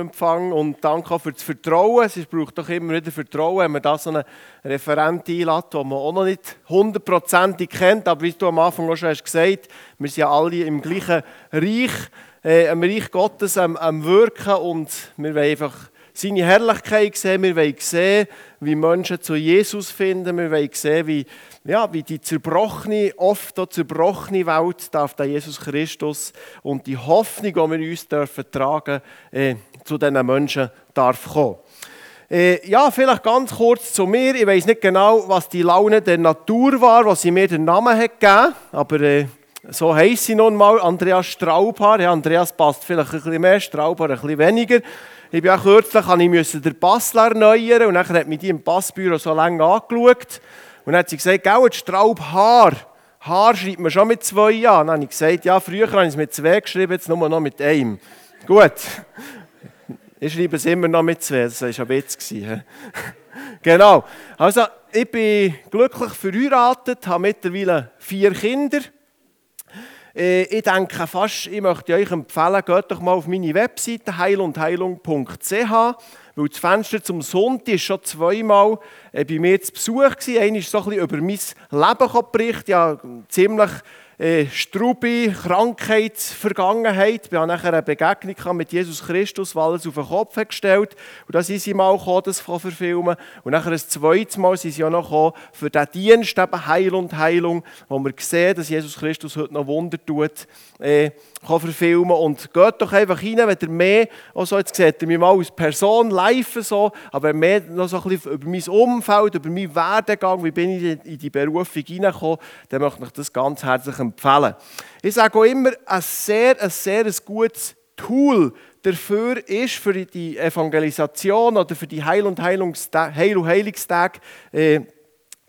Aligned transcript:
Empfang 0.00 0.52
und 0.52 0.82
danke 0.82 1.14
auch 1.14 1.20
für 1.20 1.32
das 1.32 1.42
Vertrauen. 1.42 2.04
Es 2.04 2.26
braucht 2.26 2.58
doch 2.58 2.68
immer 2.68 2.94
wieder 2.94 3.12
Vertrauen, 3.12 3.58
wenn 3.58 3.72
man 3.72 3.82
da 3.82 3.96
so 3.96 4.10
einen 4.10 4.24
Referent 4.64 5.28
einlädt, 5.28 5.72
den 5.72 5.88
man 5.88 5.98
auch 5.98 6.12
noch 6.12 6.24
nicht 6.24 6.56
hundertprozentig 6.68 7.68
kennt. 7.70 8.08
Aber 8.08 8.22
wie 8.22 8.32
du 8.32 8.48
am 8.48 8.58
Anfang 8.58 8.90
auch 8.90 8.96
schon 8.96 9.10
hast 9.10 9.24
gesagt 9.24 9.68
wir 9.98 10.08
sind 10.08 10.16
ja 10.16 10.30
alle 10.30 10.64
im 10.64 10.80
gleichen 10.80 11.22
Reich, 11.52 11.92
äh, 12.44 12.70
im 12.70 12.82
Reich 12.82 13.10
Gottes 13.10 13.58
am, 13.58 13.76
am 13.76 14.04
Wirken 14.04 14.54
und 14.54 14.90
wir 15.16 15.34
wollen 15.34 15.50
einfach 15.52 15.90
seine 16.12 16.44
Herrlichkeit 16.44 17.16
sehen. 17.16 17.42
Wir 17.42 17.56
wollen 17.56 17.74
sehen, 17.78 18.26
wie 18.60 18.74
Menschen 18.74 19.20
zu 19.20 19.34
Jesus 19.34 19.90
finden. 19.90 20.36
Wir 20.36 20.50
wollen 20.50 20.70
sehen, 20.72 21.06
wie, 21.06 21.26
ja, 21.64 21.92
wie 21.92 22.02
die 22.02 22.20
zerbrochene, 22.20 23.12
oft 23.16 23.58
auch 23.58 23.66
zerbrochene 23.66 24.46
Welt 24.46 24.94
darf 24.94 25.14
der 25.14 25.26
Jesus 25.26 25.60
Christus 25.60 26.32
und 26.62 26.86
die 26.86 26.96
Hoffnung, 26.96 27.52
die 27.52 27.80
wir 27.80 27.90
uns 27.90 28.08
dürfen 28.08 28.44
tragen, 28.50 29.00
äh, 29.30 29.56
zu 29.90 29.98
diesen 29.98 30.24
Menschen 30.24 30.70
darf 30.94 31.32
kommen. 31.32 31.56
Äh, 32.30 32.64
ja, 32.68 32.92
vielleicht 32.92 33.24
ganz 33.24 33.56
kurz 33.56 33.92
zu 33.92 34.06
mir. 34.06 34.36
Ich 34.36 34.46
weiß 34.46 34.66
nicht 34.66 34.80
genau, 34.80 35.28
was 35.28 35.48
die 35.48 35.62
Laune 35.62 36.00
der 36.00 36.16
Natur 36.16 36.80
war, 36.80 37.04
was 37.04 37.22
sie 37.22 37.32
mir 37.32 37.48
den 37.48 37.64
Namen 37.64 37.98
hat 37.98 38.20
gegeben, 38.20 38.54
aber 38.70 39.00
äh, 39.00 39.26
so 39.68 39.92
heisst 39.92 40.26
sie 40.26 40.36
nun 40.36 40.54
mal, 40.54 40.80
Andreas 40.80 41.26
Straubhaar. 41.26 42.00
Ja, 42.00 42.12
Andreas 42.12 42.52
passt 42.52 42.84
vielleicht 42.84 43.12
ein 43.12 43.20
bisschen 43.20 43.40
mehr, 43.40 43.58
Straubhaar 43.58 44.10
ein 44.10 44.20
bisschen 44.20 44.38
weniger. 44.38 44.78
Ich 45.32 45.42
bin 45.42 45.50
auch 45.50 45.62
kürzlich, 45.62 46.04
ich 46.06 46.28
musste 46.28 46.60
den 46.60 46.78
Pass 46.78 47.14
erneuern 47.14 47.88
und 47.88 47.94
dann 47.94 48.08
hat 48.08 48.28
mich 48.28 48.38
die 48.38 48.48
im 48.48 48.62
Passbüro 48.62 49.18
so 49.18 49.34
lange 49.34 49.62
angeschaut. 49.64 50.40
Und 50.84 50.92
dann 50.92 51.00
hat 51.00 51.08
sie 51.08 51.16
gesagt, 51.16 51.42
gell, 51.42 51.72
Straubhaar. 51.72 52.74
Haar 53.22 53.56
schreibt 53.56 53.80
man 53.80 53.90
schon 53.90 54.08
mit 54.08 54.22
zwei 54.22 54.52
Jahren. 54.52 54.86
Dann 54.86 54.94
habe 54.94 55.04
ich 55.04 55.10
gesagt, 55.10 55.44
ja, 55.44 55.58
früher 55.58 55.90
habe 55.90 56.02
ich 56.02 56.10
es 56.10 56.16
mit 56.16 56.32
zwei 56.32 56.60
geschrieben, 56.60 56.92
jetzt 56.92 57.08
nur 57.08 57.28
noch 57.28 57.40
mit 57.40 57.60
einem. 57.60 57.98
Gut. 58.46 58.72
Ich 60.22 60.34
schreibe 60.34 60.56
es 60.56 60.66
immer 60.66 60.86
noch 60.86 61.02
mit 61.02 61.22
zwei, 61.22 61.44
das 61.44 61.62
war 61.62 61.68
ein 61.68 61.88
Witz. 61.88 62.18
genau. 63.62 64.04
Also, 64.36 64.64
ich 64.92 65.10
bin 65.10 65.54
glücklich 65.70 66.12
verheiratet, 66.12 67.06
habe 67.06 67.22
mittlerweile 67.22 67.92
vier 67.96 68.30
Kinder. 68.32 68.80
Äh, 70.14 70.42
ich 70.42 70.62
denke 70.62 71.06
fast, 71.06 71.46
ich 71.46 71.62
möchte 71.62 71.94
euch 71.94 72.10
empfehlen, 72.10 72.62
geht 72.66 72.90
doch 72.90 73.00
mal 73.00 73.12
auf 73.12 73.28
meine 73.28 73.54
Webseite 73.54 74.18
heilundheilung.ch, 74.18 75.70
weil 75.72 76.48
das 76.48 76.58
Fenster 76.58 77.02
zum 77.02 77.22
Sonntag 77.22 77.68
ist 77.74 77.84
schon 77.84 78.02
zweimal 78.02 78.78
äh, 79.12 79.24
bei 79.24 79.38
mir 79.38 79.58
zu 79.62 79.72
Besuch 79.72 80.16
gewesen. 80.16 80.42
Einer 80.42 80.58
ist 80.58 80.70
so 80.70 80.80
ein 80.80 80.84
bisschen 80.84 81.02
über 81.02 81.16
mein 81.16 81.38
Leben 81.98 82.24
berichtet, 82.30 82.68
ja, 82.68 82.98
ziemlich 83.28 83.70
äh, 84.20 84.46
Strubi, 84.52 85.34
Krankheitsvergangenheit. 85.34 87.28
Ich 87.30 87.32
hatte 87.32 87.46
nachher 87.46 87.72
eine 87.72 87.82
Begegnung 87.82 88.56
mit 88.58 88.70
Jesus 88.70 89.02
Christus, 89.02 89.56
weil 89.56 89.70
er 89.70 89.76
es 89.76 89.86
auf 89.86 89.94
den 89.94 90.04
Kopf 90.04 90.36
hat 90.36 90.50
gestellt 90.50 90.94
Und 91.26 91.34
da 91.34 91.42
sind 91.42 91.60
sie 91.60 91.72
mal 91.72 91.96
gekommen, 91.96 92.20
das 92.26 92.44
zu 92.44 92.58
verfilmen. 92.58 93.16
Und 93.44 93.52
nachher 93.52 93.72
ein 93.72 93.78
zweites 93.78 94.36
Mal 94.36 94.58
sind 94.58 94.72
sie 94.72 94.84
auch 94.84 94.90
noch 94.90 95.04
gekommen 95.04 95.32
für 95.52 95.70
den 95.70 95.86
Dienst, 95.94 96.36
eben 96.36 96.66
Heil 96.66 96.94
und 96.94 97.16
Heilung, 97.16 97.64
wo 97.88 97.98
wir 97.98 98.12
sehen, 98.18 98.54
dass 98.56 98.68
Jesus 98.68 98.98
Christus 98.98 99.38
heute 99.38 99.54
noch 99.54 99.66
Wunder 99.66 99.96
tut, 100.04 100.46
äh, 100.80 101.12
kann 101.46 101.60
verfilmen. 101.60 102.10
Und 102.10 102.52
geht 102.52 102.74
doch 102.78 102.92
einfach 102.92 103.22
rein, 103.22 103.38
wenn 103.38 103.56
ihr 103.58 103.68
mehr, 103.70 104.08
auch 104.34 104.44
so, 104.44 104.58
jetzt 104.58 104.76
seht 104.76 105.00
ihr 105.00 105.08
mich 105.08 105.18
mal 105.18 105.34
als 105.34 105.50
Person 105.50 106.10
live 106.10 106.58
so, 106.60 106.92
aber 107.10 107.32
mehr 107.32 107.62
noch 107.62 107.88
so 107.88 107.96
ein 107.96 108.02
bisschen 108.10 108.32
über 108.32 108.46
mein 108.46 108.68
Umfeld, 108.68 109.36
über 109.36 109.48
meinen 109.48 109.74
Werdegang, 109.74 110.44
wie 110.44 110.50
bin 110.50 110.70
ich 110.72 111.06
in 111.06 111.18
die 111.18 111.30
Berufung 111.30 111.82
reingekommen, 111.88 112.36
dann 112.68 112.82
möchte 112.82 113.02
ich 113.02 113.12
das 113.12 113.32
ganz 113.32 113.62
herzlich 113.62 113.98
empfehlen. 113.98 114.09
Ich 115.02 115.14
sage 115.14 115.38
auch 115.38 115.44
immer, 115.44 115.70
ein 115.86 116.02
sehr, 116.02 116.60
ein 116.60 116.70
sehr 116.70 117.04
gutes 117.24 117.74
Tool 117.96 118.52
dafür 118.82 119.46
ist, 119.48 119.74
für 119.74 119.92
die 119.92 120.38
Evangelisation 120.38 121.56
oder 121.56 121.74
für 121.74 121.86
die 121.86 122.02
Heil- 122.02 122.26
und 122.26 122.40
Heilungstage, 122.40 123.14
Heil- 123.14 123.36
und 123.36 123.46
Heilungstage, 123.46 124.20
äh, 124.52 124.80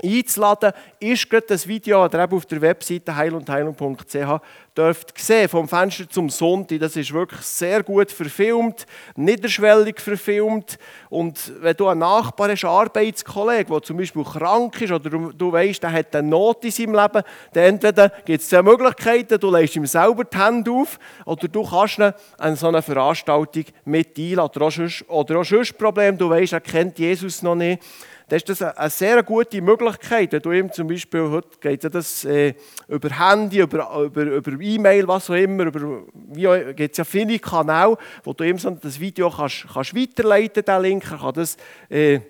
einzuladen, 0.04 0.72
ist 1.00 1.30
gerade 1.30 1.48
das 1.48 1.68
Video, 1.68 2.08
das 2.08 2.20
ihr 2.20 2.36
auf 2.36 2.46
der 2.46 2.62
Webseite 2.62 3.16
heilundheilung.ch 3.16 4.42
dürft 4.78 5.18
sehen, 5.18 5.50
vom 5.50 5.68
Fenster 5.68 6.10
zum 6.10 6.30
Sonntag. 6.30 6.80
Das 6.80 6.96
ist 6.96 7.12
wirklich 7.12 7.42
sehr 7.42 7.84
gut 7.84 8.10
verfilmt, 8.12 8.86
niederschwellig 9.16 10.00
verfilmt. 10.00 10.78
Und 11.10 11.52
wenn 11.62 11.76
du 11.76 11.88
einen 11.88 12.00
Nachbar 12.00 12.50
hast, 12.50 12.64
einen 12.64 12.74
Arbeitskollegen, 12.74 13.72
der 13.72 13.82
zum 13.82 13.98
Beispiel 13.98 14.24
krank 14.24 14.82
ist 14.82 14.92
oder 14.92 15.10
du, 15.10 15.32
du 15.34 15.52
weißt, 15.52 15.84
der 15.84 15.92
hat 15.92 16.16
eine 16.16 16.28
Not 16.28 16.64
in 16.64 16.72
seinem 16.72 16.96
Leben, 16.96 17.22
dann 17.54 17.64
entweder 17.64 18.10
gibt 18.24 18.42
es 18.42 18.50
zwei 18.50 18.62
Möglichkeiten, 18.62 19.40
du 19.40 19.52
legst 19.52 19.76
ihm 19.76 19.86
selber 19.86 20.24
die 20.24 20.38
Hände 20.38 20.72
auf 20.72 20.98
oder 21.26 21.48
du 21.48 21.64
kannst 21.70 22.00
ihn 22.00 22.14
an 22.38 22.56
so 22.56 22.68
eine 22.68 22.82
Veranstaltung 22.82 23.66
mit 23.84 24.18
einladen. 24.18 24.52
Oder 24.56 24.66
auch 24.68 24.72
sonst, 24.72 25.10
oder 25.10 25.40
auch 25.40 25.46
sonst 25.46 25.78
Problem, 25.78 26.18
du 26.18 26.30
weißt, 26.30 26.54
er 26.54 26.62
kennt 26.62 26.98
Jesus 26.98 27.42
noch 27.42 27.56
nicht 27.56 27.82
dann 28.32 28.38
ist 28.38 28.48
das 28.48 28.62
eine 28.62 28.90
sehr 28.90 29.24
gute 29.24 29.62
Möglichkeit. 29.62 30.32
Wenn 30.32 30.42
du 30.42 30.52
ihm 30.54 30.72
zum 30.72 30.88
Beispiel, 30.88 31.30
heute 31.30 31.50
geht 31.60 31.84
das 31.94 32.24
äh, 32.24 32.54
über 32.88 33.10
Handy, 33.10 33.60
über, 33.60 34.06
über, 34.06 34.22
über 34.22 34.52
E-Mail, 34.54 35.06
was 35.06 35.30
auch 35.30 35.34
immer, 35.34 35.66
über, 35.66 36.04
wie 36.14 36.74
gibt 36.74 36.94
es 36.94 36.98
ja 36.98 37.04
viele 37.04 37.40
Kanäle, 37.40 37.98
wo 38.24 38.32
du 38.32 38.46
ihm 38.46 38.58
so 38.58 38.70
das 38.70 38.98
Video 39.02 39.30
kannst, 39.30 39.66
kannst 39.74 39.94
weiterleiten, 39.94 40.64
den 40.64 40.82
Link, 40.82 41.12
er 41.12 41.18
kann 41.18 41.34
das 41.34 41.58
äh, 41.90 42.22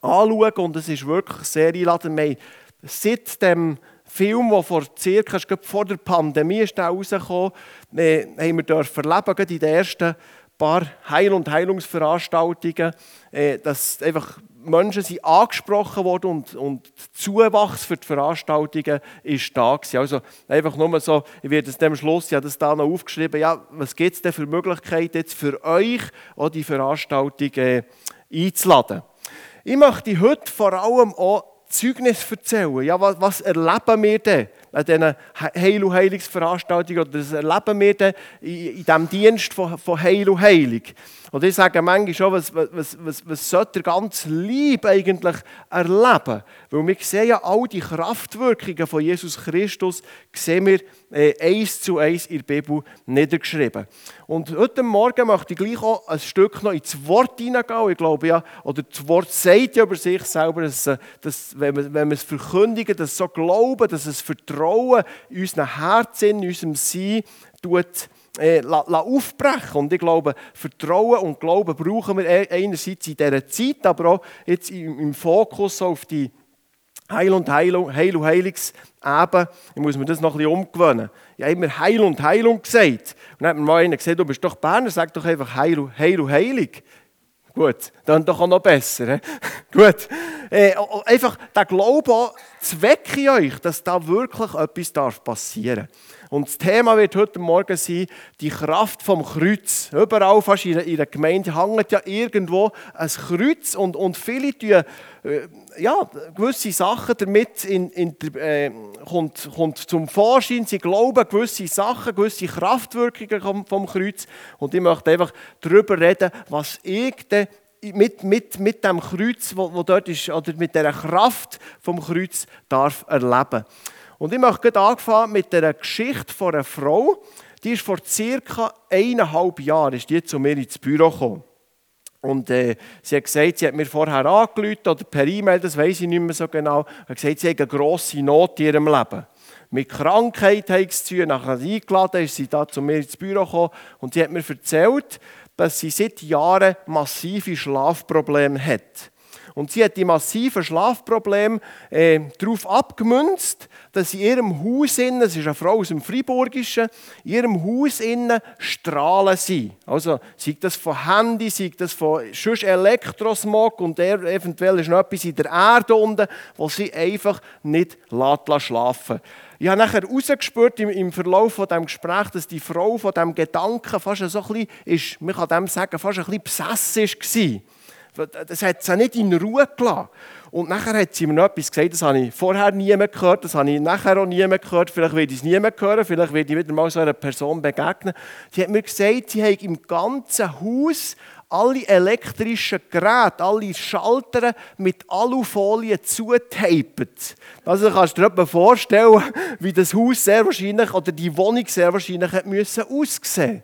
anschauen 0.00 0.52
und 0.56 0.76
es 0.76 0.88
ist 0.88 1.06
wirklich 1.06 1.46
sehr 1.46 1.68
einladend. 1.68 2.38
Seit 2.84 3.42
dem 3.42 3.76
Film, 4.06 4.48
der 4.48 4.62
vor 4.62 4.84
circa 4.98 5.38
vor 5.60 5.84
der 5.84 5.98
Pandemie 5.98 6.60
ist 6.60 6.78
rausgekommen 6.78 7.52
äh, 7.94 8.26
haben 8.38 8.56
wir 8.56 8.62
dürfen 8.62 9.04
erleben, 9.04 9.36
in 9.50 9.58
den 9.58 9.68
ersten 9.68 10.14
paar 10.56 10.86
Heil- 11.10 11.34
und 11.34 11.50
Heilungsveranstaltungen, 11.50 12.92
äh, 13.32 13.58
dass 13.58 14.02
einfach 14.02 14.38
Menschen 14.68 15.02
sind 15.02 15.24
angesprochen 15.24 16.04
worden 16.04 16.30
und, 16.30 16.54
und 16.54 16.92
Zuwachs 17.12 17.84
für 17.84 17.96
die 17.96 18.06
Veranstaltungen 18.06 19.00
ist 19.22 19.56
da 19.56 19.76
gewesen. 19.76 19.98
Also 19.98 20.20
einfach 20.48 20.76
nur 20.76 21.00
so, 21.00 21.22
ich 21.42 21.50
werde 21.50 21.70
es 21.70 21.78
dem 21.78 21.96
Schluss, 21.96 22.30
ja 22.30 22.40
das 22.40 22.58
da 22.58 22.74
noch 22.74 22.84
aufgeschrieben, 22.84 23.40
ja, 23.40 23.64
was 23.70 23.94
gibt 23.94 24.16
es 24.16 24.22
denn 24.22 24.32
für 24.32 24.46
Möglichkeiten 24.46 25.16
jetzt 25.16 25.34
für 25.34 25.62
euch, 25.64 26.02
auch 26.36 26.48
die 26.48 26.64
Veranstaltung 26.64 27.52
äh, 27.54 27.82
einzuladen. 28.32 29.02
Ich 29.64 29.76
möchte 29.76 30.20
heute 30.20 30.50
vor 30.50 30.72
allem 30.72 31.12
auch 31.14 31.44
Zeugnis 31.68 32.30
erzählen. 32.30 32.82
Ja, 32.82 33.00
was, 33.00 33.20
was 33.20 33.40
erleben 33.40 34.02
wir 34.02 34.18
denn 34.18 34.48
an 34.72 34.84
diesen 34.84 35.14
Heil- 35.40 35.84
und 35.84 35.92
Heilungsveranstaltungen 35.92 37.00
oder 37.00 37.18
was 37.18 37.32
erleben 37.32 37.80
wir 37.80 37.94
denn 37.94 38.14
in, 38.40 38.78
in 38.78 38.84
diesem 38.84 39.08
Dienst 39.08 39.54
von, 39.54 39.76
von 39.78 40.00
Heil 40.00 40.28
und 40.28 40.40
Heilung? 40.40 40.82
Und 41.36 41.44
ich 41.44 41.54
sage 41.54 41.82
manchmal 41.82 42.14
schon, 42.14 42.32
was, 42.32 42.54
was, 42.54 42.96
was, 42.98 43.22
was 43.28 43.50
sollte 43.50 43.82
der 43.82 43.82
ganze 43.82 44.30
Lieb 44.30 44.86
eigentlich 44.86 45.36
erleben? 45.68 46.42
Weil 46.70 46.86
wir 46.86 46.96
sehen 46.98 47.28
ja 47.28 47.44
all 47.44 47.64
die 47.68 47.80
Kraftwirkungen 47.80 48.86
von 48.86 49.02
Jesus 49.02 49.36
Christus, 49.36 50.02
sehen 50.32 50.64
wir 50.64 50.80
äh, 51.10 51.34
eins 51.38 51.82
zu 51.82 51.98
eins 51.98 52.24
in 52.24 52.38
der 52.38 52.44
Bibel 52.44 52.80
niedergeschrieben. 53.04 53.86
Und 54.26 54.56
heute 54.56 54.82
Morgen 54.82 55.26
möchte 55.26 55.52
ich 55.52 55.58
gleich 55.58 55.82
auch 55.82 56.08
ein 56.08 56.20
Stück 56.20 56.62
noch 56.62 56.72
ins 56.72 57.06
Wort 57.06 57.38
hineingehen. 57.38 57.90
Ich 57.90 57.98
glaube 57.98 58.28
ja, 58.28 58.42
oder 58.64 58.82
das 58.82 59.06
Wort 59.06 59.30
sagt 59.30 59.76
ja 59.76 59.82
über 59.82 59.96
sich 59.96 60.22
selber, 60.22 60.62
dass, 60.62 60.86
äh, 60.86 60.96
dass 61.20 61.52
wenn, 61.60 61.76
wir, 61.76 61.92
wenn 61.92 62.08
wir 62.08 62.14
es 62.14 62.22
verkündigen, 62.22 62.96
dass 62.96 63.14
so 63.14 63.28
glauben, 63.28 63.86
dass 63.88 64.06
es 64.06 64.22
Vertrauen 64.22 65.04
in 65.28 65.42
unserem 65.42 65.76
Herzen, 65.76 66.42
in 66.42 66.48
unserem 66.48 66.74
Sein 66.74 67.24
tut, 67.60 68.08
äh, 68.38 68.62
aufbrechen. 68.64 69.80
Und 69.80 69.92
ich 69.92 69.98
glaube, 69.98 70.34
Vertrauen 70.54 71.20
und 71.20 71.40
Glauben 71.40 71.74
brauchen 71.74 72.18
wir 72.18 72.26
e-, 72.26 72.48
einerseits 72.50 73.06
in 73.06 73.16
dieser 73.16 73.46
Zeit, 73.46 73.86
aber 73.86 74.06
auch 74.06 74.20
jetzt 74.46 74.70
im 74.70 75.14
Fokus 75.14 75.80
auf 75.82 76.04
die 76.06 76.30
Heil- 77.10 77.32
und 77.32 77.48
Heilung, 77.48 77.94
Heil- 77.94 78.16
und 78.16 78.24
Heilungsebene. 78.24 79.48
Ich 79.74 79.82
muss 79.82 79.96
mir 79.96 80.04
das 80.04 80.20
noch 80.20 80.34
ein 80.34 80.38
bisschen 80.38 80.52
umgewöhnen. 80.52 81.10
Ich 81.36 81.44
habe 81.44 81.52
immer 81.52 81.78
Heil 81.78 82.00
und 82.00 82.20
Heilung 82.20 82.60
gesagt. 82.60 83.14
Und 83.32 83.42
dann 83.42 83.48
hat 83.50 83.56
mir 83.56 83.62
mal 83.62 83.84
einer 83.84 83.96
gesagt, 83.96 84.18
du 84.18 84.24
bist 84.24 84.42
doch 84.42 84.56
Berner, 84.56 84.90
sag 84.90 85.12
doch 85.14 85.24
einfach 85.24 85.54
Heil, 85.54 85.88
Heil 85.96 86.20
und 86.20 86.30
Heilig. 86.30 86.82
Gut, 87.54 87.92
dann 88.04 88.24
doch 88.24 88.40
auch 88.40 88.46
noch 88.46 88.58
besser. 88.58 89.20
Gut. 89.72 90.08
Äh, 90.50 90.74
einfach 91.06 91.38
der 91.54 91.64
Glaube 91.64 92.32
zu 92.60 92.82
wecken 92.82 93.28
euch, 93.28 93.58
dass 93.60 93.82
da 93.82 94.04
wirklich 94.06 94.54
etwas 94.54 95.20
passieren 95.20 95.88
darf. 95.88 96.15
Und 96.30 96.48
das 96.48 96.58
Thema 96.58 96.96
wird 96.96 97.14
heute 97.14 97.38
Morgen 97.38 97.76
sein, 97.76 98.06
die 98.40 98.48
Kraft 98.48 99.02
vom 99.02 99.24
Kreuz. 99.24 99.90
Überall 99.92 100.42
fast 100.42 100.66
in 100.66 100.96
der 100.96 101.06
Gemeinde 101.06 101.54
hängt 101.54 101.92
ja 101.92 102.00
irgendwo 102.04 102.72
ein 102.94 103.08
Kreuz 103.08 103.74
und, 103.74 103.96
und 103.96 104.16
viele 104.16 104.56
tun 104.56 104.70
äh, 104.70 105.48
ja, 105.78 106.08
gewisse 106.34 106.72
Sachen 106.72 107.14
damit 107.18 107.64
in, 107.64 107.90
in, 107.90 108.16
äh, 108.36 108.70
kommt, 109.08 109.50
kommt 109.54 109.78
zum 109.78 110.08
Vorschein. 110.08 110.66
Sie 110.66 110.78
glauben 110.78 111.28
gewisse 111.28 111.66
Sachen, 111.68 112.14
gewisse 112.14 112.46
Kraftwirkungen 112.46 113.40
vom, 113.40 113.66
vom 113.66 113.86
Kreuz. 113.86 114.26
Und 114.58 114.74
ich 114.74 114.80
möchte 114.80 115.10
einfach 115.10 115.32
darüber 115.60 115.98
reden, 115.98 116.30
was 116.48 116.78
ich 116.82 117.14
denn 117.28 117.48
mit, 117.82 118.24
mit, 118.24 118.58
mit 118.58 118.84
dem 118.84 119.00
Kreuz, 119.00 119.54
wo, 119.54 119.72
wo 119.72 119.82
dort 119.82 120.08
ist, 120.08 120.28
oder 120.30 120.54
mit 120.54 120.74
der 120.74 120.92
Kraft 120.92 121.58
vom 121.80 122.00
Kreuz 122.00 122.46
darf 122.68 123.04
erleben. 123.08 123.64
Und 124.18 124.32
ich 124.32 124.38
möchte 124.38 124.72
gerade 124.72 125.28
mit 125.30 125.52
der 125.52 125.74
Geschichte 125.74 126.32
von 126.32 126.54
einer 126.54 126.64
Frau. 126.64 127.22
die 127.62 127.72
ist 127.72 127.82
vor 127.82 127.98
circa 128.04 128.72
eineinhalb 128.90 129.60
Jahren 129.60 129.94
ist 129.94 130.08
die 130.08 130.22
zu 130.22 130.38
mir 130.38 130.56
ins 130.56 130.78
Büro 130.78 131.10
gekommen. 131.10 131.42
Und 132.20 132.50
äh, 132.50 132.76
sie 133.02 133.16
hat 133.16 133.24
gesagt, 133.24 133.58
sie 133.58 133.66
hat 133.66 133.74
mir 133.74 133.86
vorher 133.86 134.26
angerufen 134.26 134.88
oder 134.88 135.04
per 135.04 135.26
E-Mail, 135.26 135.60
das 135.60 135.76
weiß 135.76 136.00
ich 136.00 136.08
nicht 136.08 136.20
mehr 136.20 136.34
so 136.34 136.48
genau, 136.48 136.84
hat 137.08 137.16
gesagt, 137.16 137.40
sie 137.40 137.50
hat 137.50 137.60
eine 137.60 137.66
grosse 137.68 138.22
Not 138.22 138.58
in 138.58 138.66
ihrem 138.66 138.86
Leben. 138.86 139.26
Mit 139.70 139.88
Krankheit 139.88 140.70
hat 140.70 140.92
sie 140.92 141.04
zu. 141.04 141.26
Nachher 141.26 141.58
eingeladen 141.58 142.24
ist 142.24 142.36
sie 142.36 142.48
da 142.48 142.66
zu 142.66 142.80
mir 142.82 142.96
ins 142.96 143.16
Büro 143.16 143.44
gekommen 143.44 143.70
und 143.98 144.14
sie 144.14 144.22
hat 144.22 144.30
mir 144.30 144.44
erzählt, 144.48 145.20
dass 145.56 145.80
sie 145.80 145.90
seit 145.90 146.22
Jahren 146.22 146.76
massive 146.86 147.56
Schlafprobleme 147.56 148.64
hat. 148.64 149.10
Und 149.56 149.72
sie 149.72 149.82
hat 149.82 149.96
die 149.96 150.04
massiven 150.04 150.62
Schlafprobleme 150.62 151.60
äh, 151.88 152.20
darauf 152.38 152.68
abgemünzt, 152.68 153.70
dass 153.90 154.12
in 154.12 154.20
ihrem 154.20 154.62
Haus 154.62 154.98
innen, 154.98 155.22
es 155.22 155.34
ist 155.34 155.46
eine 155.46 155.54
Frau 155.54 155.78
aus 155.78 155.88
dem 155.88 156.02
Friburgischen, 156.02 156.88
in 157.24 157.32
ihrem 157.32 157.64
Haus 157.64 158.00
innen 158.00 158.38
Strahlen 158.58 159.38
sind. 159.38 159.72
Also 159.86 160.20
sei 160.36 160.58
das 160.60 160.76
von 160.76 161.06
Handy, 161.06 161.48
sei 161.48 161.72
das 161.74 161.94
von 161.94 162.22
sonst 162.34 162.64
Elektrosmog 162.64 163.80
und 163.80 163.98
eventuell 163.98 164.78
ist 164.78 164.90
noch 164.90 165.00
etwas 165.00 165.24
in 165.24 165.34
der 165.34 165.46
Erde 165.46 165.94
unten, 165.94 166.26
wo 166.58 166.68
sie 166.68 166.92
einfach 166.92 167.40
nicht 167.62 167.96
schlafen 168.58 169.20
ich 169.58 169.68
habe 169.68 169.78
nachher 169.78 170.02
herausgespürt 170.02 170.80
im, 170.80 170.90
im 170.90 171.12
Verlauf 171.12 171.54
von 171.54 171.66
dem 171.66 171.86
Gespräch, 171.86 172.28
dass 172.28 172.46
die 172.46 172.60
Frau 172.60 172.98
von 172.98 173.12
dem 173.12 173.34
Gedanken 173.34 173.98
fast 174.00 174.28
so 174.28 174.38
ein 174.40 174.46
bisschen, 174.46 174.68
ist, 174.84 175.20
man 175.22 175.34
kann 175.34 175.48
dem 175.48 175.66
sagen, 175.66 175.98
fast 175.98 176.18
ein 176.18 176.24
bisschen 176.26 176.42
besessen 176.42 177.54
war. 177.54 177.75
Das 178.16 178.62
hat 178.62 178.82
sie 178.82 178.96
nicht 178.96 179.16
in 179.16 179.32
Ruhe 179.32 179.68
gelassen. 179.76 180.08
Und 180.50 180.68
nachher 180.68 180.98
hat 180.98 181.14
sie 181.14 181.26
mir 181.26 181.34
noch 181.34 181.44
etwas 181.44 181.70
gesagt, 181.70 181.92
das 181.92 182.02
habe 182.02 182.18
ich 182.18 182.34
vorher 182.34 182.70
nie 182.72 182.96
gehört, 182.96 183.44
das 183.44 183.54
habe 183.54 183.70
ich 183.70 183.80
nachher 183.80 184.16
auch 184.16 184.26
nie 184.26 184.38
gehört, 184.38 184.90
vielleicht 184.90 185.14
werde 185.14 185.32
ich 185.32 185.40
es 185.40 185.44
nie 185.44 185.58
mehr 185.58 185.74
hören, 185.76 186.04
vielleicht 186.04 186.32
werde 186.32 186.52
ich 186.52 186.58
wieder 186.58 186.72
mal 186.72 186.90
so 186.90 187.00
einer 187.00 187.12
Person 187.12 187.60
begegnen. 187.60 188.14
Sie 188.50 188.62
hat 188.62 188.70
mir 188.70 188.82
gesagt, 188.82 189.30
sie 189.30 189.44
hat 189.44 189.62
im 189.62 189.82
ganzen 189.82 190.60
Haus 190.60 191.16
alle 191.48 191.86
elektrischen 191.86 192.80
Geräte, 192.90 193.44
alle 193.44 193.72
Schalter 193.74 194.54
mit 194.78 195.04
Alufolie 195.08 196.00
zutapet. 196.00 197.36
Also 197.64 197.90
kannst 197.90 198.18
du 198.18 198.28
dir 198.28 198.46
vorstellen, 198.46 199.22
wie 199.60 199.72
das 199.72 199.94
Haus 199.94 200.24
sehr 200.24 200.44
wahrscheinlich 200.44 200.92
oder 200.92 201.12
die 201.12 201.36
Wohnung 201.36 201.66
sehr 201.66 201.92
wahrscheinlich 201.92 202.32
aussehen 202.32 202.86
müssen 202.90 203.62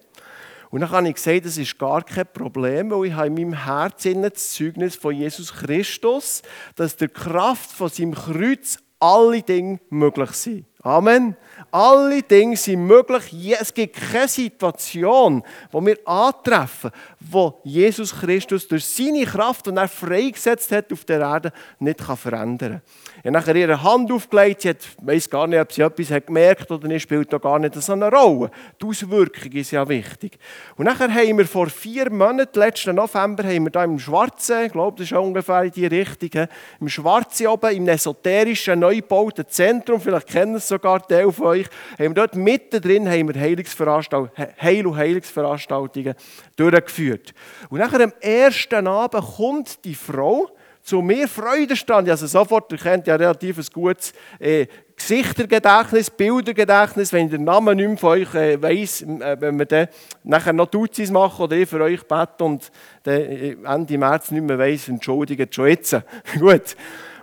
und 0.72 0.80
dann 0.80 0.90
habe 0.90 1.08
ich 1.08 1.16
gesagt, 1.16 1.44
das 1.44 1.58
ist 1.58 1.78
gar 1.78 2.02
kein 2.02 2.26
Problem, 2.32 2.90
weil 2.90 3.08
ich 3.08 3.12
habe 3.12 3.26
in 3.26 3.34
meinem 3.34 3.64
Herzen 3.64 4.22
das 4.22 4.54
Zeugnis 4.54 4.96
von 4.96 5.14
Jesus 5.14 5.52
Christus, 5.52 6.40
dass 6.76 6.96
der 6.96 7.10
Kraft 7.10 7.70
von 7.70 7.90
seinem 7.90 8.14
Kreuz 8.14 8.78
alle 8.98 9.42
Dinge 9.42 9.80
möglich 9.90 10.30
sind. 10.30 10.64
Amen. 10.80 11.36
Alle 11.70 12.23
Dinge 12.23 12.56
sind 12.56 12.87
möglich. 12.87 13.56
Es 13.61 13.73
gibt 13.73 13.97
keine 13.97 14.29
Situation, 14.29 15.43
wo 15.70 15.85
wir 15.85 15.97
antreffen, 16.05 16.91
wo 17.20 17.61
Jesus 17.64 18.14
Christus 18.14 18.67
durch 18.69 18.85
seine 18.85 19.25
Kraft, 19.25 19.67
die 19.67 19.70
er 19.70 19.88
freigesetzt 19.88 20.73
hat 20.73 20.93
auf 20.93 21.05
der 21.05 21.20
Erde, 21.20 21.53
nicht 21.79 22.00
verändern 22.00 22.59
kann. 22.59 22.82
Ich 23.19 23.26
habe 23.26 23.31
nachher 23.31 23.56
ihre 23.56 23.82
Hand 23.82 24.11
aufgelegt, 24.11 24.62
sie 24.62 24.70
hat, 24.70 24.79
weiß 25.00 25.31
gar 25.31 25.47
nicht, 25.47 25.61
ob 25.61 25.73
sie 25.73 25.82
etwas 25.82 26.11
hat 26.11 26.26
gemerkt 26.26 26.70
oder 26.70 26.88
nicht, 26.88 27.03
spielt 27.03 27.32
da 27.32 27.38
gar 27.38 27.59
nicht 27.59 27.75
so 27.75 27.93
eine 27.93 28.11
Rolle. 28.11 28.50
Die 28.81 28.87
Auswirkung 28.87 29.53
ist 29.53 29.70
ja 29.70 29.88
wichtig. 29.88 30.38
Und 30.76 30.87
nachher 30.87 31.12
haben 31.12 31.38
wir 31.38 31.47
vor 31.47 31.69
vier 31.69 32.11
Monaten, 32.11 32.58
letzten 32.58 32.97
November, 32.97 33.44
haben 33.44 33.65
wir 33.65 33.70
da 33.70 33.85
im 33.85 33.99
Schwarzen, 33.99 34.67
ich 34.67 34.73
glaube, 34.73 34.99
das 34.99 35.11
ist 35.11 35.17
ungefähr 35.17 35.62
in 35.65 35.70
die 35.70 35.87
Richtung, 35.87 36.49
im 36.81 36.88
Schwarzen 36.88 37.47
oben, 37.47 37.76
im 37.76 37.88
esoterischen, 37.88 38.81
neu 38.81 38.97
gebauten 38.97 39.47
Zentrum, 39.49 40.00
vielleicht 40.00 40.29
kennen 40.29 40.56
es 40.56 40.69
sogar 40.69 41.06
Teil 41.06 41.31
von 41.31 41.51
euch, 41.52 41.66
haben 41.99 42.08
wir 42.08 42.14
dort 42.14 42.34
mittendrin 42.34 43.08
haben 43.08 43.32
wir 43.32 43.40
Heil- 43.40 44.87
und 44.87 44.96
Heilungsveranstaltungen 44.96 46.14
durchgeführt. 46.56 47.34
Und 47.70 47.78
nachher 47.78 48.00
am 48.00 48.12
ersten 48.20 48.87
Abend 48.87 49.25
kommt 49.37 49.84
die 49.84 49.94
Frau, 49.94 50.49
zu 50.82 51.00
mir 51.00 51.28
Freudestand. 51.28 52.08
Also 52.08 52.26
sofort 52.26 52.70
erkennt 52.72 53.06
ja 53.06 53.16
relativ 53.16 53.58
ein 53.58 53.66
gutes 53.72 54.12
äh, 54.38 54.66
Gesichtergedächtnis, 54.96 56.10
Bildergedächtnis, 56.10 57.12
wenn 57.12 57.26
ich 57.26 57.32
den 57.32 57.44
Namen 57.44 57.76
nicht 57.76 57.88
mehr 57.88 57.96
von 57.96 58.10
euch 58.10 58.34
äh, 58.34 58.60
weiss, 58.60 59.02
äh, 59.02 59.37
wenn 59.40 59.58
wir 59.58 59.66
dann 59.66 59.88
nachher 60.25 60.52
noch 60.52 60.66
Duzis 60.66 61.10
machen 61.10 61.43
oder 61.43 61.56
ich 61.56 61.69
für 61.69 61.81
euch 61.81 62.02
bete 62.02 62.44
und 62.44 62.70
dann 63.05 63.20
äh, 63.20 63.56
Ende 63.64 63.98
März 63.98 64.31
nicht 64.31 64.44
mehr 64.44 64.58
weiss, 64.58 64.88
entschuldigt 64.88 65.55
schon 65.55 65.69
jetzt. 65.69 65.96
Gut. 66.38 66.76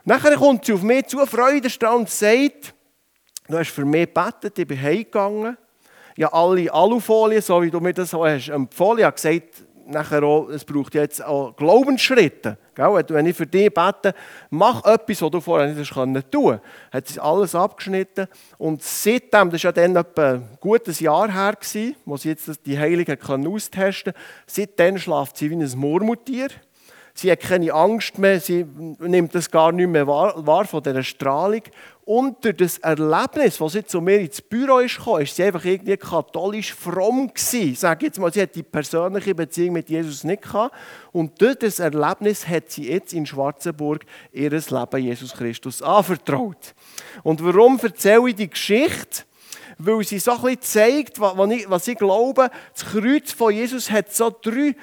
Nachher 0.05 0.35
kommt 0.37 0.65
sie 0.65 0.73
auf 0.73 0.81
mich 0.81 1.07
zu, 1.07 1.25
Freudestand, 1.25 1.99
und 1.99 2.09
sagt, 2.09 2.73
du 3.49 3.57
hast 3.57 3.71
für 3.71 3.85
mich 3.85 4.13
gebetet, 4.13 4.57
ich 4.57 4.67
bin 4.67 4.81
heimgegangen. 4.81 5.57
Ja, 6.15 6.31
alle 6.33 6.71
Alufolien, 6.71 7.41
so 7.41 7.61
wie 7.61 7.71
du 7.71 7.79
mir 7.79 7.93
das 7.93 8.13
hast 8.13 8.49
empfohlen 8.49 9.05
hast, 9.05 9.15
gesagt, 9.15 9.63
nachher 9.85 10.23
auch, 10.23 10.49
es 10.49 10.63
braucht 10.63 10.93
jetzt 10.93 11.23
auch 11.23 11.55
Glaubensschritte. 11.55 12.57
Wenn 12.75 13.25
ich 13.25 13.35
für 13.35 13.47
dich 13.47 13.73
bete, 13.73 14.13
mach 14.49 14.85
etwas, 14.85 15.21
was 15.21 15.31
du 15.31 15.41
vorher 15.41 15.73
nicht 15.73 15.91
tun 15.91 16.13
konntest. 16.31 16.63
Hat 16.91 17.07
sie 17.07 17.19
alles 17.19 17.55
abgeschnitten. 17.55 18.27
Und 18.57 18.83
seitdem, 18.83 19.49
das 19.49 19.63
war 19.63 19.69
ja 19.69 19.71
dann 19.71 19.95
etwa 19.95 20.31
ein 20.33 20.57
gutes 20.59 20.99
Jahr 20.99 21.31
her, 21.31 21.57
wo 22.05 22.17
sie 22.17 22.29
jetzt 22.29 22.65
die 22.65 22.77
Heiligen 22.77 23.17
austesten 23.47 24.13
konnte, 24.13 24.19
seitdem 24.45 24.97
schlaft 24.97 25.37
sie 25.37 25.49
wie 25.49 25.55
ein 25.55 25.71
Murmeltier. 25.75 26.49
Sie 27.19 27.29
hat 27.29 27.41
keine 27.41 27.73
Angst 27.73 28.17
mehr, 28.17 28.39
sie 28.39 28.65
nimmt 28.99 29.35
das 29.35 29.51
gar 29.51 29.73
nicht 29.73 29.89
mehr 29.89 30.07
wahr, 30.07 30.33
wahr 30.47 30.63
von 30.63 30.81
dieser 30.81 31.03
Strahlung. 31.03 31.63
Und 32.05 32.45
durch 32.45 32.55
das 32.55 32.77
Erlebnis, 32.77 33.61
als 33.61 33.73
sie 33.73 33.83
zu 33.83 33.99
mir 33.99 34.21
ins 34.21 34.41
Büro 34.41 34.79
ist 34.79 34.95
gekommen, 34.95 35.23
ist 35.23 35.35
sie 35.35 35.43
einfach 35.43 35.65
irgendwie 35.65 35.97
katholisch 35.97 36.73
fromm 36.73 37.27
gewesen. 37.27 37.75
Sag 37.75 38.01
jetzt 38.03 38.19
mal, 38.19 38.31
sie 38.31 38.41
hat 38.41 38.55
die 38.55 38.63
persönliche 38.63 39.35
Beziehung 39.35 39.73
mit 39.73 39.89
Jesus 39.89 40.23
nicht 40.23 40.43
gehabt. 40.43 40.73
Und 41.11 41.41
durch 41.41 41.57
das 41.57 41.79
Erlebnis 41.79 42.47
hat 42.47 42.71
sie 42.71 42.89
jetzt 42.89 43.11
in 43.11 43.25
Schwarzenburg 43.25 44.05
ihr 44.31 44.49
Leben 44.49 45.03
Jesus 45.03 45.33
Christus 45.33 45.81
anvertraut. 45.81 46.73
Und 47.23 47.43
warum 47.43 47.77
erzähle 47.83 48.29
ich 48.29 48.35
die 48.35 48.49
Geschichte? 48.49 49.23
Weil 49.77 50.05
sie 50.05 50.19
so 50.19 50.37
bisschen 50.37 50.61
zeigt, 50.61 51.19
was 51.19 51.51
ich, 51.51 51.69
was 51.69 51.87
ich 51.89 51.97
glaube, 51.97 52.49
das 52.73 52.85
Kreuz 52.85 53.33
von 53.33 53.53
Jesus 53.53 53.91
hat 53.91 54.13
so 54.13 54.33
drei 54.41 54.73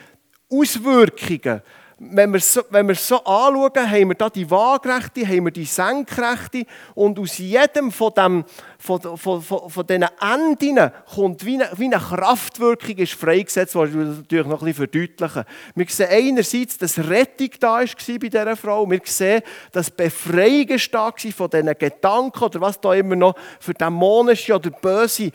Auswirkungen 0.50 1.62
wenn 1.98 2.30
wir, 2.30 2.40
so, 2.40 2.62
wenn 2.70 2.88
wir 2.88 2.94
so 2.94 3.24
anschauen, 3.24 3.90
haben 3.90 4.08
wir 4.08 4.14
da 4.14 4.28
die 4.28 4.50
Waagrechte, 4.50 5.26
haben 5.26 5.46
wir 5.46 5.50
die 5.50 5.64
Senkrechte. 5.64 6.66
Und 6.94 7.18
aus 7.18 7.38
jedem 7.38 7.90
von, 7.90 8.12
dem, 8.12 8.44
von, 8.86 9.00
von, 9.00 9.42
von, 9.42 9.68
von 9.68 9.86
diesen 9.86 10.06
Enden 10.20 10.92
kommt 11.12 11.44
wie 11.44 11.54
eine, 11.54 11.70
wie 11.76 11.86
eine 11.86 11.98
Kraftwirkung 11.98 12.96
ist 12.98 13.14
freigesetzt 13.14 13.74
worden, 13.74 14.06
das 14.06 14.18
natürlich 14.18 14.46
noch 14.46 14.62
ein 14.62 14.72
bisschen 14.72 14.88
verdeutlichen. 14.88 15.44
Wir 15.74 15.86
sehen 15.88 16.08
einerseits, 16.10 16.78
dass 16.78 16.98
Rettung 16.98 17.50
da 17.58 17.80
war 17.80 18.18
bei 18.20 18.28
dieser 18.28 18.56
Frau, 18.56 18.88
wir 18.88 19.00
sehen, 19.04 19.42
dass 19.72 19.90
Befreiung 19.90 20.78
da 20.92 21.06
war 21.06 21.12
von 21.12 21.50
diesen 21.50 21.78
Gedanken 21.78 22.44
oder 22.44 22.60
was 22.60 22.80
da 22.80 22.94
immer 22.94 23.16
noch 23.16 23.34
für 23.58 23.74
dämonische 23.74 24.54
oder 24.54 24.70
böse 24.70 25.32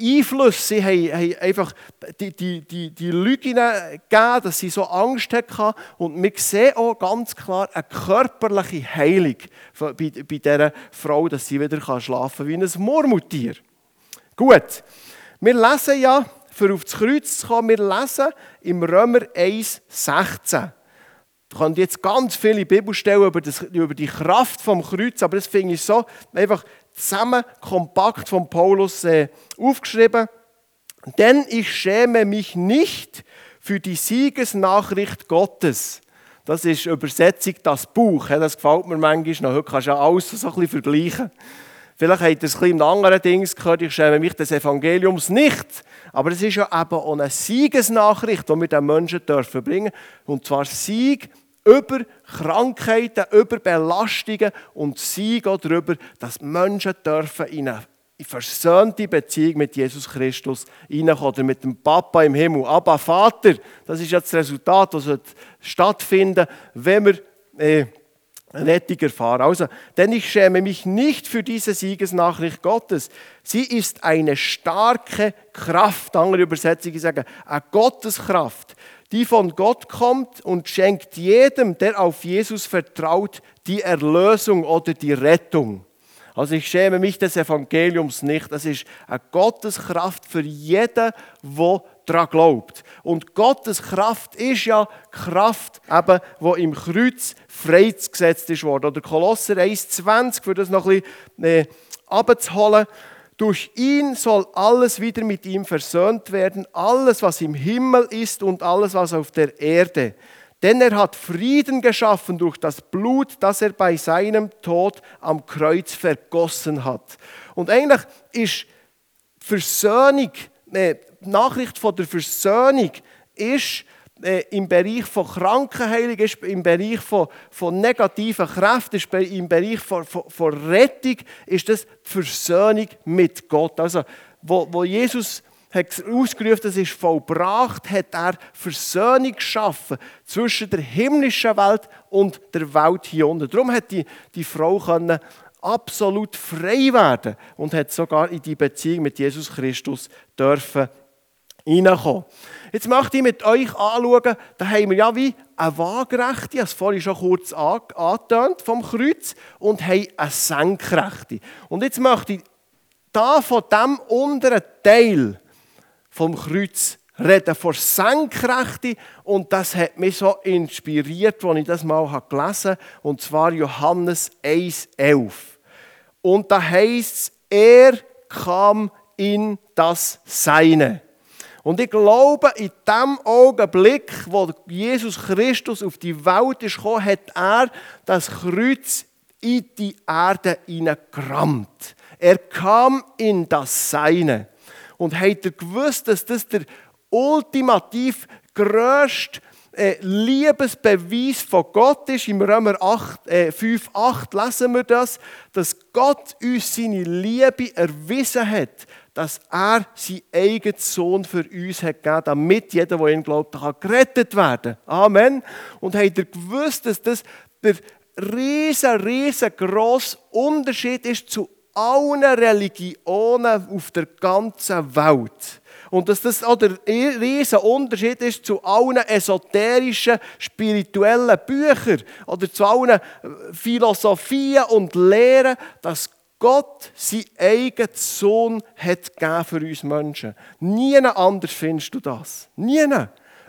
Einflüsse, 0.00 0.74
sie 0.74 0.84
haben, 0.84 1.12
haben 1.12 1.34
einfach 1.40 1.72
die, 2.20 2.34
die, 2.34 2.60
die, 2.60 2.90
die 2.90 3.10
Lügen 3.10 3.54
gegeben, 3.54 4.40
dass 4.42 4.58
sie 4.58 4.70
so 4.70 4.84
Angst 4.84 5.32
hatten 5.32 5.74
und 5.98 6.22
wir 6.22 6.32
sehen 6.36 6.76
auch 6.76 6.94
ganz 6.94 7.34
klar 7.34 7.68
eine 7.72 7.82
körperliche 7.82 8.94
Heilung 8.94 9.36
bei, 9.78 9.92
bei 9.92 10.10
dieser 10.38 10.72
Frau, 10.92 11.28
dass 11.28 11.48
sie 11.48 11.60
wieder 11.60 11.80
schlafen 12.00 12.36
kann 12.36 12.46
wie 12.46 12.54
ein 12.54 12.83
Murmeltier. 12.84 13.54
Gut, 14.36 14.84
wir 15.40 15.54
lesen 15.54 16.00
ja, 16.00 16.24
für 16.50 16.68
das 16.68 16.92
Kreuz 16.92 17.38
zu 17.38 17.46
kommen, 17.48 17.68
wir 17.70 17.78
lesen 17.78 18.28
im 18.60 18.82
Römer 18.82 19.20
1, 19.34 19.82
16. 19.88 20.72
Da 21.48 21.58
könnt 21.58 21.78
jetzt 21.78 22.02
ganz 22.02 22.36
viele 22.36 22.66
Bibelstellen 22.66 23.26
über, 23.26 23.40
das, 23.40 23.62
über 23.62 23.94
die 23.94 24.06
Kraft 24.06 24.60
vom 24.60 24.82
Kreuz, 24.82 25.22
aber 25.22 25.36
das 25.36 25.46
finde 25.46 25.74
ich 25.74 25.82
so 25.82 26.04
einfach 26.32 26.64
zusammen 26.92 27.42
kompakt 27.60 28.28
von 28.28 28.48
Paulus 28.48 29.04
äh, 29.04 29.28
aufgeschrieben. 29.58 30.26
Denn 31.18 31.44
ich 31.48 31.74
schäme 31.74 32.24
mich 32.24 32.56
nicht 32.56 33.24
für 33.60 33.80
die 33.80 33.96
Siegesnachricht 33.96 35.28
Gottes. 35.28 36.00
Das 36.44 36.64
ist 36.64 36.86
Übersetzung 36.86 37.54
das 37.62 37.86
Buch. 37.86 38.28
Das 38.28 38.56
gefällt 38.56 38.86
mir 38.86 38.98
manchmal. 38.98 39.54
Heute 39.54 39.64
kannst 39.64 39.86
du 39.86 39.90
ja 39.92 39.98
alles 39.98 40.30
so 40.30 40.46
ein 40.46 40.54
bisschen 40.54 40.68
vergleichen. 40.68 41.30
Vielleicht 41.96 42.22
habt 42.22 42.42
ihr 42.42 42.46
es 42.46 42.60
ein 42.60 42.82
anderen 42.82 43.22
Dings 43.22 43.54
gehört, 43.54 43.82
ich 43.82 43.94
schäme 43.94 44.18
mich 44.18 44.34
des 44.34 44.50
Evangeliums 44.50 45.28
nicht. 45.28 45.84
Aber 46.12 46.32
es 46.32 46.42
ist 46.42 46.56
ja 46.56 46.64
eben 46.64 46.94
auch 46.94 47.12
eine 47.12 47.30
Siegesnachricht, 47.30 48.48
die 48.48 48.60
wir 48.60 48.68
den 48.68 48.86
Menschen 48.86 49.24
dürfen 49.24 49.62
bringen. 49.62 49.92
Und 50.24 50.44
zwar 50.44 50.64
Sieg 50.64 51.30
über 51.64 52.00
Krankheiten, 52.26 53.24
über 53.32 53.58
Belastungen 53.58 54.50
und 54.74 54.98
Sieg 54.98 55.46
auch 55.46 55.58
darüber, 55.58 55.94
dass 56.18 56.40
Menschen 56.40 56.94
dürfen 57.04 57.46
in 57.46 57.68
eine 57.68 57.84
versöhnte 58.22 59.08
Beziehung 59.08 59.58
mit 59.58 59.76
Jesus 59.76 60.08
Christus 60.08 60.66
hineinkommen 60.88 61.32
oder 61.32 61.42
mit 61.42 61.64
dem 61.64 61.76
Papa 61.76 62.24
im 62.24 62.34
Himmel. 62.34 62.64
Aber 62.64 62.98
Vater, 62.98 63.54
das 63.86 64.00
ist 64.00 64.10
jetzt 64.10 64.32
das 64.32 64.40
Resultat, 64.40 64.94
das 64.94 65.08
stattfinden 65.60 66.46
wenn 66.74 67.04
wir 67.06 67.18
äh, 67.56 67.86
Rettung 68.54 68.98
erfahren. 69.00 69.42
Also, 69.42 69.66
denn 69.96 70.12
ich 70.12 70.30
schäme 70.30 70.62
mich 70.62 70.86
nicht 70.86 71.26
für 71.26 71.42
diese 71.42 71.74
Siegesnachricht 71.74 72.62
Gottes. 72.62 73.10
Sie 73.42 73.64
ist 73.64 74.04
eine 74.04 74.36
starke 74.36 75.34
Kraft, 75.52 76.16
andere 76.16 76.42
Übersetzungen 76.42 76.98
sagen, 76.98 77.24
eine 77.44 77.62
Gotteskraft, 77.70 78.76
die 79.12 79.24
von 79.24 79.50
Gott 79.50 79.88
kommt 79.88 80.40
und 80.40 80.68
schenkt 80.68 81.16
jedem, 81.16 81.76
der 81.78 82.00
auf 82.00 82.24
Jesus 82.24 82.66
vertraut, 82.66 83.42
die 83.66 83.82
Erlösung 83.82 84.64
oder 84.64 84.94
die 84.94 85.12
Rettung. 85.12 85.84
Also 86.34 86.56
ich 86.56 86.66
schäme 86.66 86.98
mich 86.98 87.18
des 87.18 87.36
Evangeliums 87.36 88.22
nicht. 88.22 88.50
Das 88.50 88.64
ist 88.64 88.84
eine 89.06 89.20
Gotteskraft 89.30 90.26
für 90.26 90.40
jeden, 90.40 91.12
der 91.42 91.84
daran 92.06 92.28
glaubt. 92.30 92.84
Und 93.02 93.34
Gottes 93.34 93.82
Kraft 93.82 94.36
ist 94.36 94.64
ja 94.64 94.88
Kraft, 95.10 95.80
eben, 95.90 96.20
die 96.40 96.62
im 96.62 96.74
Kreuz 96.74 97.34
freigesetzt 97.48 98.50
ist 98.50 98.64
worden. 98.64 98.86
Oder 98.86 99.00
Kolosser 99.00 99.54
1,20, 99.54 100.42
für 100.42 100.54
das 100.54 100.70
noch 100.70 100.86
ein 100.86 101.02
bisschen 101.36 101.44
äh, 101.44 101.66
abzuholen. 102.06 102.86
Durch 103.36 103.70
ihn 103.74 104.14
soll 104.14 104.46
alles 104.54 105.00
wieder 105.00 105.24
mit 105.24 105.44
ihm 105.44 105.64
versöhnt 105.64 106.30
werden, 106.30 106.66
alles, 106.72 107.20
was 107.22 107.40
im 107.40 107.54
Himmel 107.54 108.06
ist 108.10 108.42
und 108.42 108.62
alles, 108.62 108.94
was 108.94 109.12
auf 109.12 109.32
der 109.32 109.60
Erde. 109.60 110.14
Denn 110.62 110.80
er 110.80 110.96
hat 110.96 111.16
Frieden 111.16 111.82
geschaffen 111.82 112.38
durch 112.38 112.56
das 112.56 112.80
Blut, 112.80 113.36
das 113.40 113.60
er 113.60 113.72
bei 113.72 113.96
seinem 113.96 114.50
Tod 114.62 115.02
am 115.20 115.44
Kreuz 115.44 115.92
vergossen 115.92 116.84
hat. 116.84 117.18
Und 117.54 117.68
eigentlich 117.68 118.00
ist 118.32 118.66
Versöhnung, 119.38 120.30
äh, 120.72 120.94
die 121.24 121.30
Nachricht 121.30 121.78
von 121.78 121.94
der 121.96 122.06
Versöhnung 122.06 122.90
ist 123.34 123.84
äh, 124.22 124.44
im 124.50 124.68
Bereich 124.68 125.04
von 125.04 125.26
Krankenheilung, 125.26 126.16
ist 126.18 126.42
im 126.42 126.62
Bereich 126.62 127.00
von, 127.00 127.28
von 127.50 127.80
negativen 127.80 128.46
Kräften, 128.46 128.96
ist 128.96 129.12
im 129.12 129.48
Bereich 129.48 129.80
von, 129.80 130.04
von, 130.04 130.24
von 130.28 130.66
Rettung, 130.68 131.16
ist 131.46 131.68
das 131.68 131.84
die 131.84 131.88
Versöhnung 132.02 132.88
mit 133.04 133.48
Gott. 133.48 133.80
Also, 133.80 134.02
wo, 134.42 134.68
wo 134.70 134.84
Jesus 134.84 135.42
hat 135.70 136.04
ausgerufen, 136.08 136.60
das 136.62 136.76
ist 136.76 136.92
vollbracht, 136.92 137.90
hat 137.90 138.14
er 138.14 138.34
Versöhnung 138.52 139.32
geschaffen 139.32 139.98
zwischen 140.24 140.70
der 140.70 140.80
himmlischen 140.80 141.56
Welt 141.56 141.88
und 142.10 142.40
der 142.52 142.72
Welt 142.72 143.06
hier 143.06 143.26
unten. 143.26 143.50
Darum 143.50 143.72
hat 143.72 143.90
die, 143.90 144.04
die 144.34 144.44
Frau 144.44 144.78
können 144.78 145.18
absolut 145.60 146.36
frei 146.36 146.92
werden 146.92 147.36
und 147.56 147.74
hat 147.74 147.90
sogar 147.90 148.30
in 148.30 148.42
die 148.42 148.54
Beziehung 148.54 149.02
mit 149.02 149.18
Jesus 149.18 149.52
Christus 149.52 150.08
dürfen 150.38 150.88
reinkommen. 151.66 152.24
Jetzt 152.72 152.88
möchte 152.88 153.18
ich 153.18 153.22
mit 153.22 153.44
euch 153.44 153.68
anschauen, 153.74 154.36
da 154.58 154.66
haben 154.66 154.90
wir 154.90 154.96
ja 154.96 155.14
wie 155.14 155.34
eine 155.56 155.78
Waagrechte, 155.78 156.54
ich 156.54 156.58
habe 156.58 156.64
es 156.64 156.72
vorhin 156.72 157.00
schon 157.00 157.16
kurz 157.16 157.52
angetönt, 157.52 158.62
vom 158.62 158.82
Kreuz, 158.82 159.34
und 159.58 159.86
haben 159.86 160.06
eine 160.16 160.30
Senkrechte. 160.30 161.40
Und 161.68 161.82
jetzt 161.82 162.00
möchte 162.00 162.34
ich 162.34 162.40
da 163.12 163.40
von 163.40 163.62
dem 163.70 163.98
unteren 164.08 164.62
Teil 164.82 165.40
vom 166.10 166.34
Kreuz 166.34 166.98
reden, 167.18 167.54
von 167.54 167.72
Senkrechte. 167.72 168.96
Und 169.22 169.52
das 169.52 169.76
hat 169.76 169.98
mich 169.98 170.18
so 170.18 170.36
inspiriert, 170.42 171.44
als 171.44 171.58
ich 171.58 171.64
das 171.64 171.84
mal 171.84 172.22
gelesen 172.28 172.72
habe, 172.72 172.80
und 173.02 173.20
zwar 173.20 173.52
Johannes 173.52 174.30
1,11. 174.42 175.30
Und 176.22 176.50
da 176.50 176.60
heißt 176.60 177.14
es, 177.14 177.32
er 177.48 177.98
kam 178.28 178.90
in 179.16 179.58
das 179.74 180.20
Seine. 180.24 181.03
Und 181.64 181.80
ich 181.80 181.90
glaube, 181.90 182.52
in 182.56 182.70
dem 182.86 183.18
Augenblick, 183.24 184.12
wo 184.26 184.50
Jesus 184.66 185.18
Christus 185.18 185.82
auf 185.82 185.96
die 185.96 186.24
Welt 186.24 186.62
ist 186.62 186.76
gekommen, 186.76 187.04
hat 187.04 187.34
er 187.34 187.70
das 188.04 188.30
Kreuz 188.30 189.06
in 189.40 189.64
die 189.78 189.96
Erde 190.06 190.58
hineingerammt. 190.66 191.96
Er 192.18 192.36
kam 192.36 193.02
in 193.16 193.48
das 193.48 193.90
Seine. 193.90 194.48
Und 194.98 195.18
hat 195.18 195.46
er 195.46 195.52
gewusst, 195.52 196.06
dass 196.06 196.24
das 196.26 196.46
der 196.46 196.64
ultimativ 197.08 198.28
grösste 198.54 199.40
äh, 199.72 199.96
Liebesbeweis 200.02 201.40
von 201.42 201.64
Gott 201.72 202.10
ist. 202.10 202.28
Im 202.28 202.42
Römer 202.42 202.80
8, 202.80 203.26
äh, 203.26 203.50
5, 203.50 203.90
8 203.94 204.34
lesen 204.34 204.74
wir 204.74 204.84
das, 204.84 205.18
dass 205.52 205.76
Gott 205.94 206.36
uns 206.42 206.74
seine 206.74 207.04
Liebe 207.04 207.74
erwiesen 207.74 208.48
hat 208.48 208.86
dass 209.14 209.40
er 209.50 209.86
seinen 209.94 210.22
eigenen 210.34 210.78
Sohn 210.78 211.24
für 211.24 211.44
uns 211.50 211.82
hat 211.82 212.02
gegeben, 212.02 212.22
damit 212.24 212.74
jeder, 212.74 212.98
der 212.98 213.06
ihn 213.06 213.22
glaubt, 213.22 213.54
kann 213.54 213.74
gerettet 213.80 214.34
werden 214.34 214.76
Amen. 214.86 215.42
Und 215.80 215.94
habt 215.94 216.18
ihr 216.18 216.24
gewusst, 216.24 216.84
dass 216.86 217.00
das 217.00 217.22
der 217.62 217.76
riesen, 218.18 219.00
riesengroße 219.00 220.18
Unterschied 220.30 221.06
ist 221.06 221.30
zu 221.30 221.48
allen 221.74 222.22
Religionen 222.24 223.68
auf 223.68 223.90
der 223.90 224.06
ganzen 224.06 224.94
Welt. 224.94 225.60
Und 225.90 226.08
dass 226.08 226.20
das 226.20 226.42
auch 226.42 226.56
der 226.56 226.78
riesen 226.86 227.58
Unterschied 227.58 228.20
ist 228.20 228.44
zu 228.44 228.62
allen 228.62 228.96
esoterischen, 228.96 230.18
spirituellen 230.38 231.38
Büchern 231.46 232.02
oder 232.26 232.52
zu 232.52 232.64
allen 232.64 233.00
Philosophien 233.52 234.64
und 234.64 234.94
Lehren, 234.94 235.56
dass 235.82 236.10
Gott 236.38 236.90
seinen 236.94 237.24
eigenen 237.38 237.90
Sohn 237.94 238.62
hat 238.76 239.16
gegeben 239.16 239.44
für 239.44 239.56
uns 239.56 239.82
Menschen. 239.82 240.34
Nie 240.60 240.98
anders 240.98 241.52
findest 241.52 241.94
du 241.94 242.00
das. 242.00 242.48
Nie. 242.56 242.86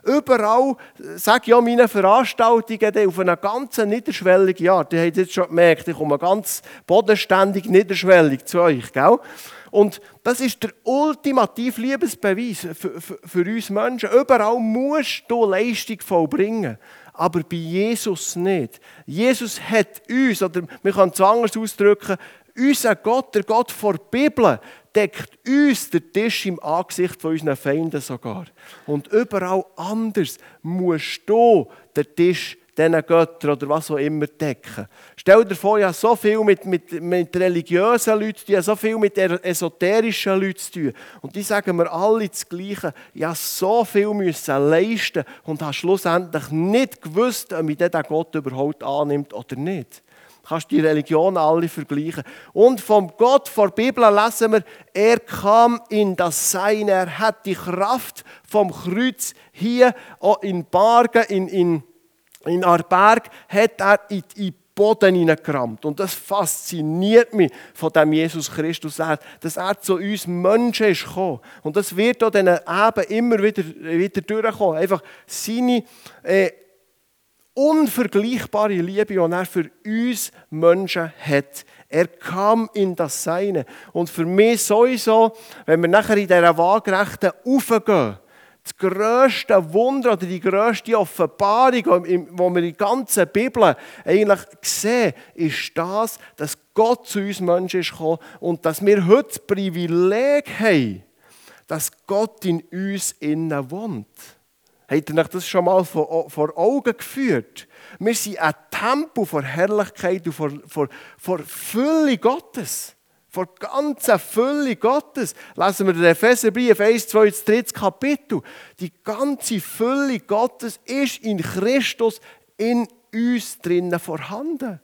Überall, 0.05 0.75
sage 1.15 1.41
ich 1.45 1.47
ja 1.47 1.59
meine 1.59 1.87
Veranstaltungen 1.87 3.07
auf 3.07 3.17
einer 3.17 3.37
ganz 3.37 3.77
niederschwelligen 3.79 4.69
Art. 4.69 4.93
Ihr 4.93 5.03
habt 5.03 5.17
jetzt 5.17 5.33
schon 5.33 5.47
gemerkt, 5.47 5.87
ich 5.87 5.97
komme 5.97 6.19
ganz 6.19 6.61
bodenständig 6.85 7.65
niederschwellig 7.65 8.45
zu 8.45 8.61
euch. 8.61 8.93
Gell? 8.93 9.17
Und 9.71 9.99
das 10.23 10.41
ist 10.41 10.61
der 10.61 10.73
ultimative 10.83 11.81
Liebesbeweis 11.81 12.67
für, 12.79 13.01
für, 13.01 13.19
für 13.25 13.41
uns 13.41 13.71
Menschen. 13.71 14.11
Überall 14.11 14.59
musst 14.59 15.23
du 15.27 15.45
Leistung 15.45 15.99
vollbringen 16.01 16.77
aber 17.17 17.43
bei 17.43 17.55
Jesus 17.55 18.35
nicht. 18.35 18.79
Jesus 19.05 19.59
hat 19.61 20.01
uns, 20.09 20.43
oder 20.43 20.63
wir 20.83 20.91
können 20.91 21.11
es 21.13 21.21
anders 21.21 21.55
ausdrücken, 21.55 22.17
unser 22.57 22.95
Gott, 22.95 23.35
der 23.35 23.43
Gott 23.43 23.71
vor 23.71 23.95
Bibel, 24.11 24.59
deckt 24.95 25.37
uns 25.47 25.89
den 25.89 26.11
Tisch 26.11 26.45
im 26.45 26.59
Angesicht 26.61 27.21
von 27.21 27.31
unseren 27.31 27.55
Feinden 27.55 28.01
sogar. 28.01 28.45
Und 28.87 29.07
überall 29.07 29.65
anders 29.75 30.37
musst 30.61 31.21
du 31.25 31.67
den 31.95 32.15
Tisch 32.15 32.57
diesen 32.77 33.05
Göttern 33.05 33.51
oder 33.51 33.69
was 33.69 33.89
auch 33.89 33.97
immer 33.97 34.27
decken. 34.27 34.87
Stell 35.15 35.45
dir 35.45 35.55
vor, 35.55 35.77
ich 35.77 35.85
habe 35.85 35.93
so 35.93 36.15
viel 36.15 36.39
mit, 36.43 36.65
mit, 36.65 36.91
mit 37.01 37.35
religiösen 37.37 38.19
Leuten 38.19 38.37
zu 38.37 38.45
tun, 38.45 38.61
so 38.61 38.75
viel 38.75 38.97
mit 38.97 39.17
esoterischen 39.17 40.39
Leuten 40.39 40.59
zu 40.59 40.71
tun. 40.71 40.93
Und 41.21 41.35
die 41.35 41.41
sagen 41.41 41.75
mir 41.75 41.89
alle 41.91 42.27
das 42.27 42.47
Gleiche. 42.47 42.93
Ich 43.13 43.23
habe 43.23 43.35
so 43.35 43.85
viel 43.85 44.13
müssen 44.13 44.69
leisten 44.69 45.23
und 45.43 45.61
habe 45.61 45.73
schlussendlich 45.73 46.49
nicht 46.51 47.01
gewusst, 47.01 47.53
ob 47.53 47.63
mich 47.63 47.77
dieser 47.77 48.03
Gott 48.03 48.35
überhaupt 48.35 48.83
annimmt 48.83 49.33
oder 49.33 49.55
nicht 49.55 50.03
kannst 50.47 50.71
die 50.71 50.79
Religion 50.79 51.37
alle 51.37 51.67
vergleichen. 51.67 52.23
Und 52.53 52.81
vom 52.81 53.11
Gott 53.17 53.49
vor 53.49 53.71
Bibel 53.71 54.03
lesen 54.13 54.53
wir, 54.53 54.63
er 54.93 55.19
kam 55.19 55.81
in 55.89 56.15
das 56.15 56.51
Sein, 56.51 56.87
er 56.87 57.19
hat 57.19 57.45
die 57.45 57.55
Kraft 57.55 58.23
vom 58.47 58.71
Kreuz 58.71 59.33
hier 59.51 59.93
in 60.41 60.65
Bargen, 60.65 61.23
in, 61.29 61.47
in, 61.47 61.83
in 62.45 62.63
Arberg, 62.63 63.29
hat 63.49 63.79
er 63.79 63.99
in 64.09 64.23
die 64.35 64.53
Boden 64.75 65.15
hineingerammt. 65.15 65.85
Und 65.85 65.99
das 65.99 66.13
fasziniert 66.13 67.33
mich 67.33 67.51
von 67.73 67.91
dem 67.91 68.11
Jesus 68.11 68.51
Christus, 68.51 68.97
dass 68.97 69.57
er 69.57 69.79
zu 69.79 69.95
uns 69.95 70.27
Menschen 70.27 70.87
ist 70.87 71.05
gekommen. 71.05 71.39
Und 71.63 71.77
das 71.77 71.95
wird 71.95 72.21
auch 72.23 72.29
dann 72.29 72.47
eben 72.47 73.07
immer 73.09 73.41
wieder, 73.41 73.63
wieder 73.63 74.21
durchkommen. 74.21 74.77
Einfach 74.77 75.01
seine 75.25 75.83
äh, 76.23 76.51
unvergleichbare 77.55 78.73
Liebe, 78.73 79.05
die 79.05 79.15
er 79.15 79.45
für 79.45 79.71
uns 79.85 80.31
Menschen 80.49 81.11
hat. 81.19 81.65
Er 81.89 82.07
kam 82.07 82.69
in 82.73 82.95
das 82.95 83.23
Seine. 83.23 83.65
Und 83.93 84.09
für 84.09 84.25
mich 84.25 84.61
sowieso, 84.61 85.33
wenn 85.65 85.81
wir 85.81 85.89
nachher 85.89 86.17
in 86.17 86.27
dieser 86.27 86.57
Waagrechten 86.57 87.31
aufgehen, 87.45 88.17
das 88.63 88.77
grösste 88.77 89.73
Wunder 89.73 90.13
oder 90.13 90.25
die 90.25 90.39
grösste 90.39 90.97
Offenbarung, 90.97 92.03
die 92.03 92.17
wir 92.17 92.47
in 92.47 92.53
der 92.55 92.71
ganzen 92.71 93.27
Bibel 93.27 93.75
eigentlich 94.03 94.39
sehen, 94.61 95.13
ist 95.35 95.71
das, 95.75 96.17
dass 96.35 96.57
Gott 96.73 97.07
zu 97.07 97.19
uns 97.19 97.39
Menschen 97.39 97.81
ist 97.81 97.91
gekommen 97.91 98.17
und 98.39 98.65
dass 98.65 98.83
wir 98.83 99.05
heute 99.05 99.29
das 99.29 99.39
Privileg 99.39 100.49
haben, 100.59 101.03
dass 101.67 101.91
Gott 102.07 102.43
in 102.45 102.61
uns 102.71 103.11
innen 103.19 103.69
wohnt. 103.69 104.07
Habt 104.87 105.09
ihr 105.09 105.17
euch 105.17 105.27
das 105.27 105.47
schon 105.47 105.65
mal 105.65 105.83
vor, 105.83 106.29
vor 106.29 106.57
Augen 106.57 106.95
geführt? 106.95 107.67
Wir 107.99 108.13
sind 108.13 108.39
ein 108.39 108.53
Tempel 108.69 109.25
vor 109.25 109.41
Herrlichkeit 109.41 110.25
und 110.27 110.33
vor, 110.33 110.51
vor, 110.67 110.87
vor 111.17 111.39
Fülle 111.39 112.17
Gottes. 112.17 112.95
Vor 113.29 113.47
ganzer 113.55 114.19
Fülle 114.19 114.75
Gottes. 114.75 115.33
Lesen 115.55 115.87
wir 115.87 115.93
den 115.93 116.05
Epheserbrief 116.05 116.79
1, 116.79 117.07
2, 117.07 117.31
3 117.45 117.61
Kapitel. 117.63 118.41
Die 118.79 118.91
ganze 119.03 119.59
Fülle 119.59 120.19
Gottes 120.19 120.79
ist 120.85 121.17
in 121.23 121.41
Christus 121.41 122.21
in 122.57 122.87
uns 123.13 123.59
drinnen 123.59 123.99
vorhanden. 123.99 124.79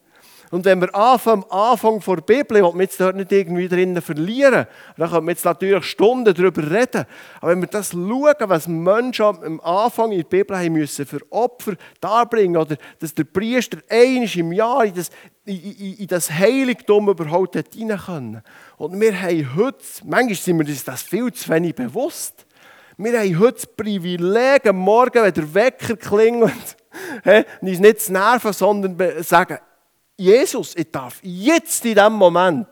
Und 0.52 0.66
wenn 0.66 0.82
wir 0.82 0.94
am 0.94 1.46
Anfang 1.50 2.02
der 2.06 2.16
Bibel, 2.18 2.62
will 2.62 2.74
mich 2.74 2.90
jetzt 2.90 3.00
dort 3.00 3.16
nicht 3.16 3.32
irgendwie 3.32 3.70
drinnen 3.70 4.02
verlieren, 4.02 4.68
dann 4.98 5.10
können 5.10 5.26
wir 5.26 5.32
jetzt 5.32 5.46
natürlich 5.46 5.86
Stunden 5.86 6.34
darüber 6.34 6.70
reden, 6.70 7.06
aber 7.40 7.52
wenn 7.52 7.62
wir 7.62 7.68
das 7.68 7.92
schauen, 7.92 8.36
was 8.40 8.68
Menschen 8.68 9.26
am 9.26 9.62
Anfang 9.62 10.12
in 10.12 10.18
der 10.18 10.26
Bibel 10.26 10.58
haben 10.58 10.74
müssen 10.74 11.06
für 11.06 11.22
Opfer 11.30 11.76
darbringen, 12.02 12.58
oder 12.58 12.76
dass 13.00 13.16
der 13.16 13.24
Priester 13.24 13.78
einmal 13.90 14.30
im 14.36 14.52
Jahr 14.52 14.84
in 14.84 14.94
das, 14.94 15.10
in, 15.46 15.56
in, 15.56 15.94
in 16.00 16.08
das 16.08 16.30
Heiligtum 16.30 17.08
überhaupt 17.08 17.58
hinein 17.74 17.98
können. 17.98 18.42
Und 18.76 19.00
wir 19.00 19.20
haben 19.22 19.56
heute, 19.56 19.78
manchmal 20.04 20.36
sind 20.36 20.60
wir 20.60 20.68
uns 20.68 20.84
das 20.84 21.02
viel 21.02 21.32
zu 21.32 21.50
wenig 21.50 21.76
bewusst, 21.76 22.46
wir 22.98 23.18
haben 23.18 23.40
heute 23.40 23.54
das 23.54 23.68
Privileg, 23.68 24.68
am 24.68 24.76
Morgen, 24.76 25.24
wenn 25.24 25.34
der 25.34 25.54
Wecker 25.54 25.96
klingelt, 25.96 26.76
uns 27.62 27.80
nicht 27.80 28.02
zu 28.02 28.12
nerven, 28.12 28.52
sondern 28.52 29.24
sagen, 29.24 29.58
Jesus, 30.22 30.76
ich 30.76 30.92
darf 30.92 31.20
jetzt 31.24 31.84
in 31.84 31.96
diesem 31.96 32.14
Moment, 32.14 32.68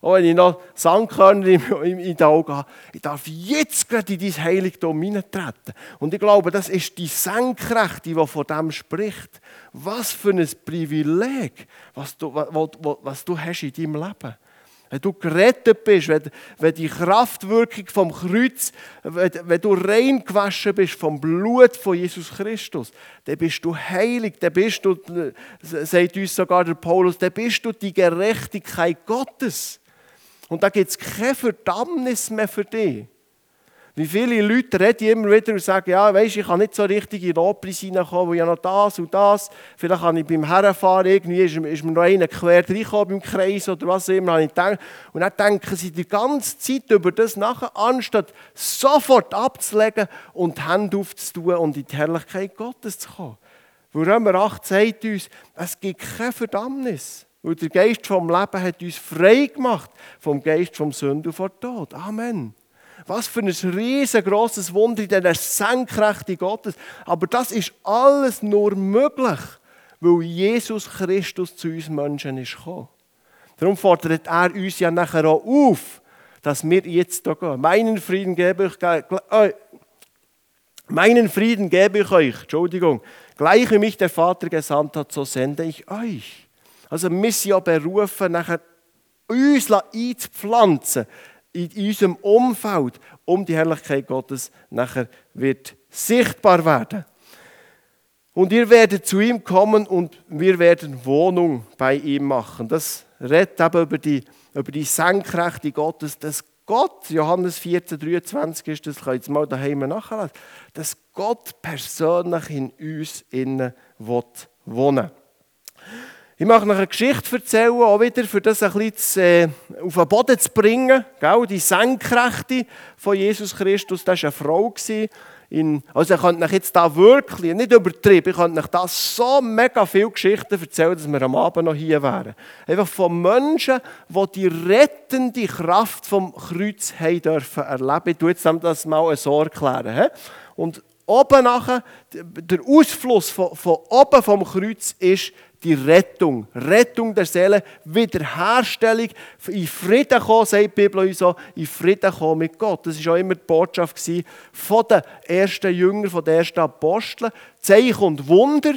auch 0.00 0.14
wenn 0.14 0.24
ich 0.24 0.34
noch 0.34 0.58
Sandkörner 0.74 1.46
in 1.46 1.98
den 1.98 2.22
Augen 2.22 2.54
habe, 2.54 2.70
ich 2.94 3.02
darf 3.02 3.26
jetzt 3.26 3.90
gerade 3.90 4.14
in 4.14 4.18
dein 4.20 4.42
Heiligtum 4.42 5.02
hineintreten. 5.02 5.74
Und 5.98 6.14
ich 6.14 6.20
glaube, 6.20 6.50
das 6.50 6.70
ist 6.70 6.96
die 6.96 7.06
Senkrechte, 7.06 8.14
die 8.14 8.26
von 8.26 8.46
dem 8.46 8.70
spricht. 8.70 9.42
Was 9.74 10.12
für 10.12 10.30
ein 10.30 10.48
Privileg, 10.64 11.66
was 11.94 12.16
du, 12.16 12.34
was, 12.34 12.70
was 13.02 13.24
du 13.26 13.38
hast 13.38 13.62
in 13.64 13.72
deinem 13.74 14.02
Leben 14.02 14.34
wenn 14.90 15.00
du 15.00 15.12
gerettet 15.12 15.82
bist, 15.84 16.08
wenn, 16.08 16.22
wenn 16.58 16.74
die 16.74 16.88
Kraftwirkung 16.88 17.86
vom 17.86 18.12
Kreuz, 18.12 18.72
wenn, 19.02 19.30
wenn 19.44 19.60
du 19.60 19.74
rein 19.74 20.24
gewaschen 20.24 20.74
bist 20.74 20.94
vom 20.94 21.20
Blut 21.20 21.76
von 21.76 21.96
Jesus 21.96 22.30
Christus, 22.30 22.92
dann 23.24 23.36
bist 23.36 23.64
du 23.64 23.74
heilig, 23.76 24.34
dann 24.38 24.52
bist 24.52 24.84
du, 24.84 24.96
sagt 25.62 26.16
uns 26.16 26.34
sogar 26.34 26.64
der 26.64 26.74
Paulus, 26.74 27.18
dann 27.18 27.32
bist 27.32 27.64
du 27.64 27.72
die 27.72 27.92
Gerechtigkeit 27.92 29.04
Gottes. 29.06 29.80
Und 30.48 30.62
da 30.62 30.68
gibt 30.68 30.90
es 30.90 30.98
keine 30.98 31.34
Verdammnis 31.34 32.30
mehr 32.30 32.48
für 32.48 32.64
dich. 32.64 33.06
Wie 33.96 34.06
viele 34.06 34.42
Leute 34.42 34.80
reden 34.80 35.08
immer 35.08 35.30
wieder 35.30 35.52
und 35.52 35.62
sagen, 35.62 35.88
ja, 35.90 36.12
weisst, 36.12 36.36
ich 36.36 36.44
kann 36.44 36.58
nicht 36.58 36.74
so 36.74 36.82
richtig 36.82 37.22
in 37.22 37.28
den 37.28 37.36
Lobpreis 37.36 37.84
reinkommen, 37.84 38.30
weil 38.30 38.38
ja 38.38 38.44
noch 38.44 38.58
das 38.58 38.98
und 38.98 39.14
das. 39.14 39.50
Vielleicht 39.76 40.02
kann 40.02 40.16
ich 40.16 40.26
beim 40.26 40.42
Herrenfahren 40.42 41.06
irgendwie, 41.06 41.42
ist, 41.42 41.56
ist 41.56 41.84
mir 41.84 41.92
noch 41.92 42.02
einer 42.02 42.26
quer 42.26 42.68
reingekommen 42.68 43.20
beim 43.20 43.22
Kreis 43.22 43.68
oder 43.68 43.86
was 43.86 44.08
immer. 44.08 44.40
Und 44.40 44.50
dann 44.56 44.78
denken 45.38 45.76
sie 45.76 45.92
die 45.92 46.08
ganze 46.08 46.58
Zeit 46.58 46.90
über 46.90 47.12
das 47.12 47.36
nachher, 47.36 47.70
anstatt 47.76 48.34
sofort 48.52 49.32
abzulegen 49.32 50.08
und 50.32 50.58
die 50.58 50.68
Hände 50.68 50.96
aufzutun 50.96 51.54
und 51.54 51.76
in 51.76 51.86
die 51.86 51.96
Herrlichkeit 51.96 52.56
Gottes 52.56 52.98
zu 52.98 53.08
kommen. 53.08 53.38
Weil 53.92 54.10
Römer 54.10 54.34
8 54.34 54.66
sagt 54.66 55.04
uns, 55.04 55.28
es 55.54 55.78
gibt 55.78 56.00
keine 56.00 56.32
Verdammnis. 56.32 57.26
Weil 57.42 57.54
der 57.54 57.68
Geist 57.68 58.08
vom 58.08 58.28
Leben 58.28 58.60
hat 58.60 58.82
uns 58.82 58.96
frei 58.96 59.46
gemacht 59.46 59.90
vom 60.18 60.42
Geist 60.42 60.76
vom 60.76 60.90
Sünde 60.90 61.28
und 61.28 61.34
vom 61.34 61.50
Tod. 61.60 61.94
Amen. 61.94 62.54
Was 63.06 63.26
für 63.26 63.40
ein 63.40 63.48
riesengroßes 63.48 64.72
Wunder 64.72 65.02
in 65.02 65.08
dieser 65.08 65.34
Senkrechte 65.34 66.36
Gottes. 66.36 66.74
Aber 67.04 67.26
das 67.26 67.52
ist 67.52 67.72
alles 67.82 68.42
nur 68.42 68.74
möglich, 68.74 69.40
weil 70.00 70.22
Jesus 70.22 70.88
Christus 70.88 71.56
zu 71.56 71.68
uns 71.68 71.88
Menschen 71.88 72.38
ist 72.38 72.56
gekommen. 72.56 72.88
Darum 73.56 73.76
fordert 73.76 74.26
er 74.26 74.52
uns 74.54 74.78
ja 74.78 74.90
nachher 74.90 75.26
auch 75.26 75.44
auf, 75.44 76.00
dass 76.42 76.68
wir 76.68 76.80
jetzt 76.80 77.24
hier 77.24 77.36
gehen. 77.36 77.60
Meinen 77.60 77.98
Frieden 77.98 78.34
gebe 78.34 78.66
ich, 78.66 78.82
äh, 78.82 79.52
meinen 80.88 81.28
Frieden 81.28 81.70
gebe 81.70 82.00
ich 82.00 82.10
euch, 82.10 82.42
Entschuldigung, 82.42 83.00
gleich 83.36 83.70
wie 83.70 83.78
mich 83.78 83.96
der 83.96 84.10
Vater 84.10 84.48
gesandt 84.48 84.96
hat, 84.96 85.12
so 85.12 85.24
sende 85.24 85.64
ich 85.64 85.88
euch. 85.90 86.46
Also 86.90 87.10
wir 87.10 87.32
sind 87.32 87.50
ja 87.50 87.60
berufen, 87.60 88.32
nachher 88.32 88.60
uns 89.26 89.70
einzupflanzen 89.70 91.06
in 91.54 91.70
unserem 91.86 92.16
Umfeld, 92.16 93.00
um 93.24 93.46
die 93.46 93.54
Herrlichkeit 93.54 94.06
Gottes 94.06 94.50
nachher 94.70 95.08
wird 95.32 95.76
sichtbar 95.88 96.64
werden. 96.64 97.04
Und 98.34 98.52
ihr 98.52 98.68
werdet 98.68 99.06
zu 99.06 99.20
ihm 99.20 99.44
kommen 99.44 99.86
und 99.86 100.20
wir 100.28 100.58
werden 100.58 101.04
Wohnung 101.06 101.64
bei 101.78 101.94
ihm 101.94 102.24
machen. 102.24 102.68
Das 102.68 103.06
redet 103.20 103.60
eben 103.60 103.82
über 103.82 103.98
die, 103.98 104.24
über 104.52 104.72
die 104.72 104.82
Senkrechte 104.82 105.70
Gottes, 105.70 106.18
dass 106.18 106.44
Gott, 106.66 107.10
Johannes 107.10 107.58
14, 107.58 107.98
23 107.98 108.68
ist, 108.68 108.86
das 108.86 109.00
könnt 109.00 109.28
ihr 109.28 109.32
mal 109.32 109.46
daheim 109.46 109.80
nachlesen, 109.80 110.30
dass 110.72 110.96
Gott 111.12 111.62
persönlich 111.62 112.50
in 112.50 112.70
uns 112.70 113.24
innen 113.30 113.72
wohnen 113.98 114.40
will. 114.66 115.10
Ich 116.36 116.44
möchte 116.44 116.66
noch 116.66 116.74
eine 116.74 116.88
Geschichte 116.88 117.36
erzählen, 117.36 117.70
auch 117.70 118.00
wieder, 118.00 118.24
für 118.24 118.40
das 118.40 118.60
ein 118.60 118.72
bisschen 118.72 119.22
äh, 119.22 119.48
auf 119.80 119.94
den 119.94 120.08
Boden 120.08 120.36
zu 120.36 120.50
bringen. 120.50 121.04
Gell? 121.20 121.46
Die 121.48 121.60
Senkrechte 121.60 122.66
von 122.96 123.16
Jesus 123.16 123.54
Christus, 123.54 124.02
das 124.02 124.20
war 124.20 124.30
eine 124.30 124.32
Frau. 124.32 124.74
In, 125.48 125.84
also 125.94 126.14
ich 126.14 126.20
könnte 126.20 126.44
euch 126.44 126.50
jetzt 126.50 126.74
da 126.74 126.92
wirklich, 126.96 127.54
nicht 127.54 127.72
übertrieben, 127.72 128.30
ich 128.30 128.36
könnte 128.36 128.60
euch 128.60 128.66
da 128.66 128.88
so 128.88 129.40
mega 129.40 129.86
viele 129.86 130.10
Geschichten 130.10 130.60
erzählen, 130.60 130.94
dass 130.94 131.06
wir 131.06 131.22
am 131.22 131.36
Abend 131.36 131.66
noch 131.66 131.74
hier 131.74 132.02
wären. 132.02 132.34
Einfach 132.66 132.88
von 132.88 133.22
Menschen, 133.22 133.78
die 134.08 134.26
die 134.34 134.46
rettende 134.48 135.46
Kraft 135.46 136.04
vom 136.04 136.34
Kreuz 136.34 136.94
haben 136.98 137.22
dürfen 137.22 137.62
erleben. 137.62 138.08
Ich 138.08 138.16
tue 138.16 138.30
jetzt 138.30 138.44
das 138.44 138.86
mal 138.86 139.16
so 139.16 139.40
erklären. 139.40 140.08
Und 140.56 140.82
oben 141.06 141.44
nachher, 141.44 141.84
der 142.12 142.58
Ausfluss 142.66 143.30
von, 143.30 143.54
von 143.54 143.76
oben 143.88 144.20
vom 144.20 144.42
Kreuz 144.44 144.96
ist 144.98 145.32
die 145.64 145.74
Rettung. 145.74 146.46
Rettung 146.54 147.14
der 147.14 147.26
Seele, 147.26 147.62
Wiederherstellung, 147.84 149.08
in 149.48 149.66
Frieden 149.66 150.20
kommen, 150.20 150.46
sagt 150.46 150.62
die 150.62 150.68
Bibel 150.68 151.06
uns 151.06 151.18
so, 151.18 151.34
in 151.56 151.66
Frieden 151.66 152.12
kommen 152.12 152.38
mit 152.38 152.58
Gott. 152.58 152.86
Das 152.86 153.04
war 153.04 153.14
auch 153.14 153.18
immer 153.18 153.34
die 153.34 153.44
Botschaft 153.46 153.98
von 154.52 154.84
den 154.88 155.02
ersten 155.26 155.74
Jüngern, 155.74 156.10
von 156.10 156.24
den 156.24 156.34
ersten 156.34 156.60
Aposteln. 156.60 157.32
Zeichen 157.60 158.04
und 158.04 158.28
Wunder, 158.28 158.74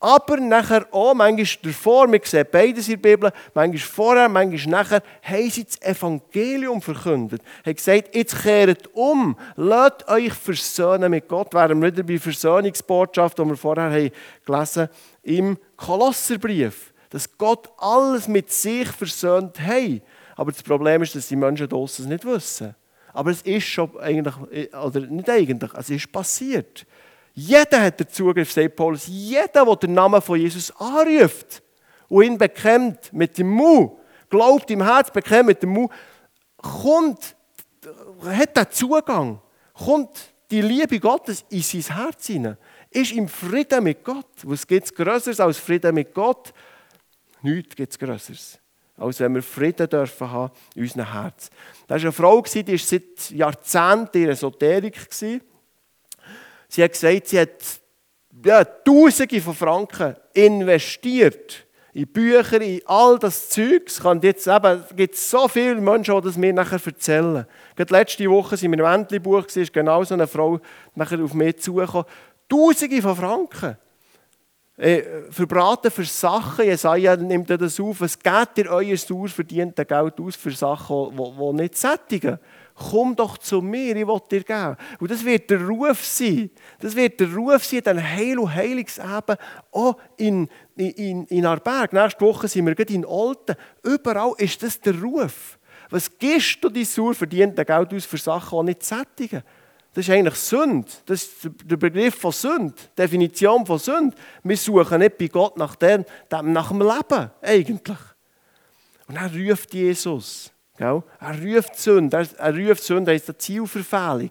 aber 0.00 0.36
nachher 0.36 0.86
auch, 0.92 1.12
manchmal 1.12 1.72
davor, 1.72 2.10
wir 2.12 2.20
sehen 2.22 2.46
beides 2.50 2.88
in 2.88 3.02
der 3.02 3.10
Bibel, 3.10 3.32
manchmal 3.52 3.78
vorher, 3.78 4.28
manchmal 4.28 4.82
nachher, 4.82 5.02
haben 5.22 5.50
sie 5.50 5.64
das 5.64 5.82
Evangelium 5.82 6.80
verkündet. 6.80 7.42
Haben 7.66 7.74
gesagt, 7.74 8.14
jetzt 8.14 8.40
kehrt 8.40 8.94
um, 8.94 9.36
lasst 9.56 10.08
euch 10.08 10.32
versöhnen 10.32 11.10
mit 11.10 11.26
Gott. 11.26 11.52
Wären 11.52 11.82
wir 11.82 11.92
wieder 11.92 12.04
bei 12.04 12.18
Versöhnungsbotschaft, 12.18 13.38
die 13.38 13.44
wir 13.44 13.56
vorher 13.56 14.10
gelesen 14.46 14.82
haben, 14.82 14.90
im 15.28 15.58
Kolosserbrief. 15.76 16.92
Dass 17.10 17.36
Gott 17.38 17.68
alles 17.78 18.28
mit 18.28 18.50
sich 18.50 18.88
versöhnt 18.88 19.60
hat. 19.60 20.02
Aber 20.36 20.52
das 20.52 20.62
Problem 20.62 21.02
ist, 21.02 21.14
dass 21.14 21.28
die 21.28 21.36
Menschen 21.36 21.70
es 21.72 21.98
nicht 22.00 22.24
wissen. 22.24 22.74
Aber 23.12 23.30
es 23.30 23.42
ist 23.42 23.66
schon 23.66 23.98
eigentlich, 23.98 24.74
oder 24.74 25.00
nicht 25.00 25.28
eigentlich, 25.28 25.74
es 25.74 25.90
ist 25.90 26.12
passiert. 26.12 26.86
Jeder 27.34 27.82
hat 27.82 28.00
den 28.00 28.08
Zugriff, 28.08 28.52
sagt 28.52 28.76
Paulus. 28.76 29.06
Jeder, 29.06 29.64
der 29.64 29.76
den 29.76 29.94
Namen 29.94 30.20
von 30.20 30.38
Jesus 30.38 30.70
anruft 30.78 31.62
und 32.08 32.24
ihn 32.24 32.38
bekennt 32.38 33.12
mit 33.12 33.38
dem 33.38 33.50
Mund, 33.50 33.92
glaubt 34.28 34.70
im 34.70 34.82
Herz, 34.82 35.10
bekennt 35.10 35.46
mit 35.46 35.62
dem 35.62 35.70
Mund, 35.70 35.90
kommt, 36.56 37.36
hat 38.24 38.56
den 38.56 38.70
Zugang, 38.70 39.40
kommt 39.72 40.10
die 40.50 40.62
Liebe 40.62 41.00
Gottes 41.00 41.44
in 41.50 41.62
sein 41.62 41.96
Herz 41.96 42.26
hinein, 42.26 42.56
ist 42.90 43.12
im 43.12 43.28
Frieden 43.28 43.84
mit 43.84 44.04
Gott. 44.04 44.26
Was 44.42 44.66
gibt 44.66 44.86
es 44.86 44.94
Größeres 44.94 45.40
als 45.40 45.58
Frieden 45.58 45.94
mit 45.94 46.14
Gott? 46.14 46.52
Nichts 47.42 47.76
gibt 47.76 47.92
es 47.92 47.98
Größeres. 47.98 48.58
Als 48.96 49.20
wenn 49.20 49.34
wir 49.34 49.42
Frieden 49.42 49.88
dürfen 49.88 50.30
haben 50.30 50.52
in 50.74 50.82
unserem 50.82 51.12
Herz. 51.12 51.50
Da 51.86 51.94
war 51.94 52.00
eine 52.00 52.12
Frau, 52.12 52.42
die 52.42 52.66
war 52.66 52.78
seit 52.78 53.30
Jahrzehnten 53.30 54.22
in 54.22 54.30
Esoterik. 54.30 54.96
Sie 55.10 55.40
hat 56.82 56.92
gesagt, 56.92 57.28
sie 57.28 57.40
hat 57.40 57.80
ja, 58.44 58.64
Tausende 58.64 59.40
von 59.40 59.54
Franken 59.54 60.16
investiert 60.32 61.66
in 61.92 62.06
Bücher, 62.06 62.60
in 62.60 62.80
all 62.86 63.18
das 63.18 63.48
Zeug. 63.48 63.88
Es 63.88 64.00
gibt 64.94 65.16
so 65.16 65.48
viele 65.48 65.80
Menschen, 65.80 66.14
die 66.14 66.20
das 66.20 66.36
mir 66.36 66.52
nachher 66.52 66.80
erzählen. 66.84 67.46
Gerade 67.74 67.92
letzte 67.92 68.28
Woche 68.30 68.56
sind 68.56 68.70
wir 68.70 68.78
im 68.78 68.84
Entlebuch, 68.84 69.46
ist 69.46 69.72
genau 69.72 70.04
so 70.04 70.14
eine 70.14 70.26
Frau 70.26 70.60
nachher 70.94 71.22
auf 71.22 71.34
mich 71.34 71.58
zugekommen. 71.58 72.06
Tausende 72.48 73.02
von 73.02 73.16
Franken. 73.16 73.76
Äh, 74.76 75.02
verbraten 75.30 75.90
für 75.90 76.04
Sachen, 76.04 76.64
Jesaja 76.64 77.16
nimmt 77.16 77.50
das 77.50 77.80
auf, 77.80 78.00
was 78.00 78.16
geht 78.16 78.58
ihr 78.58 78.70
euer 78.70 78.96
sauer 78.96 79.28
verdiente 79.28 79.84
Geld 79.84 80.20
aus 80.20 80.36
für 80.36 80.52
Sachen, 80.52 81.16
die 81.16 81.52
nicht 81.54 81.76
sättigen? 81.76 82.38
komm 82.78 83.16
doch 83.16 83.38
zu 83.38 83.60
mir, 83.60 83.96
ich 83.96 84.06
will 84.06 84.20
dir 84.30 84.44
geben. 84.44 84.76
Und 85.00 85.10
das 85.10 85.24
wird 85.24 85.50
der 85.50 85.66
Ruf 85.66 86.04
sein. 86.04 86.50
Das 86.78 86.94
wird 86.94 87.18
der 87.20 87.32
Ruf 87.34 87.64
sein, 87.64 87.80
dann 87.82 88.02
Heil- 88.02 88.38
und 88.38 88.54
Heilungseben 88.54 89.36
auch 89.72 89.96
in, 90.16 90.48
in, 90.76 91.24
in 91.26 91.46
Arberg. 91.46 91.92
Nächste 91.92 92.24
Woche 92.24 92.48
sind 92.48 92.66
wir 92.66 92.74
gerade 92.74 92.94
in 92.94 93.04
Olten. 93.04 93.56
Überall 93.82 94.34
ist 94.38 94.62
das 94.62 94.80
der 94.80 95.00
Ruf. 95.00 95.58
Was 95.90 96.18
gibst 96.18 96.62
du 96.62 96.68
dein 96.68 96.84
sauer 96.84 97.14
verdiente 97.14 97.64
Geld 97.64 97.94
aus 97.94 98.04
für 98.04 98.18
Sachen, 98.18 98.58
die 98.60 98.64
nicht 98.66 98.84
sättigen? 98.84 99.42
Das 99.98 100.06
ist 100.06 100.14
eigentlich 100.14 100.36
Sünde. 100.36 100.86
Das 101.06 101.24
ist 101.24 101.50
der 101.64 101.76
Begriff 101.76 102.14
von 102.14 102.30
Sünde, 102.30 102.72
die 102.72 103.02
Definition 103.02 103.66
von 103.66 103.80
Sünde. 103.80 104.16
Wir 104.44 104.56
suchen 104.56 105.00
nicht 105.00 105.18
bei 105.18 105.26
Gott 105.26 105.56
nach 105.56 105.74
dem, 105.74 106.04
nach 106.30 106.68
dem 106.68 106.82
Leben, 106.82 107.30
eigentlich. 107.42 107.98
Und 109.08 109.16
er 109.16 109.28
ruft 109.28 109.74
Jesus. 109.74 110.52
Gell? 110.76 111.02
Er 111.18 111.42
ruft 111.42 111.76
Sünde. 111.76 112.16
Er, 112.16 112.28
er 112.38 112.54
ruft 112.56 112.84
Sünde, 112.84 113.12
das 113.12 113.22
ist 113.22 113.28
eine 113.28 113.38
Zielverfehlung. 113.38 114.30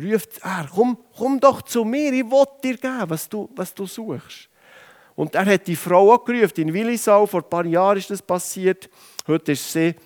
Ruft 0.00 0.38
er, 0.40 0.68
komm, 0.72 0.96
komm 1.16 1.40
doch 1.40 1.62
zu 1.62 1.84
mir, 1.84 2.12
ich 2.12 2.24
will 2.24 2.44
dir 2.62 2.76
geben, 2.76 3.04
was 3.10 3.28
du, 3.28 3.50
was 3.56 3.74
du 3.74 3.86
suchst. 3.86 4.48
Und 5.16 5.34
er 5.34 5.46
hat 5.46 5.66
die 5.66 5.74
Frau 5.74 6.14
auch 6.14 6.24
gerufen, 6.24 6.60
in 6.60 6.72
Willisau, 6.72 7.26
vor 7.26 7.42
ein 7.42 7.50
paar 7.50 7.66
Jahren 7.66 7.98
ist 7.98 8.10
das 8.10 8.22
passiert. 8.22 8.88
Heute 9.26 9.50
ist 9.50 9.72
sie 9.72 9.96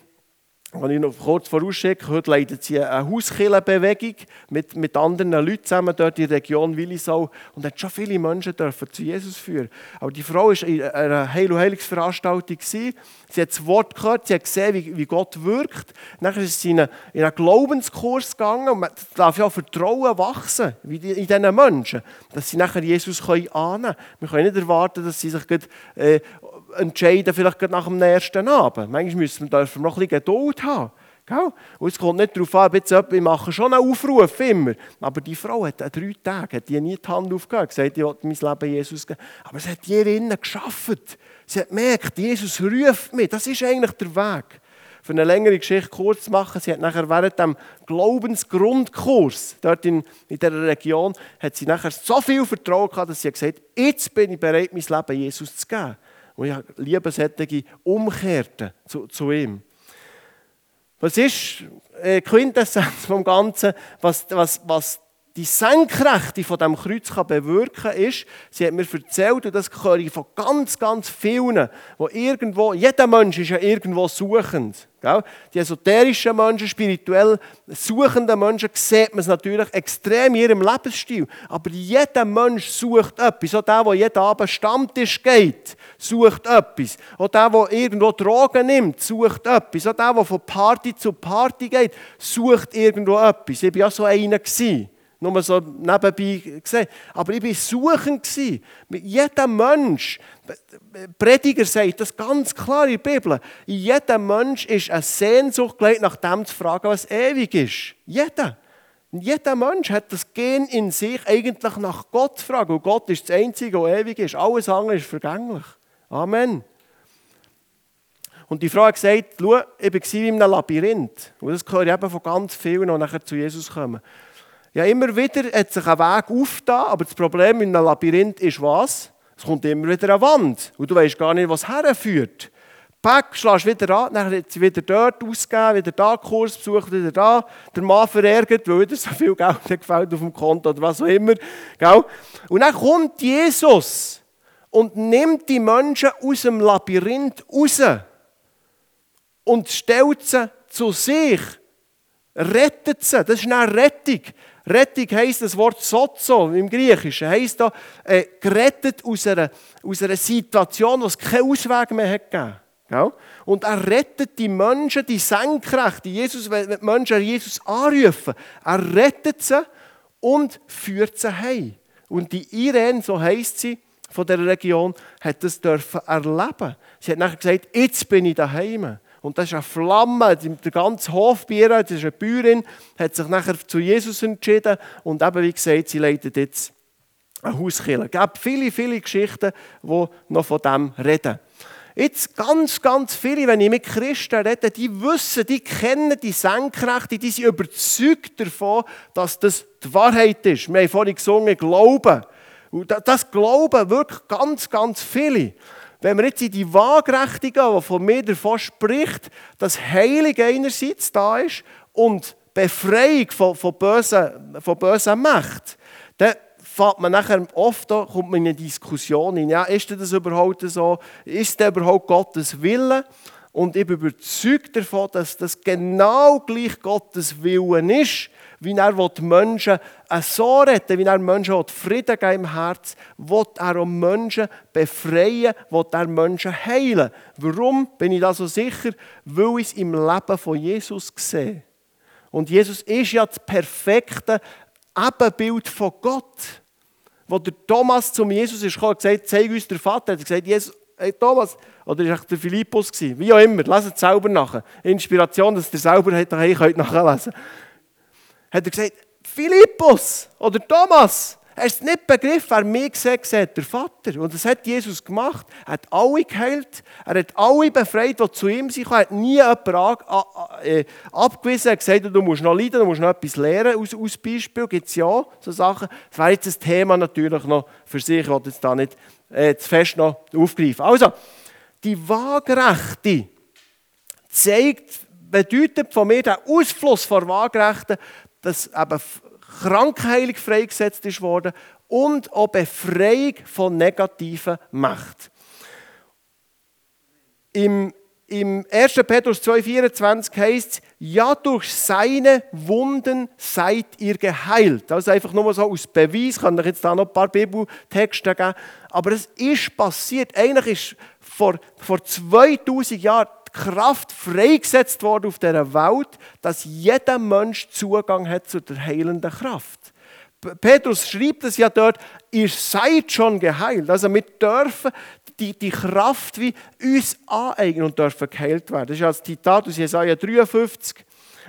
wenn 0.74 0.90
ich 0.90 1.00
noch 1.00 1.16
kurz 1.18 1.48
vorausschicke, 1.48 2.08
heute 2.08 2.30
leitet 2.30 2.64
sie 2.64 2.80
eine 2.80 3.06
Hauskillenbewegung 3.08 4.14
mit, 4.48 4.74
mit 4.74 4.96
anderen 4.96 5.32
Leuten 5.32 5.64
zusammen 5.64 5.94
dort 5.94 6.18
in 6.18 6.28
der 6.28 6.38
Region 6.38 6.76
Willisau 6.78 7.30
und 7.54 7.66
hat 7.66 7.78
schon 7.78 7.90
viele 7.90 8.18
Menschen 8.18 8.56
dürfen 8.56 8.88
zu 8.90 9.02
Jesus 9.02 9.37
führen. 9.37 9.68
Aber 10.00 10.11
die 10.11 10.22
Frau 10.22 10.48
war 10.48 10.62
in 10.62 10.82
einer 10.82 11.32
Heil- 11.32 11.52
und 11.52 11.58
Heilungsveranstaltung. 11.58 12.56
Sie 12.61 12.94
hat 13.37 13.50
das 13.50 13.66
Wort 13.66 13.94
gehört, 13.94 14.26
sie 14.26 14.35
hat 14.35 14.44
gesehen, 14.44 14.74
wie, 14.74 14.96
wie 14.96 15.04
Gott 15.04 15.44
wirkt. 15.44 15.92
Dann 16.20 16.35
ist 16.37 16.62
sie 16.62 16.70
in 16.70 16.80
einen, 16.80 16.88
in 17.12 17.22
einen 17.22 17.35
Glaubenskurs 17.35 18.35
gegangen 18.35 18.70
und 18.70 18.80
man 18.80 18.90
darf 19.14 19.37
ja 19.37 19.44
auch 19.44 19.52
Vertrauen 19.52 20.16
wachsen 20.16 20.74
in 20.85 21.00
diesen 21.00 21.54
Menschen, 21.54 22.00
dass 22.32 22.48
sie 22.48 22.56
nachher 22.56 22.82
Jesus 22.82 23.20
annehmen 23.20 23.50
können. 23.52 23.96
Wir 24.20 24.28
können 24.28 24.44
nicht 24.44 24.56
erwarten, 24.56 25.04
dass 25.04 25.20
sie 25.20 25.28
sich 25.28 25.46
gleich, 25.46 25.68
äh, 25.96 26.20
entscheiden, 26.76 27.35
vielleicht 27.35 27.62
nach 27.62 27.85
dem 27.85 27.98
nächsten 27.98 28.48
Abend. 28.48 28.90
Manchmal 28.90 29.22
müssen 29.22 29.50
wir, 29.50 29.58
dürfen 29.58 29.82
wir 29.82 29.88
noch 29.88 29.96
ein 29.96 30.06
bisschen 30.06 30.18
Geduld 30.18 30.62
haben. 30.62 30.90
Und 31.78 31.88
es 31.88 31.98
kommt 31.98 32.18
nicht 32.18 32.37
darauf 32.37 32.54
an, 32.54 32.72
jetzt, 32.74 32.92
ich 32.92 33.20
mache 33.20 33.52
schon 33.52 33.72
einen 33.72 33.88
Aufruf 33.88 34.40
immer. 34.40 34.74
Aber 35.00 35.20
die 35.20 35.37
Frau 35.37 35.64
hat 35.64 35.80
an 35.80 35.90
drei 35.92 36.12
Tagen 36.22 36.56
hat 36.56 36.68
die 36.68 36.80
nie 36.80 36.96
die 36.96 37.08
Hand 37.08 37.32
aufgegeben, 37.32 37.68
gesagt, 37.68 37.96
ich 37.96 38.04
will 38.04 38.16
mein 38.22 38.37
Leben 38.40 38.74
Jesus 38.74 39.06
geben. 39.06 39.20
Aber 39.44 39.61
sie 39.61 39.70
hat 39.70 39.78
hier 39.82 40.06
innen 40.06 40.37
geschafft. 40.38 41.18
Sie 41.46 41.61
hat 41.61 41.68
gemerkt, 41.68 42.18
Jesus 42.18 42.61
ruft 42.61 43.14
mich. 43.14 43.28
Das 43.28 43.46
ist 43.46 43.62
eigentlich 43.62 43.92
der 43.92 44.14
Weg. 44.14 44.61
Für 45.04 45.12
eine 45.12 45.24
längere 45.24 45.58
Geschichte 45.58 45.88
kurz 45.88 46.24
zu 46.24 46.30
machen, 46.30 46.61
sie 46.61 46.72
hat 46.72 46.80
nachher 46.80 47.08
während 47.08 47.37
dem 47.37 47.56
Glaubensgrundkurs 47.87 49.56
dort 49.61 49.85
in, 49.85 50.04
in 50.28 50.38
dieser 50.38 50.62
Region, 50.62 51.12
hat 51.40 51.56
sie 51.56 51.66
nachher 51.66 51.90
so 51.90 52.20
viel 52.20 52.46
Vertrauen 52.46 52.88
gehabt, 52.88 53.11
dass 53.11 53.20
sie 53.20 53.32
gesagt 53.32 53.56
hat, 53.56 53.62
jetzt 53.76 54.14
bin 54.14 54.32
ich 54.32 54.38
bereit, 54.38 54.70
mein 54.72 54.85
Leben 54.87 55.20
Jesus 55.20 55.56
zu 55.56 55.66
geben. 55.66 55.96
Und 56.36 56.46
ich 56.46 56.56
liebe 56.76 57.10
solche 57.10 57.64
Umkehrten 57.82 58.72
zu, 58.86 59.06
zu 59.06 59.30
ihm. 59.30 59.62
Was 61.00 61.16
ist 61.16 61.64
äh, 62.00 62.20
Quintessenz 62.20 63.06
vom 63.06 63.24
Ganzen, 63.24 63.74
was, 64.00 64.26
was, 64.30 64.60
was 64.64 65.00
die 65.36 65.44
Senkrechte 65.44 66.44
von 66.44 66.58
dem 66.58 66.76
Kreuz 66.76 67.10
kann 67.10 67.26
bewirken 67.26 67.92
ist, 67.92 68.26
sie 68.50 68.66
hat 68.66 68.74
mir 68.74 68.86
erzählt, 68.92 69.46
und 69.46 69.54
das 69.54 69.70
höre 69.82 69.96
ich 69.96 70.10
von 70.10 70.26
ganz, 70.34 70.78
ganz 70.78 71.08
vielen, 71.08 71.70
wo 71.96 72.08
irgendwo, 72.08 72.74
jeder 72.74 73.06
Mensch 73.06 73.38
ist 73.38 73.48
ja 73.48 73.58
irgendwo 73.58 74.08
suchend. 74.08 74.88
Gell? 75.00 75.22
Die 75.52 75.58
esoterischen 75.58 76.36
Menschen, 76.36 76.68
spirituell 76.68 77.38
suchenden 77.66 78.38
Menschen, 78.38 78.68
sieht 78.74 79.10
man 79.12 79.20
es 79.20 79.26
natürlich 79.26 79.72
extrem 79.72 80.34
in 80.34 80.42
ihrem 80.42 80.60
Lebensstil. 80.60 81.26
Aber 81.48 81.70
jeder 81.70 82.24
Mensch 82.24 82.68
sucht 82.68 83.18
etwas. 83.18 83.54
Auch 83.54 83.62
der, 83.62 83.82
der 83.82 83.94
jeden 83.94 84.18
Abend 84.18 84.48
Stammtisch 84.48 85.20
geht, 85.20 85.76
sucht 85.98 86.46
etwas. 86.46 86.98
Auch 87.18 87.28
der, 87.28 87.50
der 87.50 87.72
irgendwo 87.72 88.12
Drogen 88.12 88.66
nimmt, 88.66 89.00
sucht 89.00 89.46
etwas. 89.46 89.86
Auch 89.88 89.94
der, 89.94 90.14
der 90.14 90.24
von 90.24 90.40
Party 90.40 90.94
zu 90.94 91.12
Party 91.12 91.68
geht, 91.68 91.94
sucht 92.18 92.76
irgendwo 92.76 93.18
etwas. 93.18 93.62
Ich 93.62 93.74
war 93.74 93.80
ja 93.80 93.90
so 93.90 94.04
einer. 94.04 94.38
Gewesen 94.38 94.91
nur 95.22 95.42
so 95.42 95.61
nebenbei 95.61 96.61
gesehen. 96.62 96.87
Aber 97.14 97.32
ich 97.32 97.42
war 97.42 97.54
suchend. 97.54 98.28
Jeder 98.90 99.46
Mensch, 99.46 100.18
Prediger 101.18 101.64
sagt 101.64 102.00
das 102.00 102.16
ganz 102.16 102.54
klar 102.54 102.87
in 102.87 103.00
der 103.00 103.11
Bibel, 103.11 103.40
in 103.66 103.76
jedem 103.76 104.26
Mensch 104.26 104.66
ist 104.66 104.90
eine 104.90 105.02
Sehnsucht 105.02 105.78
gelegt, 105.78 106.02
nach 106.02 106.16
dem 106.16 106.44
zu 106.44 106.54
fragen, 106.54 106.88
was 106.88 107.11
ewig 107.11 107.54
ist. 107.54 107.94
Jeder. 108.04 108.58
Jeder 109.12 109.54
Mensch 109.54 109.90
hat 109.90 110.11
das 110.11 110.32
Gen 110.32 110.66
in 110.66 110.90
sich, 110.90 111.20
eigentlich 111.26 111.76
nach 111.76 112.06
Gott 112.11 112.38
zu 112.38 112.46
fragen. 112.46 112.72
Und 112.72 112.82
Gott 112.82 113.08
ist 113.11 113.28
das 113.28 113.37
Einzige, 113.37 113.80
was 113.80 114.00
ewig 114.00 114.18
ist. 114.18 114.35
Alles 114.35 114.68
andere 114.68 114.96
ist 114.96 115.06
vergänglich. 115.06 115.64
Amen. 116.08 116.64
Und 118.48 118.62
die 118.62 118.68
Frau 118.68 118.87
hat 118.87 118.94
gesagt, 118.94 119.35
schau, 119.38 119.61
ich 119.78 119.92
war 119.92 120.20
in 120.20 120.42
einem 120.42 120.50
Labyrinth. 120.50 121.32
Und 121.40 121.52
das 121.52 121.62
höre 121.70 121.82
ich 121.82 121.92
eben 121.92 122.11
von 122.11 122.22
ganz 122.22 122.54
vielen, 122.54 122.88
die 122.88 122.98
nachher 122.98 123.24
zu 123.24 123.37
Jesus 123.37 123.70
kommen. 123.70 124.00
Ja, 124.74 124.85
immer 124.87 125.14
wieder 125.14 125.52
hat 125.52 125.70
sich 125.70 125.87
ein 125.87 125.98
Weg 125.98 126.30
aufgetan, 126.30 126.87
aber 126.87 127.04
das 127.04 127.14
Problem 127.14 127.61
in 127.61 127.76
einem 127.76 127.85
Labyrinth 127.85 128.40
ist 128.40 128.61
was? 128.62 129.12
Es 129.37 129.44
kommt 129.44 129.64
immer 129.66 129.88
wieder 129.88 130.14
eine 130.14 130.20
Wand 130.20 130.72
und 130.78 130.90
du 130.90 130.94
weißt 130.94 131.18
gar 131.18 131.35
nicht, 131.35 131.48
was 131.48 131.68
herführt. 131.68 132.50
Pack, 133.02 133.37
schlägst 133.37 133.66
wieder 133.66 133.90
an, 133.90 134.14
dann 134.14 134.35
hat 134.35 134.50
sie 134.50 134.61
wieder 134.61 134.80
dort 134.80 135.22
ausgegeben, 135.22 135.74
wieder 135.74 135.92
da 135.92 136.16
Kurs 136.16 136.56
besucht, 136.56 136.90
wieder 136.90 137.12
da. 137.12 137.44
Der 137.74 137.82
Mann 137.82 138.08
verärgert, 138.08 138.66
weil 138.66 138.80
wieder 138.80 138.96
so 138.96 139.11
viel 139.11 139.35
Geld 139.35 139.58
gefällt 139.64 140.14
auf 140.14 140.20
dem 140.20 140.32
Konto 140.32 140.70
oder 140.70 140.80
was 140.80 141.02
auch 141.02 141.06
immer. 141.06 141.35
Und 142.48 142.61
dann 142.61 142.72
kommt 142.72 143.20
Jesus 143.20 144.22
und 144.70 144.96
nimmt 144.96 145.48
die 145.48 145.58
Menschen 145.58 146.11
aus 146.22 146.42
dem 146.42 146.61
Labyrinth 146.61 147.44
raus 147.52 147.82
und 149.44 149.68
stellt 149.68 150.22
sie 150.22 150.48
zu 150.68 150.92
sich, 150.92 151.40
rettet 152.37 153.02
sie. 153.02 153.24
Das 153.24 153.42
ist 153.42 153.52
eine 153.52 153.74
Rettung. 153.74 154.20
Rettung 154.66 155.07
heisst 155.11 155.42
das 155.42 155.57
Wort 155.57 155.83
Sozo 155.83 156.53
im 156.53 156.68
Griechischen, 156.68 157.29
heisst 157.29 157.61
da, 157.61 157.72
äh, 158.05 158.25
gerettet 158.40 159.05
aus 159.05 159.27
einer, 159.27 159.51
aus 159.83 160.03
einer 160.03 160.16
Situation, 160.16 161.03
es 161.03 161.18
keinen 161.18 161.51
Ausweg 161.51 161.90
mehr 161.90 162.11
hat 162.11 162.31
gegeben. 162.31 162.57
Ja? 162.90 163.12
Und 163.44 163.64
er 163.64 163.87
rettet 163.87 164.38
die 164.38 164.48
Menschen, 164.48 165.05
die 165.07 165.18
Senkrechte. 165.18 166.09
Jesus, 166.09 166.48
wenn 166.48 166.68
die 166.68 166.77
Menschen 166.81 167.20
Jesus 167.20 167.59
anrufen, 167.66 168.35
er 168.64 168.94
rettet 168.94 169.42
sie 169.42 169.62
und 170.20 170.61
führt 170.66 171.18
sie 171.18 171.37
heim. 171.37 171.75
Und 172.09 172.33
die 172.33 172.46
Irene, 172.66 173.03
so 173.03 173.20
heisst 173.20 173.59
sie, 173.61 173.79
von 174.12 174.27
der 174.27 174.38
Region, 174.44 174.94
hat 175.20 175.42
das 175.42 175.61
dürfen 175.61 176.01
erleben. 176.07 176.77
Sie 177.01 177.12
hat 177.12 177.18
nachher 177.18 177.37
gesagt, 177.37 177.68
jetzt 177.75 178.09
bin 178.09 178.27
ich 178.27 178.35
daheim. 178.35 178.98
Und 179.22 179.38
das 179.38 179.46
ist 179.46 179.54
eine 179.54 179.62
Flamme. 179.62 180.37
Der 180.37 180.72
ganze 180.72 181.12
Hof 181.12 181.46
bei 181.46 181.54
ihr, 181.54 181.68
das 181.68 181.92
ist 181.92 182.02
eine 182.02 182.12
Bäuerin, 182.12 182.64
hat 182.98 183.14
sich 183.14 183.28
nachher 183.28 183.56
zu 183.66 183.78
Jesus 183.78 184.22
entschieden. 184.22 184.76
Und 185.04 185.22
eben, 185.22 185.42
wie 185.42 185.52
gesagt, 185.52 185.88
sie 185.88 185.98
leitet 185.98 186.37
jetzt 186.37 186.72
eine 187.40 187.58
Hauskirche. 187.58 188.04
Es 188.04 188.11
gibt 188.11 188.38
viele, 188.38 188.70
viele 188.72 189.00
Geschichten, 189.00 189.52
die 189.82 190.06
noch 190.28 190.44
von 190.44 190.58
dem 190.58 190.92
reden. 191.02 191.38
Jetzt 191.94 192.35
ganz, 192.37 192.80
ganz 192.80 193.14
viele, 193.14 193.46
wenn 193.46 193.61
ich 193.61 193.68
mit 193.68 193.85
Christen 193.85 194.46
rede, 194.46 194.70
die 194.70 194.90
wissen, 195.02 195.44
die 195.44 195.61
kennen 195.61 196.16
die 196.20 196.32
Senkrechte, 196.32 197.18
die 197.18 197.30
sind 197.30 197.44
überzeugt 197.44 198.40
davon, 198.40 198.85
dass 199.12 199.38
das 199.38 199.64
die 199.85 199.92
Wahrheit 199.92 200.44
ist. 200.46 200.72
Wir 200.72 200.80
haben 200.80 200.88
vorhin 200.88 201.14
gesungen, 201.14 201.56
Glauben. 201.56 202.22
Und 202.70 202.90
das 203.04 203.30
glauben 203.30 203.90
wirklich 203.90 204.26
ganz, 204.26 204.70
ganz 204.70 205.02
viele. 205.02 205.52
Wenn 206.02 206.18
wir 206.18 206.26
jetzt 206.26 206.42
in 206.42 206.50
die 206.50 206.74
Waagrechte 206.74 207.52
gehen, 207.52 207.76
die 207.76 207.82
von 207.82 208.02
mir 208.02 208.24
davon 208.24 208.58
spricht, 208.58 209.30
dass 209.56 209.80
Heilig 209.80 210.42
einerseits 210.42 211.12
da 211.12 211.38
ist 211.38 211.62
und 211.92 212.36
Befreiung 212.52 213.30
von, 213.30 213.54
von, 213.54 213.72
bösen, 213.74 214.60
von 214.60 214.76
bösen 214.76 215.22
Mächten, 215.22 215.78
dann 216.18 216.34
fängt 216.60 216.98
man 216.98 217.12
nachher 217.12 217.46
oft 217.54 217.88
kommt 217.88 218.30
man 218.30 218.40
in 218.40 218.48
eine 218.48 218.54
Diskussion 218.54 219.36
hin. 219.36 219.48
Ja, 219.48 219.62
ist 219.62 219.90
das 219.92 220.12
überhaupt 220.12 220.62
so? 220.62 220.98
Ist 221.24 221.60
das 221.60 221.68
überhaupt 221.68 222.08
Gottes 222.08 222.60
Wille? 222.60 223.04
Und 223.52 223.76
ich 223.76 223.86
bin 223.86 223.96
überzeugt 223.96 224.74
davon, 224.74 225.10
dass 225.12 225.36
das 225.36 225.60
genau 225.60 226.40
gleich 226.40 226.80
Gottes 226.80 227.42
Willen 227.42 227.90
ist 227.90 228.30
wie 228.62 228.76
er 228.76 228.92
die 228.92 229.22
Menschen 229.22 229.78
so 230.20 230.60
retten 230.60 230.96
wie 230.98 231.02
er 231.02 231.18
Menschen 231.18 231.64
Frieden 231.66 232.16
geben 232.16 232.44
im 232.44 232.52
Herz, 232.52 232.94
will 233.16 233.44
er 233.58 233.76
auch 233.76 233.84
Menschen 233.84 234.46
befreien, 234.72 235.54
will 235.70 235.84
er 235.90 236.06
Menschen 236.06 236.54
heilen. 236.64 237.10
Warum 237.38 237.88
bin 237.98 238.12
ich 238.12 238.20
da 238.20 238.32
so 238.32 238.46
sicher? 238.46 238.92
Weil 239.24 239.60
ich 239.60 239.68
es 239.68 239.72
im 239.72 239.92
Leben 239.92 240.38
von 240.38 240.56
Jesus 240.56 241.12
sehe. 241.16 241.64
Und 242.30 242.50
Jesus 242.50 242.82
ist 242.82 243.12
ja 243.12 243.26
das 243.26 243.40
perfekte 243.40 244.40
Ebenbild 244.96 245.66
von 245.66 245.92
Gott. 246.00 246.62
Wo 247.26 247.38
der 247.38 247.54
Thomas 247.66 248.12
zum 248.12 248.30
Jesus 248.30 248.62
ist 248.62 248.74
gekommen 248.74 248.94
gesagt, 248.94 249.26
zeig 249.26 249.50
uns 249.50 249.66
der 249.66 249.78
Vater, 249.78 250.12
er 250.12 250.18
hat 250.18 250.24
gesagt, 250.24 250.46
Jesus, 250.46 250.72
hey 251.02 251.12
Thomas, 251.12 251.56
oder 251.84 252.04
war 252.04 252.14
es 252.14 252.26
der 252.26 252.38
Philippus? 252.38 252.90
Wie 253.00 253.32
auch 253.32 253.38
immer, 253.38 253.62
leset 253.62 253.94
es 253.94 254.00
selber 254.00 254.28
nach. 254.28 254.62
Inspiration, 254.82 255.54
dass 255.54 255.72
ihr 255.72 255.78
selber 255.78 256.10
nachher 256.12 256.76
nachlesen 256.76 257.32
könnt 257.32 257.44
hat 258.52 258.66
er 258.66 258.70
gesagt, 258.70 258.92
Philippus 259.24 260.28
oder 260.38 260.60
Thomas, 260.60 261.38
Er 261.54 261.64
hat 261.64 261.82
nicht 261.82 262.06
begriffen, 262.06 262.46
wer 262.48 262.64
mich 262.64 262.96
sieht, 262.96 263.26
sieht 263.26 263.56
der 263.56 263.64
Vater. 263.64 264.20
Und 264.20 264.32
das 264.32 264.44
hat 264.44 264.66
Jesus 264.66 265.04
gemacht. 265.04 265.46
Er 265.66 265.72
hat 265.74 265.86
alle 265.90 266.24
geheilt. 266.24 266.82
Er 267.04 267.18
hat 267.18 267.36
alle 267.36 267.70
befreit, 267.70 268.18
die 268.20 268.30
zu 268.30 268.48
ihm 268.48 268.70
sind. 268.70 268.90
Er 268.90 268.98
hat 268.98 269.10
nie 269.10 269.36
jemanden 269.36 270.06
äh, 270.62 270.84
abgewiesen. 271.12 271.68
Er 271.68 271.72
hat 271.72 271.78
gesagt, 271.80 272.04
du 272.04 272.22
musst 272.22 272.42
noch 272.42 272.54
leiden, 272.54 272.80
du 272.80 272.86
musst 272.86 273.00
noch 273.00 273.10
etwas 273.10 273.36
lernen. 273.36 273.76
Aus, 273.76 273.94
aus 273.94 274.16
Beispiel 274.16 274.66
gibt 274.66 274.88
es 274.88 274.94
ja 274.94 275.24
so 275.40 275.52
Sachen. 275.52 275.88
Das 276.10 276.18
wäre 276.18 276.30
jetzt 276.30 276.46
ein 276.46 276.60
Thema 276.60 276.96
natürlich 276.96 277.44
noch 277.44 277.66
für 277.84 278.00
sich. 278.00 278.20
Ich 278.20 278.28
wollte 278.28 278.50
jetzt 278.50 278.64
da 278.64 278.74
nicht 278.74 278.96
äh, 279.30 279.54
zu 279.56 279.68
fest 279.68 279.96
noch 279.96 280.24
aufgreifen. 280.34 280.84
Also, 280.84 281.12
die 281.84 282.08
Waagerechte 282.08 283.28
zeigt, 284.28 285.00
bedeutet 285.30 285.92
von 285.92 286.08
mir 286.08 286.22
der 286.22 286.40
Ausfluss 286.46 287.04
von 287.04 287.26
Waagerechten, 287.28 287.96
dass 288.40 288.68
eben 288.68 289.00
Krankheilung 289.60 290.34
freigesetzt 290.34 291.04
ist 291.06 291.20
worden 291.20 291.52
und 291.88 292.32
auch 292.32 292.48
Befreiung 292.48 293.34
von 293.44 293.76
negativen 293.76 294.56
Macht. 294.70 295.30
Im, 297.52 297.92
im 298.28 298.64
1. 298.70 298.94
Petrus 299.06 299.42
2,24 299.42 300.36
heißt 300.36 300.72
es, 300.72 300.82
ja, 300.98 301.34
durch 301.34 301.72
seine 301.72 302.44
Wunden 302.52 303.28
seid 303.36 303.86
ihr 303.98 304.16
geheilt. 304.16 304.90
Also 304.90 305.10
einfach 305.10 305.34
nur 305.34 305.52
so 305.52 305.70
aus 305.70 305.86
Beweis, 305.86 306.36
ich 306.36 306.38
kann 306.38 306.58
euch 306.58 306.66
jetzt 306.66 306.82
da 306.82 306.94
noch 306.94 307.06
ein 307.06 307.12
paar 307.12 307.28
Bibeltexte 307.28 308.34
geben, 308.34 308.54
aber 308.90 309.12
es 309.12 309.26
ist 309.36 309.76
passiert. 309.76 310.34
Eigentlich 310.34 310.94
ist 310.94 310.96
vor, 311.20 311.58
vor 311.76 312.02
2000 312.02 313.02
Jahren 313.02 313.28
Kraft 313.52 314.12
freigesetzt 314.12 315.02
worden 315.02 315.26
auf 315.28 315.38
dieser 315.38 315.72
Welt, 315.74 316.18
dass 316.40 316.64
jeder 316.64 317.18
Mensch 317.18 317.68
Zugang 317.68 318.28
hat 318.28 318.48
zu 318.48 318.60
der 318.60 318.84
heilenden 318.84 319.30
Kraft. 319.30 319.92
Petrus 320.60 321.08
schreibt 321.08 321.44
es 321.44 321.56
ja 321.56 321.70
dort, 321.70 321.98
ihr 322.32 322.48
seid 322.48 323.12
schon 323.12 323.38
geheilt. 323.38 323.88
Also 323.88 324.12
wir 324.12 324.22
dürfen 324.22 324.90
die, 325.38 325.56
die 325.56 325.70
Kraft 325.70 326.40
wie 326.40 326.54
uns 326.82 327.16
aneignen 327.26 327.86
und 327.86 327.98
dürfen 327.98 328.28
geheilt 328.28 328.70
werden. 328.70 328.88
Das 328.88 328.96
ist 328.96 329.02
als 329.02 329.22
Zitat 329.22 329.68
aus 329.68 329.76
Jesaja 329.76 330.16
53. 330.16 331.04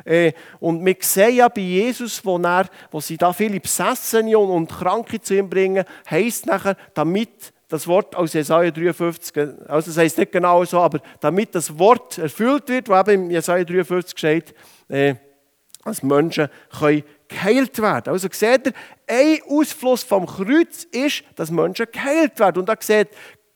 Äh, 0.06 0.34
und 0.60 0.86
wir 0.86 0.96
sehen 1.00 1.36
ja 1.36 1.48
bei 1.48 1.62
Jesus, 1.62 2.24
wo, 2.24 2.38
er, 2.38 2.68
wo 2.92 3.00
sie 3.00 3.18
da 3.18 3.34
viele 3.34 3.60
Besessene 3.60 4.38
und 4.38 4.72
Kranke 4.72 5.22
zu 5.22 5.36
ihm 5.36 5.50
bringen, 5.50 5.86
heisst 6.10 6.46
nachher, 6.46 6.76
damit 6.94 7.53
das 7.74 7.88
Wort 7.88 8.16
aus 8.16 8.34
Jesaja 8.34 8.70
53, 8.70 9.36
also 9.68 9.90
das 9.90 9.98
heißt 9.98 10.20
nicht 10.20 10.32
genau 10.32 10.64
so, 10.64 10.80
aber 10.80 11.00
damit 11.20 11.56
das 11.56 11.80
Wort 11.80 12.20
erfüllt 12.20 12.70
wird, 12.70 12.88
was 12.88 13.08
eben 13.08 13.24
im 13.24 13.32
Jesaja 13.32 13.64
53 13.64 14.16
steht, 14.16 14.54
äh, 14.90 15.16
dass 15.84 16.04
Menschen 16.04 16.50
können 16.78 17.04
geheilt 17.28 17.82
werden. 17.82 18.14
Also 18.14 18.28
seht 18.32 18.68
ihr, 18.68 18.74
ein 19.08 19.40
Ausfluss 19.50 20.04
vom 20.04 20.28
Kreuz 20.28 20.84
ist, 20.92 21.24
dass 21.36 21.50
Menschen 21.50 21.88
geheilt 21.92 22.40
werden. 22.40 22.60
Und 22.60 22.70
da 22.70 22.76
seht 22.80 23.10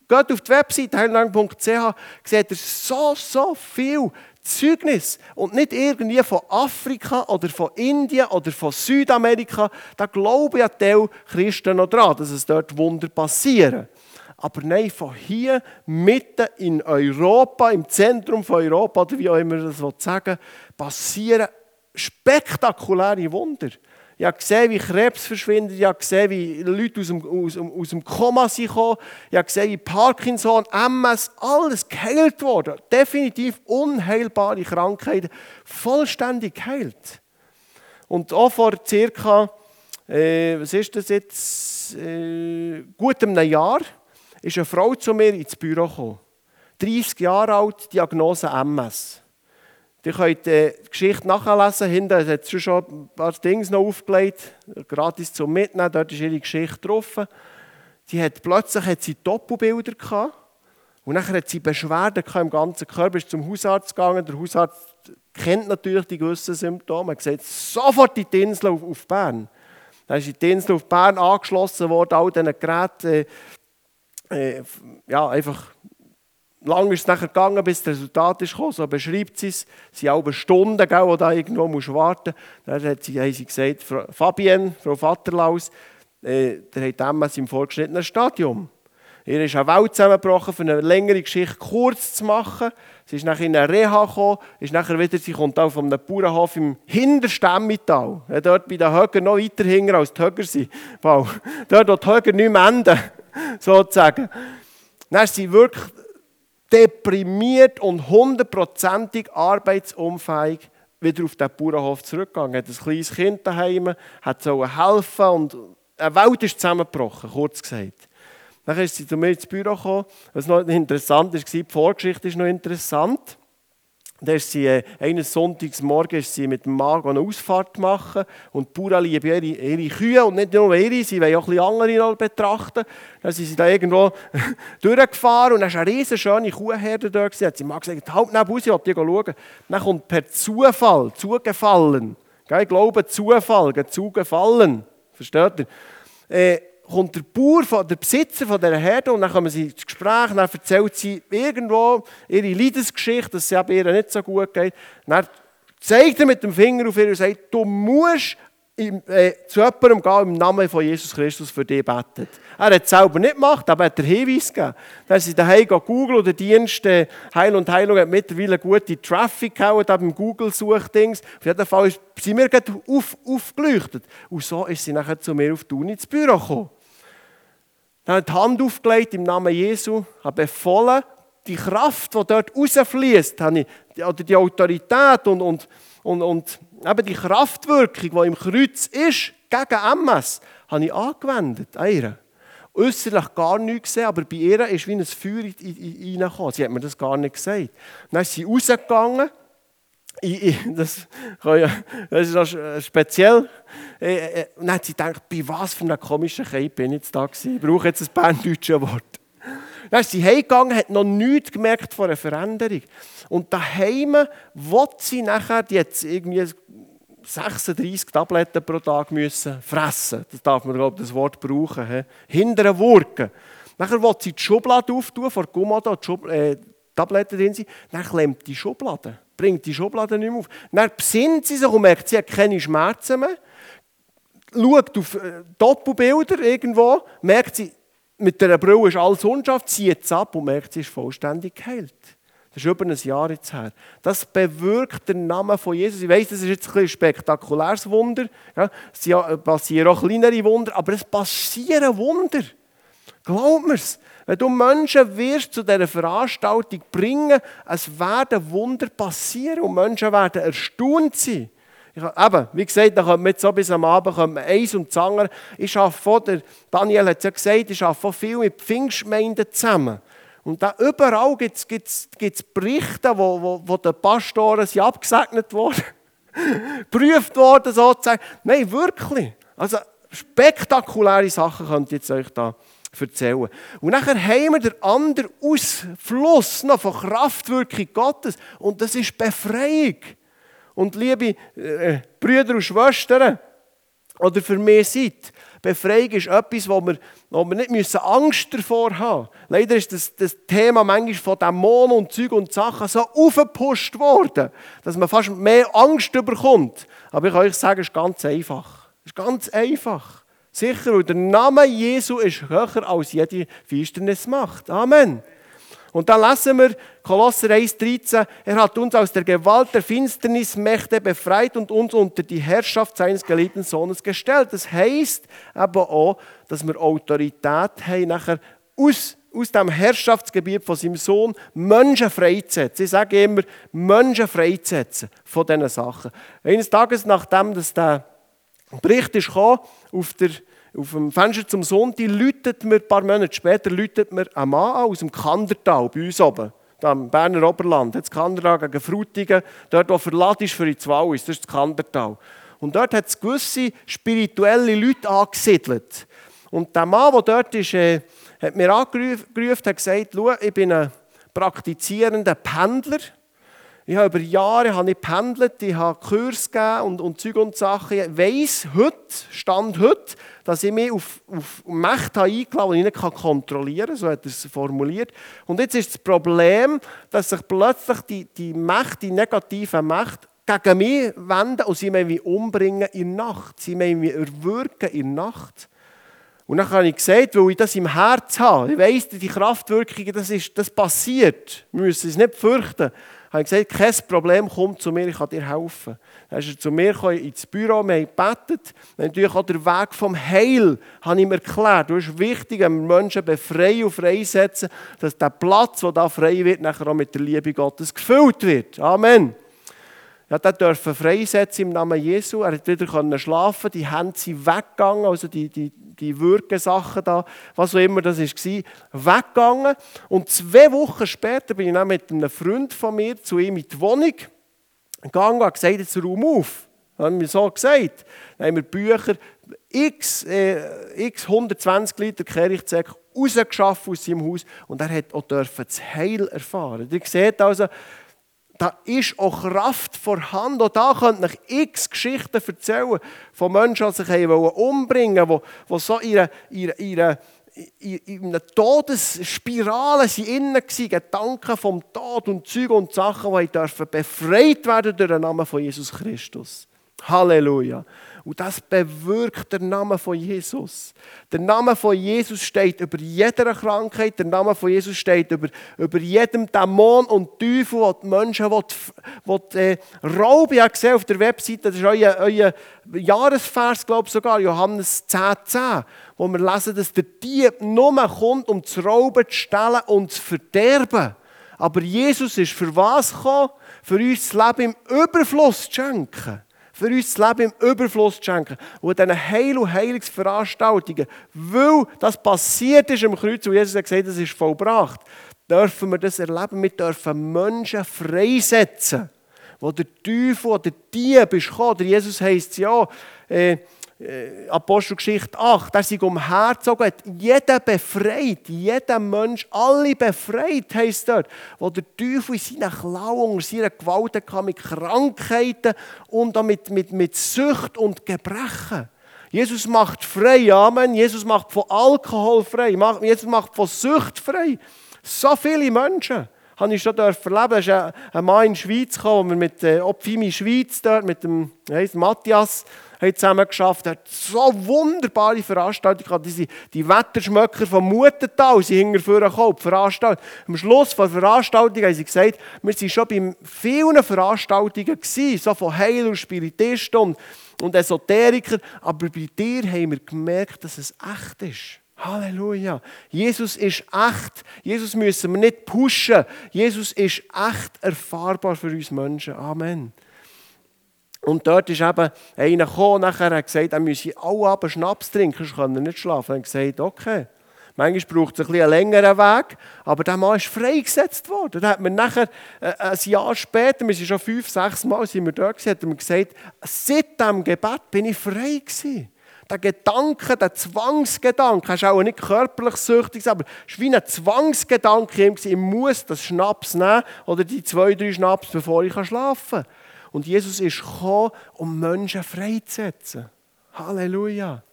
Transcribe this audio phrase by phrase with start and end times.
[0.07, 4.09] geht auf die Website heillang.ch, seht ihr so, so viel
[4.41, 9.69] Zeugnis und nicht irgendwie von Afrika oder von Indien oder von Südamerika.
[9.95, 13.87] Da glauben ja die Christen noch dran, dass es dort Wunder passieren.
[14.37, 19.57] Aber nein, von hier mitten in Europa, im Zentrum von Europa, oder wie auch immer
[19.57, 20.37] das sagen
[20.77, 21.47] passieren
[21.95, 23.69] spektakuläre Wunder.
[24.19, 25.77] Ich habe gesehen, wie Krebs verschwindet.
[25.77, 28.97] Ich habe gesehen, wie Leute aus dem, aus, aus dem Koma sind gekommen.
[29.29, 32.77] Ich habe gesehen, wie Parkinson, MS, alles geheilt wurde.
[32.91, 35.29] Definitiv unheilbare Krankheiten,
[35.65, 37.21] vollständig geheilt.
[38.07, 39.51] Und auch vor circa,
[40.07, 43.81] äh, was ist das jetzt, äh, gut einem Jahr,
[44.41, 46.19] ist eine Frau zu mir ins Büro gekommen.
[46.79, 49.21] 30 Jahre alt, Diagnose MS.
[50.07, 51.89] Ihr könnt die Geschichte nachlesen.
[51.89, 54.55] Hinten hat sie schon ein paar Dinge noch aufgelegt,
[54.87, 55.91] gratis zum Mitnehmen.
[55.91, 57.19] Dort ist ihre Geschichte drauf.
[58.05, 60.33] Sie hat, plötzlich hat sie Doppelbilder gehabt.
[61.03, 64.25] Und dann hat sie Beschwerden im ganzen Körper, ist zum Hausarzt gegangen.
[64.25, 64.95] Der Hausarzt
[65.33, 67.11] kennt natürlich die gewissen Symptome.
[67.11, 69.49] Er gesagt, sofort die Insel auf, Bern.
[70.05, 73.25] Dann ist die Insel auf Bern angeschlossen worden, all diese Geräte
[74.29, 74.63] äh,
[75.07, 75.71] ja, einfach
[76.67, 78.71] lang ist es nachher gegangen, bis das Resultat ist gekommen.
[78.71, 79.65] So beschreibt sie es.
[79.91, 82.33] Es sind auch Stunden, gell, wo da irgendwo musst warten
[82.65, 85.71] Dann hat sie, haben sie gesagt, Fabienne, Frau Vaterlaus,
[86.21, 88.69] äh, der hat MS im vorgeschnittenen Stadium.
[89.25, 92.69] Ihr ist eine Welt zusammengebrochen, für eine längere Geschichte kurz zu machen.
[93.05, 95.99] Sie ist nachher in eine Reha gekommen, ist nachher wieder, sie kommt auch von einem
[95.99, 98.21] Bauernhof im Hinterstämmital.
[98.29, 100.69] Ja, dort bei den Höger noch weiter hinten als die Höger sind.
[101.01, 101.41] Wow.
[101.67, 102.97] Dort, wo die Höger nicht mehr enden,
[103.59, 104.29] sozusagen.
[105.09, 105.83] Dann ist sie wirklich
[106.71, 110.69] deprimiert und hundertprozentig arbeitsunfähig
[110.99, 112.57] wieder auf den Bauernhof zurückgegangen.
[112.57, 115.57] Hat ein kleines Kind daheim, hat so helfen und
[115.97, 118.09] eine Welt ist zusammengebrochen, kurz gesagt.
[118.65, 120.05] Dann ist sie zu mir ins Büro gekommen.
[120.33, 123.37] Was noch interessant war, die Vorgeschichte ist noch interessant.
[124.19, 128.75] Da ist sie, äh, eines Sonntagsmorgens ist sie mit dem Magen eine Ausfahrt machen und
[128.75, 131.97] die Bauern lieben ihre, ihre Kühe und nicht nur ihre, sie wollen auch ein andere
[131.97, 132.83] noch betrachten.
[133.21, 134.11] Dann sind sie da irgendwo
[134.81, 137.27] durchgefahren und dann war eine riesige schöne Kuhherde da.
[137.27, 137.45] Gewesen.
[137.45, 139.35] Hat sie mal gesagt, halt neben raus, ich will schauen.
[139.69, 142.15] Dann kommt per Zufall, zugefallen,
[142.49, 146.35] ich glaube Zufall, zugefallen, versteht ihr?
[146.35, 150.27] Äh, kommt der Bauer, der Besitzer von dieser Herde und dann kommen sie ins Gespräch,
[150.29, 154.73] dann erzählt sie irgendwo ihre Leidensgeschichte, dass es ihr nicht so gut geht.
[155.05, 155.27] Dann
[155.79, 158.37] zeigt er mit dem Finger auf ihr und sagt, du musst
[158.79, 162.27] im, äh, zu jemandem gehen im Namen von Jesus Christus für dich beten.
[162.59, 164.75] Er hat es selber nicht gemacht, aber er hat den Hinweis gegeben.
[165.07, 169.01] Dann sind sie daheim googeln oder der Dienst äh, Heil und Heilung hat mittlerweile gute
[169.01, 171.21] Traffic gehauen, beim Google-Suchdings.
[171.39, 172.49] Auf jeden Fall sind wir
[172.87, 174.03] auf, aufgeleuchtet.
[174.29, 176.69] Und so ist sie nachher zu mir auf die Uni ins Büro gekommen.
[178.07, 181.03] Dann hat die Hand aufgelegt im Namen Jesu, habe befohlen,
[181.45, 185.67] die Kraft, die dort rausfließt, oder die Autorität und, und,
[186.03, 190.39] und, und eben die Kraftwirkung, die im Kreuz ist, gegen MS,
[190.69, 192.17] habe ich angewendet an ihr.
[192.73, 196.53] Äußerlich gar nichts gesehen, aber bei ihr ist wie ein Feuer reingekommen.
[196.53, 197.71] Sie hat mir das gar nicht gesagt.
[198.09, 199.29] Dann ist sie rausgegangen
[200.21, 201.07] ich, ich, das,
[202.09, 203.49] das ist auch speziell.
[203.99, 207.25] Äh, dann hat sie gedacht, bei was für einer komischen Kei bin ich jetzt da
[207.25, 207.55] gewesen?
[207.55, 209.19] Ich brauche jetzt ein berndeutsches Wort.
[209.89, 212.81] Dann ist sie heimgegangen, hat noch nichts gemerkt von einer Veränderung.
[213.29, 214.17] Und daheim
[214.53, 216.45] will sie nachher jetzt irgendwie
[217.23, 220.25] 36 Tabletten pro Tag müssen fressen.
[220.31, 221.87] Das darf man, glaube ich, das Wort brauchen.
[221.87, 222.03] He?
[222.27, 223.31] Hinter einem Wurken.
[223.77, 226.57] Nachher will sie die Schublade auftun, vor Gummada, die Schub äh,
[226.95, 227.67] Tabletten drin sind.
[227.91, 230.49] Dann klemmt die Schublade, bringt die Schublade nicht mehr auf.
[230.71, 233.37] Dann besinnt sie sich und merkt, sie hat keine Schmerzen mehr.
[234.53, 237.71] Schaut auf äh, Doppelbilder irgendwo, merkt sie,
[238.17, 241.93] mit der Brille ist alles unscharf, zieht es ab und merkt, sie ist vollständig geheilt.
[242.49, 243.71] Das ist über ein Jahr jetzt her.
[244.01, 246.01] Das bewirkt der Name von Jesus.
[246.01, 248.27] Ich weiß, das ist jetzt ein spektakuläres Wunder.
[248.91, 249.07] Es
[249.43, 252.41] passieren auch kleinere Wunder, aber es passieren Wunder.
[253.23, 253.99] Glaub mir's.
[254.27, 260.41] Wenn du Menschen wirst zu dieser Veranstaltung bringen, es werden Wunder passieren und Menschen werden
[260.41, 261.49] erstaunt sein.
[261.95, 264.93] Ich, eben, wie gesagt, da kommt man jetzt so bis am Abend kommt eins und
[264.93, 265.29] das.
[265.57, 269.99] Ich arbeite, Daniel hat es ja gesagt, ich arbeite viel mit Pfingstgemeinden zusammen.
[270.43, 275.83] Und da überall gibt es Berichte, wo, wo, wo den Pastoren sind abgesegnet wurden,
[276.79, 278.21] geprüft worden sozusagen.
[278.43, 279.31] Nein, wirklich.
[279.55, 279.77] Also
[280.11, 282.55] spektakuläre Sachen könnt ihr euch da
[282.99, 283.47] erzählen.
[283.81, 288.37] Und nachher haben wir den anderen Ausfluss noch von Kraftwirkung Gottes.
[288.59, 289.97] Und das ist Befreiung.
[290.73, 293.39] Und liebe äh, Brüder und Schwestern,
[294.19, 296.97] oder für mich seid, Befreiung ist etwas, wo wir,
[297.29, 299.31] wo wir nicht müssen Angst davor haben müssen.
[299.49, 304.49] Leider ist das, das Thema manchmal von Dämonen und Zeug und Sachen so aufgepusht worden,
[304.83, 306.87] dass man fast mehr Angst bekommt.
[307.11, 308.89] Aber ich kann euch sagen, es ist ganz einfach.
[309.03, 310.23] Es ist ganz einfach.
[310.57, 314.71] Sicher, weil der Name Jesu ist höher als jede Finsternismacht.
[314.71, 315.21] Amen.
[315.91, 321.55] Und dann lesen wir Kolosser 1,13, er hat uns aus der Gewalt der Finsternismächte befreit
[321.57, 324.49] und uns unter die Herrschaft seines geliebten Sohnes gestellt.
[324.51, 326.17] Das heißt aber auch,
[326.47, 327.43] dass wir Autorität
[327.85, 328.39] haben, nachher
[328.75, 332.85] aus, aus dem Herrschaftsgebiet von seinem Sohn Menschen freizusetzen.
[332.85, 336.09] Ich sage immer, Menschen freizusetzen von diesen Sachen.
[336.43, 338.05] Eines Tages, nachdem dass der
[338.81, 339.59] Bericht ist gekommen,
[339.91, 340.31] auf der
[340.77, 344.75] auf dem Fenster zum Sonntag läutet mir, ein paar Monate später, läutet mir ein Mann
[344.75, 347.95] aus dem Kandertal, bei uns oben, im Berner Oberland.
[347.95, 351.53] Jetzt Kandertal gegen Frutigen, dort, wo verladen ist für die Wahl ist, das ist das
[351.53, 352.17] Kandertal.
[352.59, 356.07] Und dort hat es gewisse spirituelle Leute angesiedelt.
[356.51, 358.01] Und der Mann, der dort ist, äh,
[358.39, 360.91] hat mir angerufen und gesagt, Schau, ich bin ein
[361.33, 362.99] praktizierender Pendler.
[363.89, 367.55] Ich habe über Jahre habe ich pendelt, ich habe Kurs gegeben und, und Zeug und
[367.55, 367.97] Sachen.
[367.97, 368.97] Ich weiss heute,
[369.31, 373.95] Stand heute, dass ich mich auf, auf Mächte eingeladen habe, die ich nicht kontrollieren kann.
[373.95, 375.13] So hat er es formuliert.
[375.45, 380.77] Und jetzt ist das Problem, dass sich plötzlich die, die Mächte, die negativen Mächte, gegen
[380.79, 383.61] mich wenden und sie mich umbringen in Nacht.
[383.61, 385.69] Sie mich erwürgen in Nacht.
[386.45, 390.11] Und dann habe ich gesagt, weil ich das im Herz habe, ich weiss, die Kraftwirkungen,
[390.11, 391.65] das, ist, das passiert.
[391.71, 392.91] Wir müssen es nicht fürchten
[393.31, 395.97] habe ich gesagt, kein Problem, komm zu mir, ich kann dir helfen.
[396.29, 398.73] Dann ist er zu mir gekommen, ins Büro, wir haben gebetet.
[398.97, 401.89] Natürlich auch der Weg vom Heil, habe ich ihm erklärt.
[401.89, 406.43] Du ist wichtig, wenn wir Menschen befreien und freisetzen, dass der Platz, der da frei
[406.45, 408.79] wird, nachher auch mit der Liebe Gottes gefüllt wird.
[408.79, 409.35] Amen.
[410.29, 412.41] Ja, der dürfen freisetzen im Namen Jesu.
[412.41, 417.75] Er hat wieder schlafen die Hände sind weggegangen, also die, die, die Würgesachen da, was
[417.75, 419.75] auch immer das war, weggegangen.
[420.09, 423.67] Und zwei Wochen später bin ich dann mit einem Freund von mir zu ihm in
[423.67, 424.13] die Wohnung
[425.01, 426.67] gegangen und gesagt, jetzt Raum auf.
[426.97, 428.05] Dann haben wir so gesagt.
[428.37, 429.15] Dann haben wir Bücher,
[429.69, 435.81] x, äh, x 120 Liter Kirchzeug rausgeschafft aus seinem Haus und er hat auch das
[435.95, 436.87] Heil erfahren.
[436.89, 437.67] Ihr seht also,
[438.57, 440.61] da ist auch Kraft vorhanden.
[440.61, 442.99] Auch da könnt ich x Geschichten erzählen
[443.33, 447.17] von Menschen, die sich umbringen wollten, die, so ihre, ihre, ihre
[447.79, 455.09] in einer Todesspirale waren, Gedanken vom Tod und Züge und Sachen, die befreit werden durch
[455.09, 456.67] den Namen von Jesus Christus.
[457.03, 457.85] Halleluja.
[458.27, 460.93] Und das bewirkt der Name von Jesus.
[461.31, 464.19] Der Name von Jesus steht über jeder Krankheit.
[464.19, 468.63] Der Name von Jesus steht über, über jedem Dämon und Teufel, der die Menschen will,
[469.23, 470.55] will, äh, rauben.
[470.55, 472.53] Ich habe gesehen auf der Webseite, das ist euer, euer
[472.93, 475.83] Jahresvers, glaube ich sogar, Johannes 10,10, 10,
[476.17, 480.21] wo wir lesen, dass der Dieb nur kommt, um zu rauben, zu stellen und zu
[480.21, 481.15] verderben.
[481.57, 483.51] Aber Jesus ist für was gekommen?
[483.81, 486.41] Für uns das Leben im Überfluss zu schenken
[486.77, 488.57] für uns das Leben im Überfluss zu schenken.
[488.81, 494.07] Und diesen Heil- und Heilungsveranstaltungen, weil das passiert ist am Kreuz, wo Jesus hat gesagt
[494.07, 495.01] das ist vollbracht,
[495.49, 496.61] dürfen wir das erleben.
[496.61, 499.09] Wir dürfen Menschen freisetzen,
[499.59, 501.77] wo der Teufel oder Dieb ist gekommen.
[501.77, 502.87] Der Jesus heisst ja,
[503.27, 503.57] äh,
[504.49, 511.27] Apostelgeschichte 8, der sich umhergezogen hat, jeden befreit, jeden Mensch, alle befreit, heisst dort,
[511.57, 515.73] wo der Teufel in seiner Klauen, unter seiner Gewalt hatte, mit Krankheiten
[516.09, 518.87] und mit, mit, mit Sucht und Gebrechen.
[519.31, 520.93] Jesus macht frei, Amen.
[520.93, 524.59] Jesus macht von Alkohol frei, Jesus macht von Sucht frei.
[525.01, 527.23] So viele Menschen habe ich schon erleben.
[527.25, 531.05] Da ist ein Mann in die Schweiz gekommen, wo wir mit äh, Opfimi Schweiz dort,
[531.05, 532.63] mit dem heißt Matthias,
[532.99, 533.85] haben zusammen geschafft.
[533.85, 536.25] Er hat so wunderbare Veranstaltungen gehabt.
[536.25, 540.23] Die, die Wetterschmöcker vom Mutental sind hinterher gekommen, Veranstaltung.
[540.47, 545.53] Am Schluss der Veranstaltung haben sie gesagt, wir waren schon bei vielen Veranstaltungen gewesen, so
[545.53, 547.17] von Heil und Spiritisten und,
[547.61, 551.81] und Esoterikern, aber bei dir haben wir gemerkt, dass es echt ist.
[551.97, 552.79] Halleluja.
[553.09, 554.43] Jesus ist echt.
[554.61, 556.25] Jesus müssen wir nicht pushen.
[556.51, 559.33] Jesus ist echt erfahrbar für uns Menschen.
[559.33, 559.93] Amen.
[561.27, 565.43] Und dort ist eben einer gekommen, nachher hat gesagt, er müsse alle Abend Schnaps trinken,
[565.43, 566.31] sonst kann er nicht schlafen.
[566.31, 567.27] Er hat gesagt, okay.
[567.75, 571.59] Manchmal braucht es ein einen längeren Weg, aber der Mann ist freigesetzt worden.
[571.59, 572.29] Dann hat man nachher,
[572.61, 575.83] äh, ein Jahr später, wir sind schon fünf, sechs Mal sind wir dort gewesen, hat
[575.83, 579.11] mir gesagt, seit diesem Gebet bin ich frei gewesen.
[579.49, 585.35] Der Gedanke, der Zwangsgedanke, ist auch nicht körperlich süchtig, aber es war wie ein Zwangsgedanke,
[585.43, 589.65] ich muss das Schnaps nehmen oder die zwei, drei Schnaps, bevor ich schlafen kann.
[590.11, 593.29] Und Jesus ist gekommen, um Menschen freizusetzen.
[593.73, 594.63] Halleluja.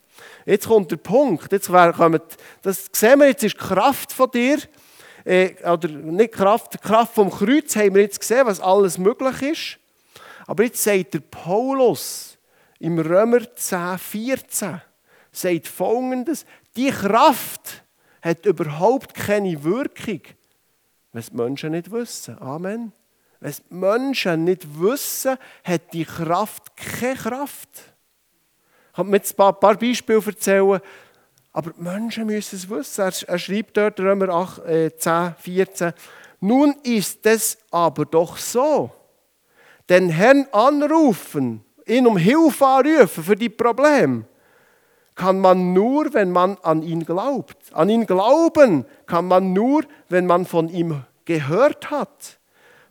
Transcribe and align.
Jetzt 0.47 0.69
kommt 0.69 0.91
der 0.91 0.97
Punkt. 0.97 1.51
Jetzt 1.53 1.69
kommt, 1.69 2.23
das 2.63 2.89
sehen 2.93 3.21
wir, 3.21 3.29
jetzt 3.29 3.45
ist 3.45 3.55
die 3.55 3.59
Kraft 3.59 4.13
von 4.13 4.31
dir, 4.31 4.59
äh, 5.25 5.55
oder 5.69 5.89
nicht 5.89 6.35
Kraft, 6.35 6.75
die 6.75 6.79
Kraft 6.79 7.15
vom 7.15 7.31
Kreuz 7.31 7.75
haben 7.77 7.95
wir 7.95 8.03
jetzt 8.03 8.21
gesehen, 8.21 8.47
was 8.47 8.61
alles 8.61 8.99
möglich 8.99 9.43
ist. 9.43 9.79
Aber 10.47 10.65
jetzt 10.65 10.83
sagt 10.83 11.15
der 11.15 11.21
Paulus 11.21 12.37
im 12.79 12.99
Römer 12.99 13.41
10, 13.55 13.99
14, 13.99 14.83
sagt 15.33 15.67
folgendes, 15.67 16.45
die 16.77 16.91
Kraft 16.91 17.83
hat 18.21 18.45
überhaupt 18.47 19.15
keine 19.15 19.63
Wirkung, 19.65 20.21
wenn 21.13 21.23
die 21.23 21.37
Menschen 21.37 21.71
nicht 21.73 21.91
wissen. 21.91 22.39
Amen. 22.39 22.93
Wenn 23.45 23.53
die 23.53 23.75
Menschen 23.75 24.45
nicht 24.45 24.81
wissen, 24.81 25.37
hat 25.65 25.93
die 25.93 26.07
Kraft 26.07 26.75
keine 26.79 27.15
Kraft. 27.15 27.69
Ich 28.89 28.97
kann 28.97 29.09
mir 29.09 29.19
jetzt 29.19 29.39
ein 29.39 29.55
paar 29.55 29.77
Beispiele 29.77 30.23
erzählen, 30.25 30.81
aber 31.53 31.73
die 31.73 31.83
Menschen 31.83 32.25
müssen 32.25 32.57
es 32.57 32.71
wissen. 32.71 33.13
Er, 33.27 33.39
schreibt 33.39 33.77
dort, 33.77 34.01
Römer 34.01 34.31
8, 34.31 34.65
äh, 34.65 34.97
10, 34.97 35.35
14, 35.39 35.93
nun 36.41 36.75
ist 36.85 37.27
es 37.27 37.59
aber 37.71 38.07
doch 38.07 38.39
so, 38.39 38.91
den 39.91 40.09
Herrn 40.09 40.47
anrufen, 40.51 41.63
ihn 41.85 42.07
um 42.07 42.17
Hilfe 42.17 42.67
anrufen 42.67 43.25
für 43.25 43.37
die 43.37 43.51
Probleme, 43.51 44.25
kann 45.15 45.39
man 45.39 45.75
nur, 45.75 46.15
wenn 46.15 46.31
man 46.31 46.57
an 46.63 46.83
ihn 46.83 47.05
glaubt. 47.05 47.59
An 47.75 47.91
ihn 47.91 48.07
glauben 48.07 48.87
kann 49.05 49.27
man 49.27 49.53
nur, 49.53 49.83
wenn 50.09 50.25
man 50.25 50.47
von 50.47 50.71
ihm 50.71 51.05
gehört 51.27 51.91
hat. 51.91 52.39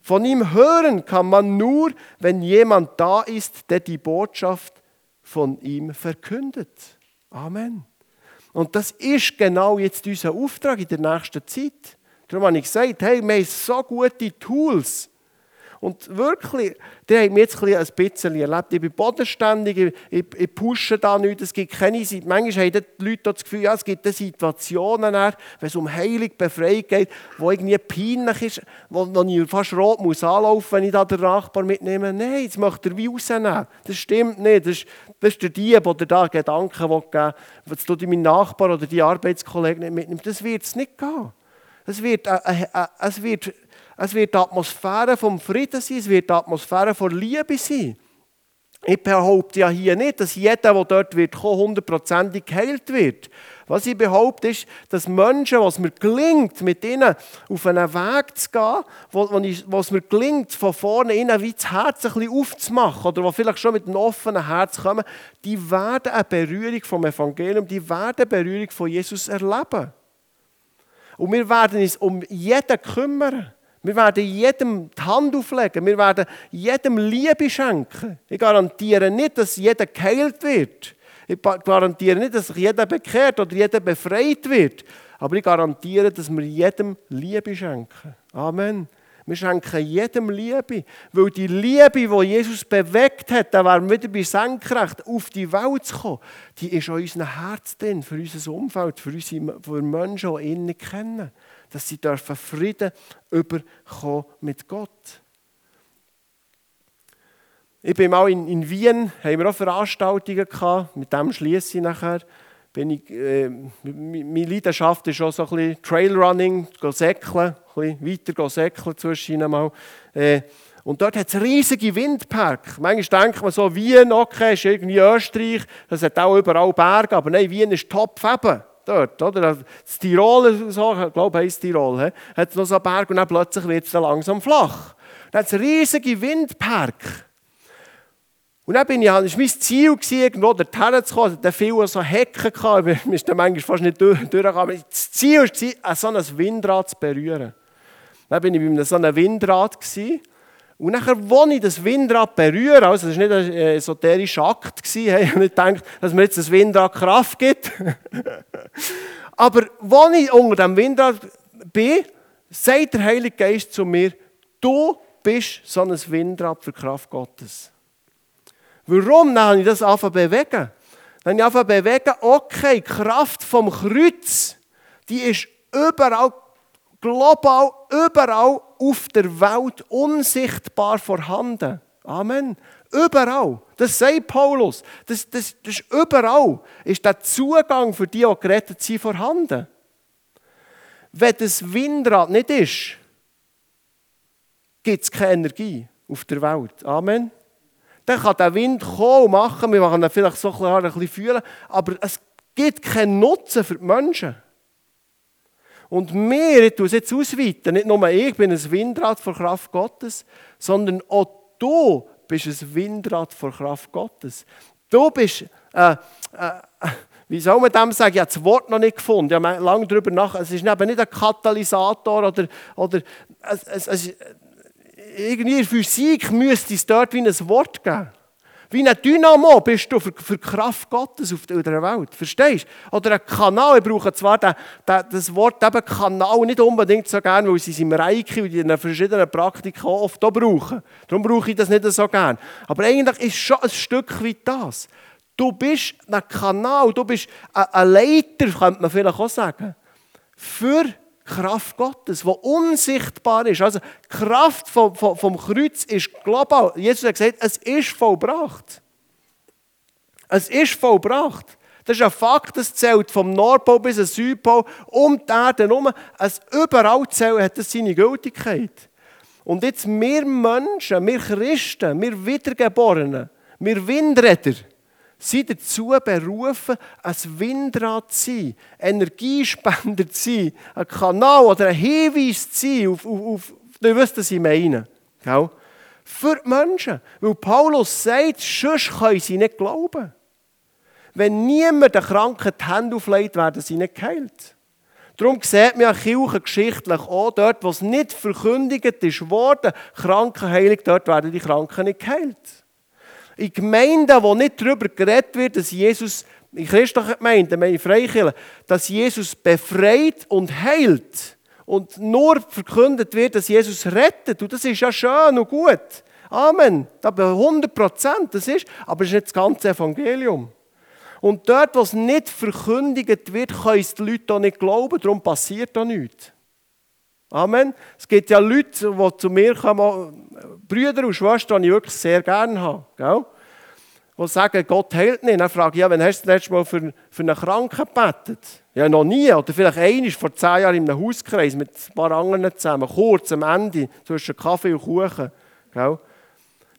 Von 0.03 0.25
ihm 0.25 0.51
hören 0.51 1.05
kann 1.05 1.27
man 1.27 1.55
nur, 1.55 1.93
wenn 2.19 2.41
jemand 2.41 2.99
da 2.99 3.21
ist, 3.21 3.69
der 3.69 3.79
die 3.79 3.97
Botschaft 3.97 4.83
von 5.21 5.57
ihm 5.61 5.93
verkündet. 5.93 6.99
Amen. 7.29 7.85
Und 8.51 8.75
das 8.75 8.91
ist 8.91 9.37
genau 9.37 9.79
jetzt 9.79 10.05
unser 10.05 10.33
Auftrag 10.33 10.79
in 10.81 10.89
der 10.89 10.99
nächsten 10.99 11.47
Zeit. 11.47 11.97
Darum 12.27 12.45
habe 12.45 12.57
ich 12.57 12.65
gesagt, 12.65 13.01
hey, 13.01 13.21
wir 13.21 13.33
haben 13.33 13.45
so 13.45 13.81
gute 13.81 14.37
Tools. 14.37 15.09
Und 15.83 16.15
wirklich, 16.15 16.77
die 17.09 17.17
haben 17.17 17.33
mich 17.33 17.41
jetzt 17.41 17.61
ein 17.61 17.85
bisschen 17.93 18.39
erlebt. 18.39 18.71
Ich 18.71 18.79
bin 18.79 18.89
bodenständig, 18.89 19.93
ich, 20.09 20.25
ich, 20.33 20.55
pushe 20.55 20.97
da 20.97 21.17
nichts. 21.17 21.43
Es 21.43 21.51
gibt 21.51 21.73
keine 21.73 21.97
Manchmal 21.97 22.67
haben 22.67 22.71
die 22.71 23.05
Leute 23.05 23.33
das 23.33 23.43
Gefühl, 23.43 23.63
ja, 23.63 23.73
es 23.73 23.83
gibt 23.83 24.05
Situationen, 24.05 25.13
wenn 25.13 25.33
es 25.59 25.75
um 25.75 25.93
Heilig, 25.93 26.37
Befreiung 26.37 26.85
geht, 26.87 27.09
wo 27.37 27.51
irgendwie 27.51 27.77
peinlich 27.77 28.41
ist, 28.43 28.61
wo, 28.89 29.13
wo 29.13 29.23
ich 29.23 29.49
fast 29.49 29.73
rot 29.73 29.99
muss 29.99 30.23
anlaufen, 30.23 30.71
wenn 30.71 30.85
ich 30.85 30.93
da 30.93 31.03
den 31.03 31.19
Nachbar 31.19 31.63
mitnehme. 31.63 32.13
Nein, 32.13 32.43
jetzt 32.43 32.57
möchte 32.57 32.87
er 32.87 32.95
wie 32.95 33.07
rausnehmen. 33.07 33.67
Das 33.83 33.97
stimmt 33.97 34.39
nicht. 34.39 34.65
Das 34.65 34.77
ist, 34.77 34.85
das 35.19 35.33
ist 35.33 35.41
der 35.41 35.49
Dieb, 35.49 35.83
der 35.83 36.07
da 36.07 36.27
Gedanken 36.27 36.81
geben 36.81 37.03
will, 37.11 37.33
dass 37.65 37.83
du 37.83 37.97
deinen 37.97 38.21
Nachbar 38.21 38.73
oder 38.73 38.87
die 38.87 39.01
Arbeitskollegen 39.01 39.83
nicht 39.83 39.93
mitnimmst. 39.93 40.25
Das 40.25 40.45
wird 40.45 40.63
es 40.63 40.77
nicht 40.77 40.97
gehen. 40.97 41.33
Es 41.85 42.01
wird, 42.01 42.27
äh, 42.27 42.39
äh, 42.45 42.63
äh 42.73 42.87
es 42.99 43.21
wird 43.21 43.53
es 43.97 44.13
wird 44.13 44.33
die 44.33 44.37
Atmosphäre 44.37 45.17
vom 45.17 45.39
Frieden 45.39 45.81
sein, 45.81 45.97
es 45.97 46.09
wird 46.09 46.29
die 46.29 46.33
Atmosphäre 46.33 46.95
von 46.95 47.11
Liebe 47.11 47.57
sein. 47.57 47.97
Ich 48.85 49.01
behaupte 49.01 49.61
ja 49.61 49.69
hier 49.69 49.95
nicht, 49.95 50.19
dass 50.19 50.35
jeder, 50.35 50.73
der 50.73 50.83
dort 50.83 51.15
wird, 51.15 51.41
hundertprozentig 51.41 52.45
geheilt 52.45 52.91
wird. 52.91 53.29
Was 53.65 53.85
ich 53.85 53.97
behaupte, 53.97 54.49
ist, 54.49 54.65
dass 54.89 55.07
Menschen, 55.07 55.61
was 55.61 55.79
mir 55.79 55.91
gelingt, 55.91 56.61
mit 56.61 56.83
ihnen 56.83 57.15
auf 57.47 57.65
einen 57.65 57.93
Weg 57.93 58.37
zu 58.37 58.49
gehen, 58.49 58.83
wo, 59.09 59.29
wo, 59.67 59.79
es 59.79 59.89
mir 59.89 60.01
gelingt, 60.01 60.51
von 60.51 60.73
vorne 60.73 61.15
ihnen 61.15 61.39
wie 61.41 61.53
das 61.53 61.71
Herz 61.71 62.05
ein 62.05 62.13
bisschen 62.13 62.29
aufzumachen 62.29 63.05
oder 63.05 63.23
wo 63.23 63.31
vielleicht 63.31 63.59
schon 63.59 63.73
mit 63.73 63.87
einem 63.87 63.95
offenen 63.95 64.45
Herz 64.45 64.81
kommen, 64.81 65.05
die 65.45 65.71
werden 65.71 66.11
eine 66.11 66.23
Berührung 66.25 66.83
vom 66.83 67.05
Evangelium, 67.05 67.65
die 67.65 67.87
werden 67.89 68.15
eine 68.17 68.25
Berührung 68.25 68.69
von 68.69 68.89
Jesus 68.89 69.29
erleben. 69.29 69.93
Und 71.17 71.31
wir 71.31 71.47
werden 71.47 71.79
uns 71.79 71.95
um 71.95 72.21
jeden 72.27 72.81
kümmern. 72.81 73.52
Wir 73.83 73.97
werden 73.97 74.23
jedem 74.23 74.89
die 74.97 75.01
Hand 75.01 75.35
auflegen. 75.35 75.85
Wir 75.85 75.97
werden 75.97 76.25
jedem 76.51 76.97
Liebe 76.97 77.49
schenken. 77.49 78.17
Ich 78.29 78.39
garantiere 78.39 79.11
nicht, 79.11 79.37
dass 79.37 79.57
jeder 79.57 79.85
geheilt 79.85 80.41
wird. 80.41 80.95
Ich 81.27 81.41
garantiere 81.41 82.17
nicht, 82.17 82.33
dass 82.33 82.47
sich 82.47 82.55
jeder 82.55 82.85
bekehrt 82.85 83.41
oder 83.41 83.53
jeder 83.53 83.81
befreit 83.81 84.49
wird. 84.49 84.85
Aber 85.19 85.35
ich 85.35 85.43
garantiere, 85.43 86.11
dass 86.11 86.29
wir 86.29 86.45
jedem 86.45 86.95
Liebe 87.09 87.53
schenken. 87.53 88.15
Amen. 88.31 88.87
Wir 89.25 89.35
schenken 89.35 89.85
jedem 89.85 90.29
Liebe. 90.29 90.85
Weil 91.11 91.29
die 91.31 91.47
Liebe, 91.47 91.91
die 91.91 92.25
Jesus 92.25 92.63
bewegt 92.63 93.31
hat, 93.31 93.53
da 93.53 93.65
wären 93.65 93.89
wir 93.89 93.97
wieder 93.97 94.07
bei 94.07 94.23
Senkrecht, 94.23 95.05
auf 95.05 95.29
die 95.29 95.51
Welt 95.51 95.85
zu 95.85 95.97
kommen, 95.97 96.19
die 96.59 96.73
ist 96.73 96.87
an 96.89 96.95
unserem 96.95 97.27
Herz 97.27 97.77
drin, 97.77 98.01
für 98.01 98.15
unser 98.15 98.51
Umfeld, 98.51 98.99
für, 98.99 99.09
unsere, 99.09 99.59
für 99.61 99.81
Menschen, 99.81 100.37
die 100.37 100.43
ihn 100.43 100.65
nicht 100.65 100.79
kennen 100.79 101.31
dass 101.73 101.87
sie 101.87 101.97
dürfen 101.97 102.35
Frieden 102.35 102.91
überkommen 103.31 104.25
mit 104.41 104.67
Gott. 104.67 105.21
Ich 107.81 107.95
bin 107.95 108.11
mal 108.11 108.29
in, 108.29 108.47
in 108.47 108.69
Wien, 108.69 109.11
haben 109.23 109.39
wir 109.39 109.49
auch 109.49 109.55
Veranstaltungen 109.55 110.45
gehabt, 110.45 110.95
mit 110.95 111.11
dem 111.11 111.33
schließe 111.33 111.77
ich 111.77 111.83
nachher. 111.83 112.19
Bin 112.71 112.91
ich, 112.91 113.09
äh, 113.09 113.49
meine 113.83 114.45
Leidenschaft 114.45 115.07
ist 115.07 115.21
auch 115.21 115.33
so 115.33 115.43
ein 115.43 115.49
bisschen 115.49 115.81
Trailrunning, 115.81 116.67
säckeln, 116.91 117.55
ein 117.75 117.97
bisschen 117.99 118.35
weiter 118.35 118.49
säckeln 118.49 118.97
zwischen 118.97 119.49
mal. 119.49 119.71
Äh, 120.13 120.41
und 120.83 121.01
dort 121.01 121.15
hat 121.15 121.27
es 121.27 121.41
riesige 121.41 121.95
Windpark. 121.95 122.77
Manchmal 122.79 123.23
denkt 123.23 123.41
man 123.41 123.51
so, 123.51 123.73
Wien, 123.73 124.11
okay, 124.11 124.53
ist 124.53 124.65
irgendwie 124.65 124.97
Österreich, 124.97 125.63
das 125.89 126.03
hat 126.03 126.19
auch 126.19 126.37
überall 126.37 126.71
Berge, 126.73 127.15
aber 127.15 127.29
nein, 127.31 127.49
Wien 127.49 127.71
ist 127.71 127.89
top 127.89 128.19
eben 128.23 128.61
dort, 128.85 129.21
oder? 129.21 129.55
Das 129.55 129.99
Tirol, 129.99 130.71
so, 130.71 130.93
ich 130.93 131.13
glaube, 131.13 131.39
heisst 131.39 131.61
Tirol, 131.61 132.05
he? 132.05 132.11
hat 132.35 132.55
noch 132.55 132.65
so 132.65 132.75
einen 132.75 132.83
Berg 132.83 133.09
und 133.09 133.17
dann 133.17 133.27
plötzlich 133.27 133.67
wird 133.67 133.85
es 133.85 133.91
dann 133.91 134.03
langsam 134.03 134.41
flach. 134.41 134.95
Dann 135.31 135.39
hat 135.39 135.51
es 135.51 135.59
riesige 135.59 136.19
Windpark. 136.21 137.25
Und 138.65 138.75
dann 138.75 138.87
bin 138.87 139.01
ich, 139.01 139.09
das 139.09 139.33
war 139.33 139.39
mein 139.39 139.49
Ziel, 139.49 139.97
irgendwo 140.11 140.53
dorthin 140.53 141.03
zu 141.03 141.15
kommen. 141.15 141.37
Da 141.41 141.51
viele 141.51 141.85
so 141.87 142.01
Hecken 142.01 142.47
ich 142.47 143.03
bin 143.03 143.19
dann 143.25 143.37
manchmal 143.37 143.59
fast 143.59 143.83
nicht 143.83 143.99
durch, 143.99 144.19
durchgekommen. 144.29 144.83
Das 144.89 145.11
Ziel 145.11 145.41
war, 145.81 145.95
so 145.95 146.07
ein 146.07 146.37
Windrad 146.37 146.89
zu 146.89 146.95
berühren. 146.97 147.53
Dann 148.29 148.41
bin 148.41 148.53
ich 148.53 148.77
bei 148.77 148.83
so 148.83 148.95
einem 148.95 149.15
Windrad 149.15 149.79
gewesen, 149.79 150.21
Und 150.83 150.91
nachher, 150.91 151.15
als 151.15 151.53
ich 151.53 151.61
das 151.61 151.81
Windrad 151.81 152.35
berühre, 152.35 152.85
also 152.85 153.07
das 153.07 153.17
war 153.17 153.25
nicht 153.25 153.31
ein 153.33 153.53
äh, 153.53 153.75
esoterischer 153.75 154.43
Akt, 154.43 154.81
ich 154.95 155.09
habe 155.09 155.39
nicht 155.39 155.55
gedacht, 155.55 155.81
dass 156.01 156.13
mir 156.13 156.23
jetzt 156.23 156.37
das 156.37 156.51
Windrad 156.51 156.93
Kraft 156.93 157.39
gibt. 157.39 157.71
Aber 159.37 159.61
als 159.79 160.17
ich 160.17 160.33
unter 160.33 160.61
dem 160.61 160.75
Windrad 160.75 161.15
bin, 161.71 162.03
sagt 162.49 162.95
der 162.95 163.01
Heilige 163.01 163.37
Geist 163.37 163.71
zu 163.71 163.85
mir, 163.85 164.11
du 164.59 164.97
bist 165.23 165.61
so 165.63 165.83
ein 165.83 166.11
Windrad 166.11 166.61
für 166.61 166.73
die 166.73 166.81
Kraft 166.81 167.09
Gottes. 167.09 167.71
Warum? 168.85 169.33
Dann 169.33 169.45
habe 169.45 169.59
ich 169.59 169.65
das 169.65 169.81
angefangen 169.81 170.29
bewegen. 170.29 170.69
Dann 171.23 171.41
habe 171.41 171.59
ich 171.61 171.65
bewegen, 171.65 172.13
okay, 172.19 172.75
die 172.75 172.81
Kraft 172.81 173.41
vom 173.41 173.71
Kreuz, 173.71 174.57
die 175.07 175.19
ist 175.19 175.47
überall, 175.71 176.33
global, 176.99 177.71
überall 177.89 178.59
auf 178.89 179.07
der 179.09 179.39
Welt 179.39 179.81
unsichtbar 179.89 180.99
vorhanden. 180.99 181.81
Amen. 182.03 182.57
Überall. 182.91 183.61
Das 183.77 183.97
sagt 183.97 184.27
Paulus. 184.27 184.83
Das, 185.05 185.29
das, 185.29 185.55
das 185.63 185.79
ist 185.79 185.91
überall. 185.91 186.59
Ist 186.83 187.05
der 187.05 187.19
Zugang 187.19 187.93
für 187.93 188.07
die, 188.07 188.19
die 188.19 188.35
gerettet 188.39 188.81
sind, 188.81 188.99
vorhanden. 188.99 189.67
Wenn 191.11 191.35
das 191.37 191.73
Windrad 191.73 192.29
nicht 192.29 192.49
ist, 192.49 192.97
gibt 194.83 195.03
es 195.03 195.11
keine 195.11 195.33
Energie 195.33 195.87
auf 196.07 196.25
der 196.25 196.41
Welt. 196.41 196.83
Amen. 196.85 197.31
Dann 198.05 198.19
kann 198.19 198.35
der 198.37 198.53
Wind 198.53 198.81
kommen 198.81 199.25
und 199.25 199.31
machen, 199.31 199.71
wir 199.71 199.79
machen 199.79 200.03
ihn 200.03 200.09
vielleicht 200.09 200.37
so 200.37 200.51
ein 200.51 200.83
bisschen 200.83 201.07
fühlen, 201.07 201.41
aber 201.69 201.95
es 202.01 202.19
gibt 202.53 202.81
keinen 202.81 203.19
Nutzen 203.19 203.63
für 203.63 203.75
die 203.75 203.85
Menschen. 203.85 204.35
Und 205.93 206.11
wir, 206.11 206.63
ich 206.63 206.73
tue 206.73 206.87
es 206.87 206.91
jetzt 206.91 207.13
ausweiten, 207.13 207.75
nicht 207.75 207.85
nur 207.85 208.09
ich 208.09 208.35
bin 208.35 208.51
ein 208.51 208.71
Windrad 208.71 209.19
vor 209.19 209.35
Kraft 209.35 209.71
Gottes, 209.71 210.25
sondern 210.57 211.03
auch 211.07 211.27
du 211.59 212.09
bist 212.27 212.47
ein 212.47 212.73
Windrad 212.73 213.31
vor 213.31 213.51
Kraft 213.51 213.91
Gottes. 213.91 214.43
Du 214.89 215.11
bist, 215.11 215.45
äh, 215.71 215.91
äh, 215.91 215.95
wie 217.27 217.39
soll 217.39 217.59
man 217.59 217.71
dem 217.71 217.91
sagen, 217.91 218.15
ich 218.15 218.19
habe 218.19 218.31
das 218.33 218.43
Wort 218.43 218.71
noch 218.71 218.79
nicht 218.79 218.97
gefunden, 218.97 219.31
ich 219.31 219.35
habe 219.35 219.63
lange 219.63 219.85
darüber 219.85 220.09
nach, 220.09 220.33
es 220.33 220.49
ist 220.49 220.65
eben 220.65 220.87
nicht 220.87 220.99
ein 220.99 221.07
Katalysator 221.07 222.27
oder, 222.27 222.47
oder 222.75 223.01
es, 223.51 223.63
es, 223.65 223.87
es, 223.87 224.13
irgendwie 225.15 225.59
in 225.59 225.63
Physik 225.63 226.31
müsste 226.31 226.73
es 226.73 226.87
dort 226.87 227.13
wie 227.13 227.19
ein 227.19 227.47
Wort 227.47 227.83
geben. 227.83 228.09
Wie 228.73 228.87
ein 228.87 228.97
Dynamo 229.05 229.61
bist 229.61 229.91
du 229.91 229.99
für, 229.99 230.11
für 230.15 230.35
die 230.35 230.39
Kraft 230.39 230.89
Gottes 230.89 231.31
auf 231.31 231.45
der 231.45 231.63
Welt. 231.63 232.15
Verstehst 232.15 232.65
du? 232.89 232.97
Oder 232.97 233.13
ein 233.13 233.25
Kanal. 233.25 233.77
Ich 233.77 233.83
brauche 233.83 234.11
zwar 234.13 234.39
den, 234.39 234.53
den, 234.87 235.03
das 235.11 235.35
Wort 235.35 235.63
eben 235.63 235.85
Kanal 235.85 236.39
nicht 236.39 236.59
unbedingt 236.59 237.07
so 237.07 237.21
gerne, 237.21 237.51
weil 237.51 237.59
sie 237.59 237.69
es 237.69 237.77
im 237.77 237.93
Reiki 237.93 238.41
und 238.41 238.51
in 238.51 238.75
verschiedenen 238.79 239.29
Praktiken 239.29 239.85
oft 239.85 240.25
auch 240.25 240.31
brauchen. 240.31 240.81
Darum 241.07 241.21
brauche 241.21 241.51
ich 241.51 241.55
das 241.55 241.69
nicht 241.69 241.83
so 241.83 242.07
gerne. 242.07 242.39
Aber 242.67 242.83
eigentlich 242.83 243.19
ist 243.19 243.35
es 243.35 243.39
schon 243.39 243.57
ein 243.61 243.69
Stück 243.69 244.23
wie 244.23 244.35
das. 244.43 244.87
Du 245.37 245.51
bist 245.51 245.93
ein 246.11 246.27
Kanal, 246.27 246.93
du 246.93 247.03
bist 247.03 247.29
ein 247.53 247.91
Leiter, 247.91 248.47
könnte 248.57 248.81
man 248.81 248.89
vielleicht 248.89 249.19
auch 249.19 249.29
sagen, 249.29 249.75
für 250.35 250.85
Kraft 251.25 251.77
Gottes, 251.77 252.21
die 252.21 252.27
unsichtbar 252.27 253.45
ist. 253.47 253.61
Also 253.61 253.79
die 253.79 254.07
Kraft 254.09 254.67
vom, 254.67 254.93
vom, 254.95 255.15
vom 255.15 255.37
Kreuz 255.37 255.83
ist 255.85 256.09
global. 256.23 256.73
Jesus 256.75 257.03
hat 257.03 257.15
gesagt, 257.15 257.37
es 257.39 257.57
ist 257.57 257.89
vollbracht. 257.89 258.81
Es 260.27 260.49
ist 260.49 260.73
vollbracht. 260.73 261.57
Das 261.85 261.97
ist 261.97 262.03
ein 262.03 262.11
Fakt, 262.11 262.55
das 262.57 262.73
zählt 262.73 263.11
vom 263.11 263.31
Nordpol 263.31 263.79
bis 263.79 263.97
zum 263.97 264.05
Südpol, 264.05 264.63
um 264.87 265.17
die 265.17 265.31
Erde 265.31 265.63
herum. 265.63 265.89
Es 266.17 266.39
überall 266.51 267.03
zählt, 267.09 267.41
hat 267.41 267.57
das 267.57 267.71
seine 267.71 267.93
Gültigkeit. 267.93 268.89
Und 269.43 269.63
jetzt 269.63 269.85
wir 269.85 270.25
Menschen, 270.25 271.05
wir 271.05 271.19
Christen, 271.19 272.01
wir 272.01 272.25
Wiedergeborenen, 272.25 273.29
wir 273.59 273.85
Windräder, 273.85 274.53
sind 275.29 275.49
dazu 275.49 275.95
berufen, 276.03 276.75
ein 277.01 277.15
Windrad 277.39 278.11
zu 278.11 278.31
sein, 278.31 278.55
Energiespender 278.79 280.09
zu 280.09 280.29
sein, 280.29 280.53
ein 280.75 280.87
Kanal 280.87 281.45
oder 281.45 281.67
ein 281.67 281.75
Hinweis 281.75 282.51
zu 282.51 282.67
sein 282.67 282.87
auf, 282.87 283.05
auf, 283.05 283.21
auf 283.21 283.53
ihr 283.81 283.95
wisst, 283.95 284.17
was 284.17 284.31
ich 284.31 284.39
meine. 284.39 284.85
Gell? 285.23 285.49
Für 286.03 286.35
die 286.43 286.49
Menschen. 286.49 287.01
Weil 287.21 287.35
Paulus 287.35 288.03
sagt, 288.03 288.41
sonst 288.41 288.91
können 288.97 289.19
sie 289.19 289.37
nicht 289.37 289.57
glauben. 289.57 290.13
Wenn 291.13 291.45
niemand 291.45 291.95
den 291.95 292.01
Kranken 292.01 292.51
die 292.59 292.65
Hände 292.65 292.95
auflegt, 292.95 293.35
werden 293.35 293.61
sie 293.61 293.75
nicht 293.75 293.95
geheilt. 293.95 294.55
Darum 295.17 295.39
sieht 295.41 295.73
man 295.73 295.81
ja 295.81 295.93
Kirche 295.93 296.41
geschichtlich 296.41 296.99
auch, 296.99 297.31
dort, 297.31 297.63
wo 297.63 297.69
es 297.69 297.81
nicht 297.81 298.13
verkündigt 298.13 299.03
ist 299.03 299.29
worden, 299.29 299.71
Krankenheilung, 299.95 300.79
dort 300.83 301.07
werden 301.07 301.31
die 301.31 301.39
Kranken 301.39 301.85
nicht 301.85 301.99
geheilt. 301.99 302.62
In 303.37 303.51
Gemeinden, 303.51 304.21
wo 304.23 304.35
nicht 304.35 304.61
darüber 304.61 304.87
geredet 304.87 305.35
wird, 305.35 305.57
dass 305.57 305.71
Jesus, 305.71 306.25
in 306.51 306.67
christlichen 306.67 307.17
Gemeinden, 307.17 307.61
in 307.61 307.79
Freikirchen, 307.79 308.33
dass 308.67 308.89
Jesus 308.89 309.35
befreit 309.35 310.25
und 310.27 310.51
heilt 310.63 311.37
und 311.65 311.97
nur 311.97 312.41
verkündet 312.41 313.13
wird, 313.15 313.35
dass 313.35 313.47
Jesus 313.47 313.85
rettet. 313.85 314.41
Und 314.41 314.53
das 314.53 314.65
ist 314.65 314.79
ja 314.79 314.91
schön 314.91 315.37
und 315.37 315.49
gut. 315.49 315.79
Amen. 316.29 316.87
Da 317.01 317.11
bin 317.11 317.25
100 317.25 317.73
Prozent, 317.73 318.33
das 318.33 318.47
ist, 318.47 318.65
aber 318.85 319.03
es 319.03 319.09
ist 319.09 319.13
nicht 319.13 319.25
das 319.27 319.33
ganze 319.33 319.69
Evangelium. 319.69 320.51
Und 321.21 321.47
dort, 321.47 321.75
wo 321.75 321.81
es 321.81 321.93
nicht 321.93 322.27
verkündigt 322.27 323.31
wird, 323.31 323.53
können 323.53 323.79
es 323.79 323.95
die 323.95 324.03
Leute 324.03 324.33
auch 324.33 324.39
nicht 324.39 324.59
glauben, 324.59 324.99
darum 324.99 325.21
passiert 325.21 325.73
da 325.73 325.85
nichts. 325.85 326.32
Amen. 327.33 327.73
Es 327.97 328.07
gibt 328.07 328.29
ja 328.29 328.37
Leute, 328.37 328.91
die 328.91 329.17
zu 329.17 329.27
mir 329.27 329.55
kommen, 329.55 330.29
Brüder 330.67 331.03
und 331.03 331.15
Schwestern, 331.15 331.63
die 331.63 331.69
ich 331.69 331.73
wirklich 331.73 331.95
sehr 331.95 332.21
gerne 332.21 332.61
habe. 332.61 332.85
Gell? 332.95 333.25
Die 334.15 334.27
sagen, 334.27 334.63
Gott 334.67 334.93
heilt 334.93 335.23
nicht. 335.23 335.39
Dann 335.39 335.49
frage 335.49 335.75
ich, 335.75 335.79
ja, 335.79 335.89
wann 335.89 336.03
hast 336.03 336.21
du 336.21 336.27
das 336.27 336.35
letzte 336.35 336.53
Mal 336.53 336.63
für, 336.63 336.93
für 337.09 337.23
einen 337.23 337.35
Kranken 337.35 337.85
gebetet? 337.87 338.61
Ja, 338.75 338.87
noch 338.87 339.03
nie. 339.03 339.33
Oder 339.33 339.51
vielleicht 339.51 339.79
einmal 339.79 340.11
vor 340.11 340.31
zehn 340.31 340.61
Jahren 340.61 340.75
in 340.75 340.87
einem 340.87 341.03
Hauskreis 341.03 341.55
mit 341.55 341.71
ein 341.71 341.95
paar 341.95 342.11
anderen 342.11 342.55
zusammen. 342.55 342.87
Kurz 342.87 343.31
am 343.31 343.41
Ende, 343.41 343.89
zwischen 344.05 344.35
Kaffee 344.35 344.73
und 344.73 344.83
Kuchen. 344.83 345.31
Gell? 345.73 345.97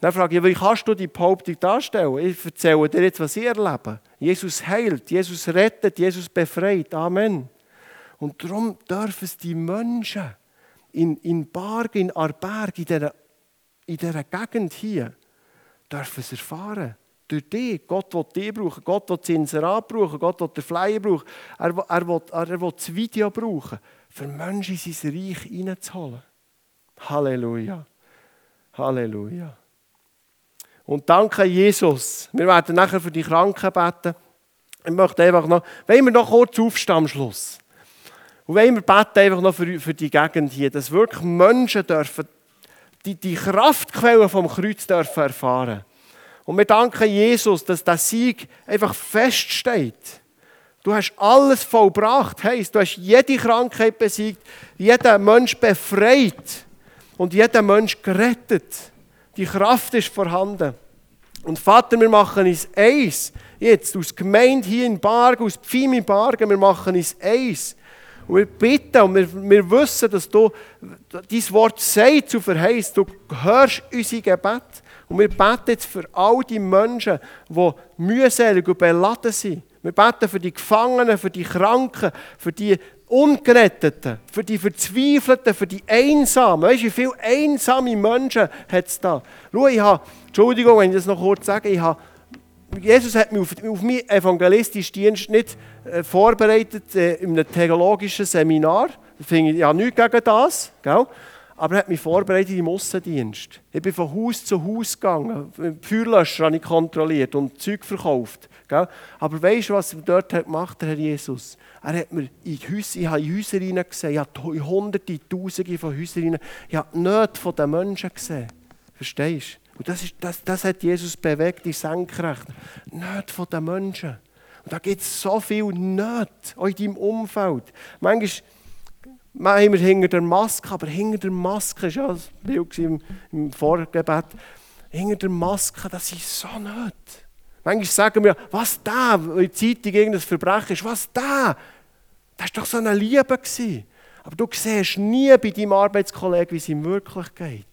Dann 0.00 0.12
frage 0.12 0.36
ich, 0.36 0.44
wie 0.44 0.54
kannst 0.54 0.86
du 0.86 0.94
die 0.94 1.08
Behauptung 1.08 1.58
darstellen? 1.58 2.16
Ich 2.18 2.44
erzähle 2.44 2.88
dir 2.88 3.02
jetzt, 3.02 3.18
was 3.18 3.36
ich 3.36 3.46
erlebe. 3.46 3.98
Jesus 4.20 4.64
heilt, 4.64 5.10
Jesus 5.10 5.48
rettet, 5.48 5.98
Jesus 5.98 6.28
befreit. 6.28 6.94
Amen. 6.94 7.48
Und 8.18 8.40
darum 8.44 8.78
dürfen 8.88 9.24
es 9.24 9.36
die 9.36 9.56
Menschen 9.56 10.36
in, 10.94 11.16
in 11.18 11.50
Barg, 11.50 11.96
in 11.96 12.10
Arberg, 12.12 12.78
in 12.78 12.84
dieser, 12.84 13.14
in 13.86 13.96
dieser 13.96 14.24
Gegend 14.24 14.72
hier, 14.72 15.12
dürfen 15.90 16.22
sie 16.22 16.36
erfahren. 16.36 16.96
Durch 17.26 17.48
dich. 17.48 17.86
Gott 17.86 18.12
will 18.14 18.26
dich 18.34 18.52
brauchen. 18.52 18.84
Gott 18.84 19.08
will 19.10 19.16
das 19.16 19.28
Inserat 19.28 19.88
brauchen. 19.88 20.18
Gott 20.18 20.40
will 20.40 20.48
den 20.48 20.62
Flyer 20.62 21.00
brauchen. 21.00 21.24
Er, 21.58 21.74
er, 21.88 22.06
will, 22.06 22.20
er 22.30 22.60
will 22.60 22.72
das 22.72 22.94
Video 22.94 23.30
brauchen, 23.30 23.78
für 24.08 24.26
Menschen 24.26 24.78
in 24.84 24.92
sein 24.92 25.10
Reich 25.10 25.42
hineinzuholen. 25.42 26.22
Halleluja. 27.00 27.86
Halleluja. 28.74 29.56
Und 30.84 31.08
danke 31.08 31.44
Jesus. 31.44 32.28
Wir 32.32 32.46
werden 32.46 32.76
nachher 32.76 33.00
für 33.00 33.10
die 33.10 33.22
Kranken 33.22 33.72
beten. 33.72 34.14
Ich 34.84 34.92
möchte 34.92 35.22
einfach 35.22 35.46
noch, 35.46 35.64
wenn 35.86 36.04
wir 36.04 36.12
noch 36.12 36.28
kurz 36.28 36.58
aufstehen 36.58 36.96
am 36.96 37.08
Schluss. 37.08 37.58
Und 38.46 38.54
wenn 38.56 38.74
wir 38.74 38.82
beten 38.82 39.18
einfach 39.18 39.40
noch 39.40 39.54
für, 39.54 39.80
für 39.80 39.94
die 39.94 40.10
Gegend 40.10 40.52
hier, 40.52 40.70
dass 40.70 40.90
wirklich 40.90 41.22
Menschen 41.22 41.86
dürfen 41.86 42.26
die, 43.04 43.14
die 43.14 43.34
Kraftquellen 43.34 44.28
vom 44.28 44.48
Kreuz 44.48 44.86
dürfen 44.86 45.22
erfahren. 45.22 45.84
Und 46.44 46.58
wir 46.58 46.64
danken 46.64 47.08
Jesus, 47.08 47.64
dass 47.64 47.84
der 47.84 47.98
Sieg 47.98 48.48
einfach 48.66 48.94
feststeht. 48.94 50.20
Du 50.82 50.92
hast 50.92 51.14
alles 51.16 51.64
vollbracht, 51.64 52.44
heisst, 52.44 52.74
du 52.74 52.80
hast 52.80 52.96
jede 52.96 53.36
Krankheit 53.36 53.98
besiegt, 53.98 54.42
jeden 54.76 55.24
Mensch 55.24 55.56
befreit 55.56 56.66
und 57.16 57.32
jeden 57.32 57.66
Mensch 57.66 58.00
gerettet. 58.02 58.92
Die 59.36 59.46
Kraft 59.46 59.94
ist 59.94 60.12
vorhanden. 60.12 60.74
Und 61.42 61.58
Vater, 61.58 61.98
wir 61.98 62.08
machen 62.08 62.46
uns 62.46 62.68
eins, 62.76 63.32
jetzt 63.58 63.96
aus 63.96 64.14
Gemeinde 64.14 64.68
hier 64.68 64.86
in 64.86 65.00
Bargen, 65.00 65.44
aus 65.44 65.56
Pfimi 65.56 66.02
Bargen, 66.02 66.48
wir 66.48 66.56
machen 66.56 66.94
uns 66.94 67.16
eins 67.20 67.76
und 68.26 68.36
wir 68.36 68.46
bitten 68.46 69.02
und 69.02 69.14
wir, 69.14 69.50
wir 69.50 69.70
wissen, 69.70 70.10
dass 70.10 70.28
du 70.28 70.50
dein 71.10 71.50
Wort 71.50 71.80
sagt 71.80 72.30
zu 72.30 72.40
verheißt. 72.40 72.96
Du 72.96 73.06
hörst 73.42 73.82
unser 73.92 74.20
Gebet. 74.20 74.62
Und 75.08 75.18
wir 75.18 75.28
beten 75.28 75.68
jetzt 75.68 75.84
für 75.84 76.04
all 76.12 76.40
die 76.48 76.58
Menschen, 76.58 77.18
die 77.48 77.70
mühselig 77.98 78.66
und 78.66 78.78
beladen 78.78 79.32
sind. 79.32 79.62
Wir 79.82 79.92
beten 79.92 80.28
für 80.28 80.40
die 80.40 80.52
Gefangenen, 80.52 81.18
für 81.18 81.30
die 81.30 81.42
Kranken, 81.42 82.10
für 82.38 82.52
die 82.52 82.78
Ungeretteten, 83.06 84.18
für 84.32 84.42
die 84.42 84.56
Verzweifelten, 84.56 85.52
für 85.52 85.66
die 85.66 85.82
Einsamen. 85.86 86.62
Weißt 86.62 86.80
du, 86.80 86.86
wie 86.86 86.90
viele 86.90 87.12
einsame 87.20 87.94
Menschen 87.94 88.48
hat 88.72 88.86
es 88.86 88.98
da? 88.98 89.22
Schau, 89.52 89.66
ich 89.66 89.78
habe, 89.78 90.02
Entschuldigung, 90.26 90.78
wenn 90.78 90.90
ich 90.90 90.96
das 90.96 91.06
noch 91.06 91.20
kurz 91.20 91.44
sage, 91.44 91.68
ich 91.68 91.78
habe 91.78 92.00
Jesus 92.80 93.14
hat 93.14 93.32
mich 93.32 93.40
auf, 93.40 93.54
auf 93.62 93.82
meinen 93.82 94.08
evangelistischen 94.08 94.92
Dienst 94.92 95.30
nicht 95.30 95.56
äh, 95.84 96.02
vorbereitet 96.02 96.94
äh, 96.94 97.14
in 97.14 97.30
einem 97.30 97.50
theologischen 97.50 98.26
Seminar. 98.26 98.88
Ich, 99.18 99.30
ich 99.30 99.62
habe 99.62 99.76
nichts 99.76 99.96
gegen 99.96 100.24
das. 100.24 100.72
Gell? 100.82 101.06
aber 101.56 101.76
er 101.76 101.78
hat 101.80 101.88
mich 101.88 102.00
vorbereitet 102.00 102.56
im 102.56 102.68
Aussendienst. 102.68 103.60
Ich 103.72 103.82
bin 103.82 103.92
von 103.92 104.12
Haus 104.12 104.44
zu 104.44 104.62
Haus 104.62 104.98
gegangen, 104.98 105.52
Feuerlöscher 105.80 106.46
habe 106.46 106.56
ich 106.56 106.62
kontrolliert 106.62 107.34
und 107.34 107.60
Zeug 107.60 107.84
verkauft. 107.84 108.48
Gell? 108.66 108.88
Aber 109.20 109.42
weißt 109.42 109.68
du, 109.68 109.74
was 109.74 109.92
er 109.94 110.00
dort 110.00 110.32
hat 110.32 110.46
gemacht 110.46 110.80
der 110.80 110.90
Herr 110.90 110.98
Jesus? 110.98 111.56
Er 111.82 111.98
hat 111.98 112.12
mir 112.12 112.28
in 112.44 112.58
Häuser, 112.70 113.00
ich 113.00 113.06
habe 113.06 113.20
in 113.20 113.36
Häuser 113.36 113.84
gesehen, 113.84 114.12
ich 114.12 114.18
habe 114.18 114.64
hunderte, 114.66 115.18
tausende 115.28 115.78
von 115.78 115.96
Häusern 115.96 116.38
ich 116.68 116.76
habe 116.76 116.98
nicht 116.98 117.38
von 117.38 117.54
den 117.54 117.70
Menschen 117.70 118.10
gesehen. 118.12 118.48
Verstehst 118.94 119.58
du? 119.60 119.63
Und 119.76 119.88
das, 119.88 120.02
ist, 120.02 120.14
das, 120.20 120.42
das 120.44 120.64
hat 120.64 120.82
Jesus 120.82 121.16
bewegt, 121.16 121.64
die 121.64 121.72
Senkrecht. 121.72 122.44
Nicht 122.90 123.30
von 123.30 123.46
den 123.50 123.64
Menschen. 123.64 124.16
Und 124.64 124.72
da 124.72 124.78
gibt 124.78 125.02
es 125.02 125.20
so 125.20 125.40
viel 125.40 125.64
nicht, 125.64 126.54
auch 126.56 126.66
in 126.66 126.74
deinem 126.74 126.96
Umfeld. 126.96 127.72
Manchmal 128.00 128.42
haben 129.62 129.72
wir 129.72 129.80
hinter 129.80 130.08
der 130.08 130.20
Maske, 130.22 130.70
aber 130.70 130.86
hinter 130.86 131.18
der 131.18 131.30
Maske, 131.30 131.88
ist 131.88 131.96
ja 131.96 132.08
das 132.08 132.30
Bild 132.42 132.78
im, 132.78 133.00
im 133.32 133.52
Vorgebet, 133.52 134.24
hinter 134.90 135.16
der 135.16 135.28
Maske, 135.28 135.88
das 135.88 136.12
ist 136.12 136.40
so 136.40 136.48
nicht. 136.58 137.26
Manchmal 137.64 137.86
sagen 137.86 138.24
wir, 138.24 138.36
was 138.50 138.80
da, 138.82 139.14
in 139.14 139.36
der 139.36 139.52
Zeitung 139.52 139.92
irgendein 139.92 140.20
Verbrechen 140.20 140.72
ist, 140.72 140.84
was 140.84 141.10
da, 141.12 141.56
das 142.36 142.54
war 142.54 142.62
doch 142.62 142.66
so 142.66 142.78
eine 142.78 142.94
Liebe. 142.94 143.24
Gewesen. 143.24 143.84
Aber 144.22 144.36
du 144.36 144.48
siehst 144.52 144.98
nie 144.98 145.36
bei 145.36 145.50
deinem 145.50 145.72
Arbeitskollegen, 145.72 146.52
wie 146.52 146.56
es 146.56 146.68
ihm 146.68 146.84
wirklich 146.84 147.34
geht. 147.34 147.66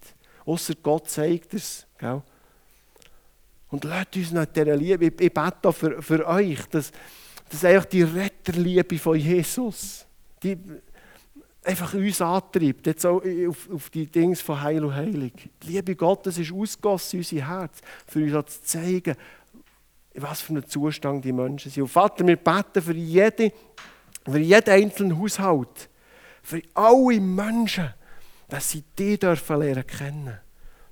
Außer 0.46 0.74
Gott 0.82 1.10
zeigt 1.10 1.54
es. 1.54 1.88
Und 3.70 3.84
lasst 3.86 4.16
uns 4.16 4.32
nach 4.32 4.46
dieser 4.46 4.76
Liebe, 4.76 5.06
ich, 5.06 5.22
ich 5.22 5.34
bete 5.34 5.72
für, 5.72 6.02
für 6.02 6.28
euch, 6.28 6.66
dass, 6.68 6.92
dass 7.50 7.64
einfach 7.64 7.86
die 7.86 8.04
Retterliebe 8.04 8.98
von 8.98 9.18
Jesus, 9.18 10.06
die 10.44 10.58
einfach 11.64 11.94
uns 11.94 12.22
antreibt, 12.22 12.88
jetzt 12.88 13.06
auch 13.06 13.22
auf, 13.48 13.70
auf 13.72 13.90
die 13.90 14.08
Dinge 14.08 14.36
von 14.36 14.62
Heil 14.62 14.84
und 14.84 14.96
Heilig. 14.96 15.50
Die 15.64 15.68
Liebe 15.68 15.96
Gottes 15.96 16.38
ist 16.38 16.52
ausgossen 16.52 17.20
in 17.20 17.26
unser 17.26 17.48
Herz, 17.48 17.80
für 18.08 18.38
uns 18.38 18.62
zu 18.62 18.64
zeigen, 18.64 19.16
in 20.14 20.22
was 20.22 20.42
für 20.42 20.50
einem 20.52 20.68
Zustand 20.68 21.24
die 21.24 21.32
Menschen 21.32 21.72
sind. 21.72 21.84
Und 21.84 21.90
Vater, 21.90 22.28
wir 22.28 22.36
beten 22.36 22.82
für, 22.82 22.94
jede, 22.94 23.54
für 24.26 24.40
jeden 24.40 24.70
einzelnen 24.70 25.18
Haushalt, 25.18 25.90
für 26.44 26.62
alle 26.74 27.22
Menschen, 27.22 27.94
dass 28.50 28.72
sie 28.72 28.84
dich 28.98 29.20
dürfen 29.20 29.60
lernen 29.60 29.88
kennen. 29.88 30.40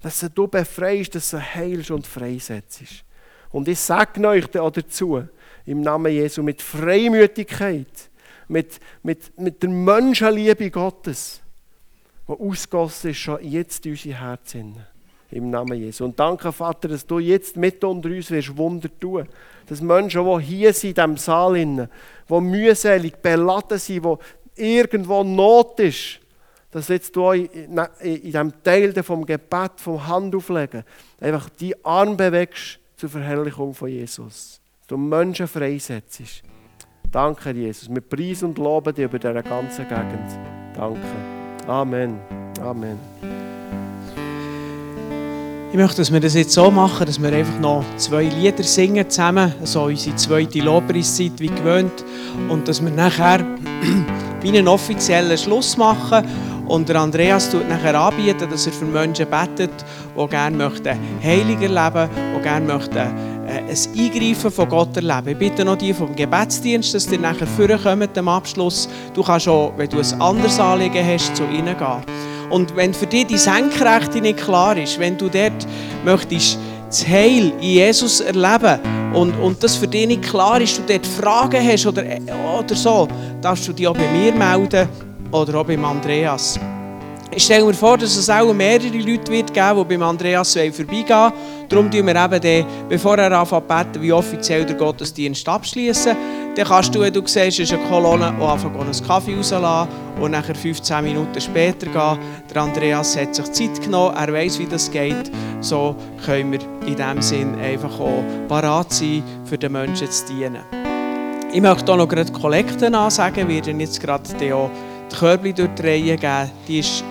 Dass 0.02 0.26
du 0.34 0.48
befreist, 0.48 1.16
dass 1.16 1.32
du 1.32 1.40
heilst 1.40 1.92
und 1.92 2.08
freisetzt. 2.08 3.04
Und 3.52 3.68
ich 3.68 3.80
sage 3.80 4.26
euch 4.28 4.48
dazu, 4.48 5.24
im 5.66 5.82
Namen 5.82 6.12
Jesu, 6.12 6.42
mit 6.42 6.62
Freimütigkeit, 6.62 8.10
mit, 8.48 8.80
mit, 9.04 9.38
mit 9.40 9.62
der 9.62 9.70
Menschenliebe 9.70 10.70
Gottes, 10.72 11.42
die 12.28 12.34
ausgossen 12.34 13.12
ist 13.12 13.18
schon 13.18 13.44
jetzt 13.44 13.86
in 13.86 13.92
unsere 13.94 14.20
Herzen. 14.20 14.76
Im 15.32 15.52
Namen 15.52 15.78
Jesu. 15.78 16.06
Und 16.06 16.20
danke, 16.20 16.52
Vater, 16.52 16.88
dass 16.88 17.06
du 17.06 17.20
jetzt 17.20 17.56
mit 17.56 17.84
unter 17.84 18.10
uns 18.10 18.32
wirst 18.32 18.58
Wunder 18.58 18.90
tun. 19.00 19.28
Dass 19.68 19.80
Menschen, 19.80 20.26
die 20.26 20.44
hier 20.44 20.74
sind, 20.74 20.90
in 20.90 20.96
diesem 20.96 21.18
Saal, 21.18 21.54
die 21.54 22.42
mühselig, 22.42 23.18
beladen 23.18 23.78
sind, 23.78 24.04
wo 24.04 24.18
irgendwo 24.56 25.24
Not 25.24 25.80
ist, 25.82 26.20
dass 26.72 26.88
jetzt 26.88 27.16
du 27.16 27.32
in 27.32 27.88
diesem 28.02 28.64
Teil 28.64 28.94
vom 29.04 29.26
Gebet, 29.26 29.72
vom 29.78 30.06
Handauflegen, 30.06 30.84
einfach 31.20 31.50
die 31.50 31.74
Arme 31.84 32.16
bewegst 32.16 32.80
zur 32.96 33.10
Verherrlichung 33.10 33.74
von 33.74 33.90
Jesus. 33.90 34.60
Dass 34.80 34.88
du 34.88 34.98
Menschen 34.98 35.48
freisetzt. 35.48 36.44
Danke, 37.12 37.52
Jesus. 37.52 37.90
Wir 37.90 38.02
preisen 38.02 38.50
und 38.50 38.58
loben 38.60 38.94
dich 38.94 39.06
über 39.06 39.18
diese 39.18 39.34
ganze 39.42 39.84
Gegend. 39.84 40.40
Danke. 40.76 41.00
Amen. 41.68 42.20
Amen. 42.62 43.00
Ich 45.72 45.76
möchte, 45.76 45.98
dass 45.98 46.12
wir 46.12 46.20
das 46.20 46.34
jetzt 46.34 46.52
so 46.52 46.72
machen, 46.72 47.06
dass 47.06 47.22
wir 47.22 47.32
einfach 47.32 47.60
noch 47.60 47.86
zwei 47.98 48.24
Lieder 48.24 48.64
singen 48.64 49.08
zusammen, 49.08 49.54
so 49.64 49.84
unsere 49.84 50.16
zweite 50.16 50.60
Lobpreiszeit 50.60 51.34
wie 51.38 51.48
gewöhnt, 51.48 52.04
und 52.50 52.68
dass 52.68 52.84
wir 52.84 52.90
nachher 52.90 53.46
einen 54.44 54.68
offiziellen 54.68 55.38
Schluss 55.38 55.78
machen 55.78 56.26
und 56.70 56.88
der 56.88 56.98
Andreas 56.98 57.50
tut 57.50 57.68
nachher 57.68 58.00
anbieten, 58.00 58.48
dass 58.50 58.68
er 58.68 58.72
für 58.72 58.86
Menschen 58.86 59.26
betet, 59.28 59.72
die 60.16 60.28
gerne 60.28 60.56
möchten 60.56 60.98
heiliger 61.22 61.68
leben, 61.68 62.10
die 62.38 62.42
gerne 62.44 62.66
möchten 62.66 62.98
äh, 62.98 63.64
ein 63.68 63.98
Eingreifen 63.98 64.52
von 64.52 64.70
Gott 64.70 64.96
erleben. 64.96 65.30
Ich 65.30 65.38
bitte 65.38 65.66
noch 65.66 65.78
die 65.78 65.94
vom 65.94 66.16
Gebetsdienst, 66.16 66.94
dass 66.94 67.08
die 67.08 67.18
nachher 67.18 67.48
vorkommen 67.48 68.08
am 68.16 68.28
Abschluss. 68.28 68.88
Du 69.16 69.24
kannst 69.24 69.48
auch, 69.48 69.74
wenn 69.78 69.90
du 69.90 69.98
ein 69.98 70.22
anderes 70.22 70.60
Anliegen 70.60 71.04
hast, 71.06 71.36
zu 71.36 71.44
ihnen 71.46 71.76
gehen. 71.76 72.04
Und 72.52 72.76
wenn 72.76 72.94
für 72.94 73.08
dich 73.08 73.26
die 73.26 73.38
Senkrechte 73.38 74.22
nicht 74.22 74.38
klar 74.38 74.78
ist, 74.78 75.00
wenn 75.00 75.18
du 75.18 75.28
dort 75.28 75.68
möchtest 76.06 76.60
das 76.88 77.08
Heil 77.08 77.52
in 77.62 77.62
Jesus 77.62 78.20
erleben 78.20 78.80
und, 79.14 79.36
und 79.40 79.64
das 79.64 79.76
für 79.76 79.88
dich 79.88 80.08
nicht 80.08 80.22
klar 80.22 80.62
ist, 80.62 80.78
du 80.78 80.82
dort 80.88 81.06
Fragen 81.06 81.68
hast 81.68 81.86
oder, 81.88 82.04
oder 82.60 82.76
so, 82.76 83.08
darfst 83.42 83.68
du 83.68 83.74
dich 83.74 83.88
auch 83.88 83.96
bei 83.96 84.08
mir 84.12 84.34
melden 84.34 85.09
oder 85.32 85.60
auch 85.60 85.66
beim 85.66 85.84
Andreas. 85.86 86.60
Ich 87.32 87.44
stelle 87.44 87.64
mir 87.64 87.76
vor, 87.76 87.96
dass 87.96 88.18
es 88.18 88.28
auch 88.28 88.52
mehrere 88.54 88.98
Leute 88.98 89.32
wird 89.32 89.54
geben 89.54 89.78
die 89.78 89.84
beim 89.84 90.02
Andreas 90.02 90.54
vorbeigehen 90.54 91.08
wollen. 91.10 91.34
Darum 91.70 91.92
tun 91.92 92.08
wir 92.08 92.16
eben, 92.16 92.42
den, 92.42 92.66
bevor 92.90 93.20
er 93.20 93.32
anfängt 93.40 93.68
beten, 93.68 94.02
wie 94.02 94.12
offiziell 94.12 94.66
der 94.66 94.76
Gottesdienst 94.76 95.48
abschließen. 95.48 96.18
Dann 96.56 96.66
kannst 96.66 96.96
du, 96.96 97.02
wenn 97.02 97.14
du 97.14 97.22
siehst, 97.28 97.60
ist 97.60 97.72
eine 97.72 97.84
Kolonne, 97.84 98.34
auch 98.40 98.54
anfangen 98.54 98.82
einen 98.82 99.08
Kaffee 99.08 99.36
rauslassen 99.36 99.90
und 100.20 100.32
nachher 100.32 100.56
15 100.56 101.04
Minuten 101.04 101.40
später 101.40 101.86
gehen. 101.86 102.20
Der 102.52 102.62
Andreas 102.64 103.16
hat 103.16 103.36
sich 103.36 103.52
Zeit 103.52 103.82
genommen, 103.84 104.16
er 104.18 104.34
weiß, 104.34 104.58
wie 104.58 104.66
das 104.66 104.90
geht. 104.90 105.32
So 105.62 105.96
können 106.26 106.54
wir 106.54 106.60
in 106.88 106.96
diesem 106.96 107.22
Sinn 107.22 107.60
einfach 107.60 108.00
auch 108.00 108.24
parat 108.48 108.92
sein, 108.92 109.22
für 109.46 109.58
den 109.58 109.74
Menschen 109.74 110.10
zu 110.10 110.34
dienen. 110.34 110.64
Ich 111.54 111.62
möchte 111.62 111.92
auch 111.92 111.98
noch 111.98 112.08
gerade 112.08 112.32
Kollekten 112.32 112.96
ansagen, 112.96 113.48
wir 113.48 113.56
werden 113.66 113.80
jetzt 113.80 114.02
gerade 114.02 114.24
die 114.40 114.52
Körbchen 115.18 115.56
durch 115.56 115.70
die 115.76 115.82
Reihe 115.82 116.18
geben. 116.18 116.52
Die 116.68 116.80
ist 116.80 117.04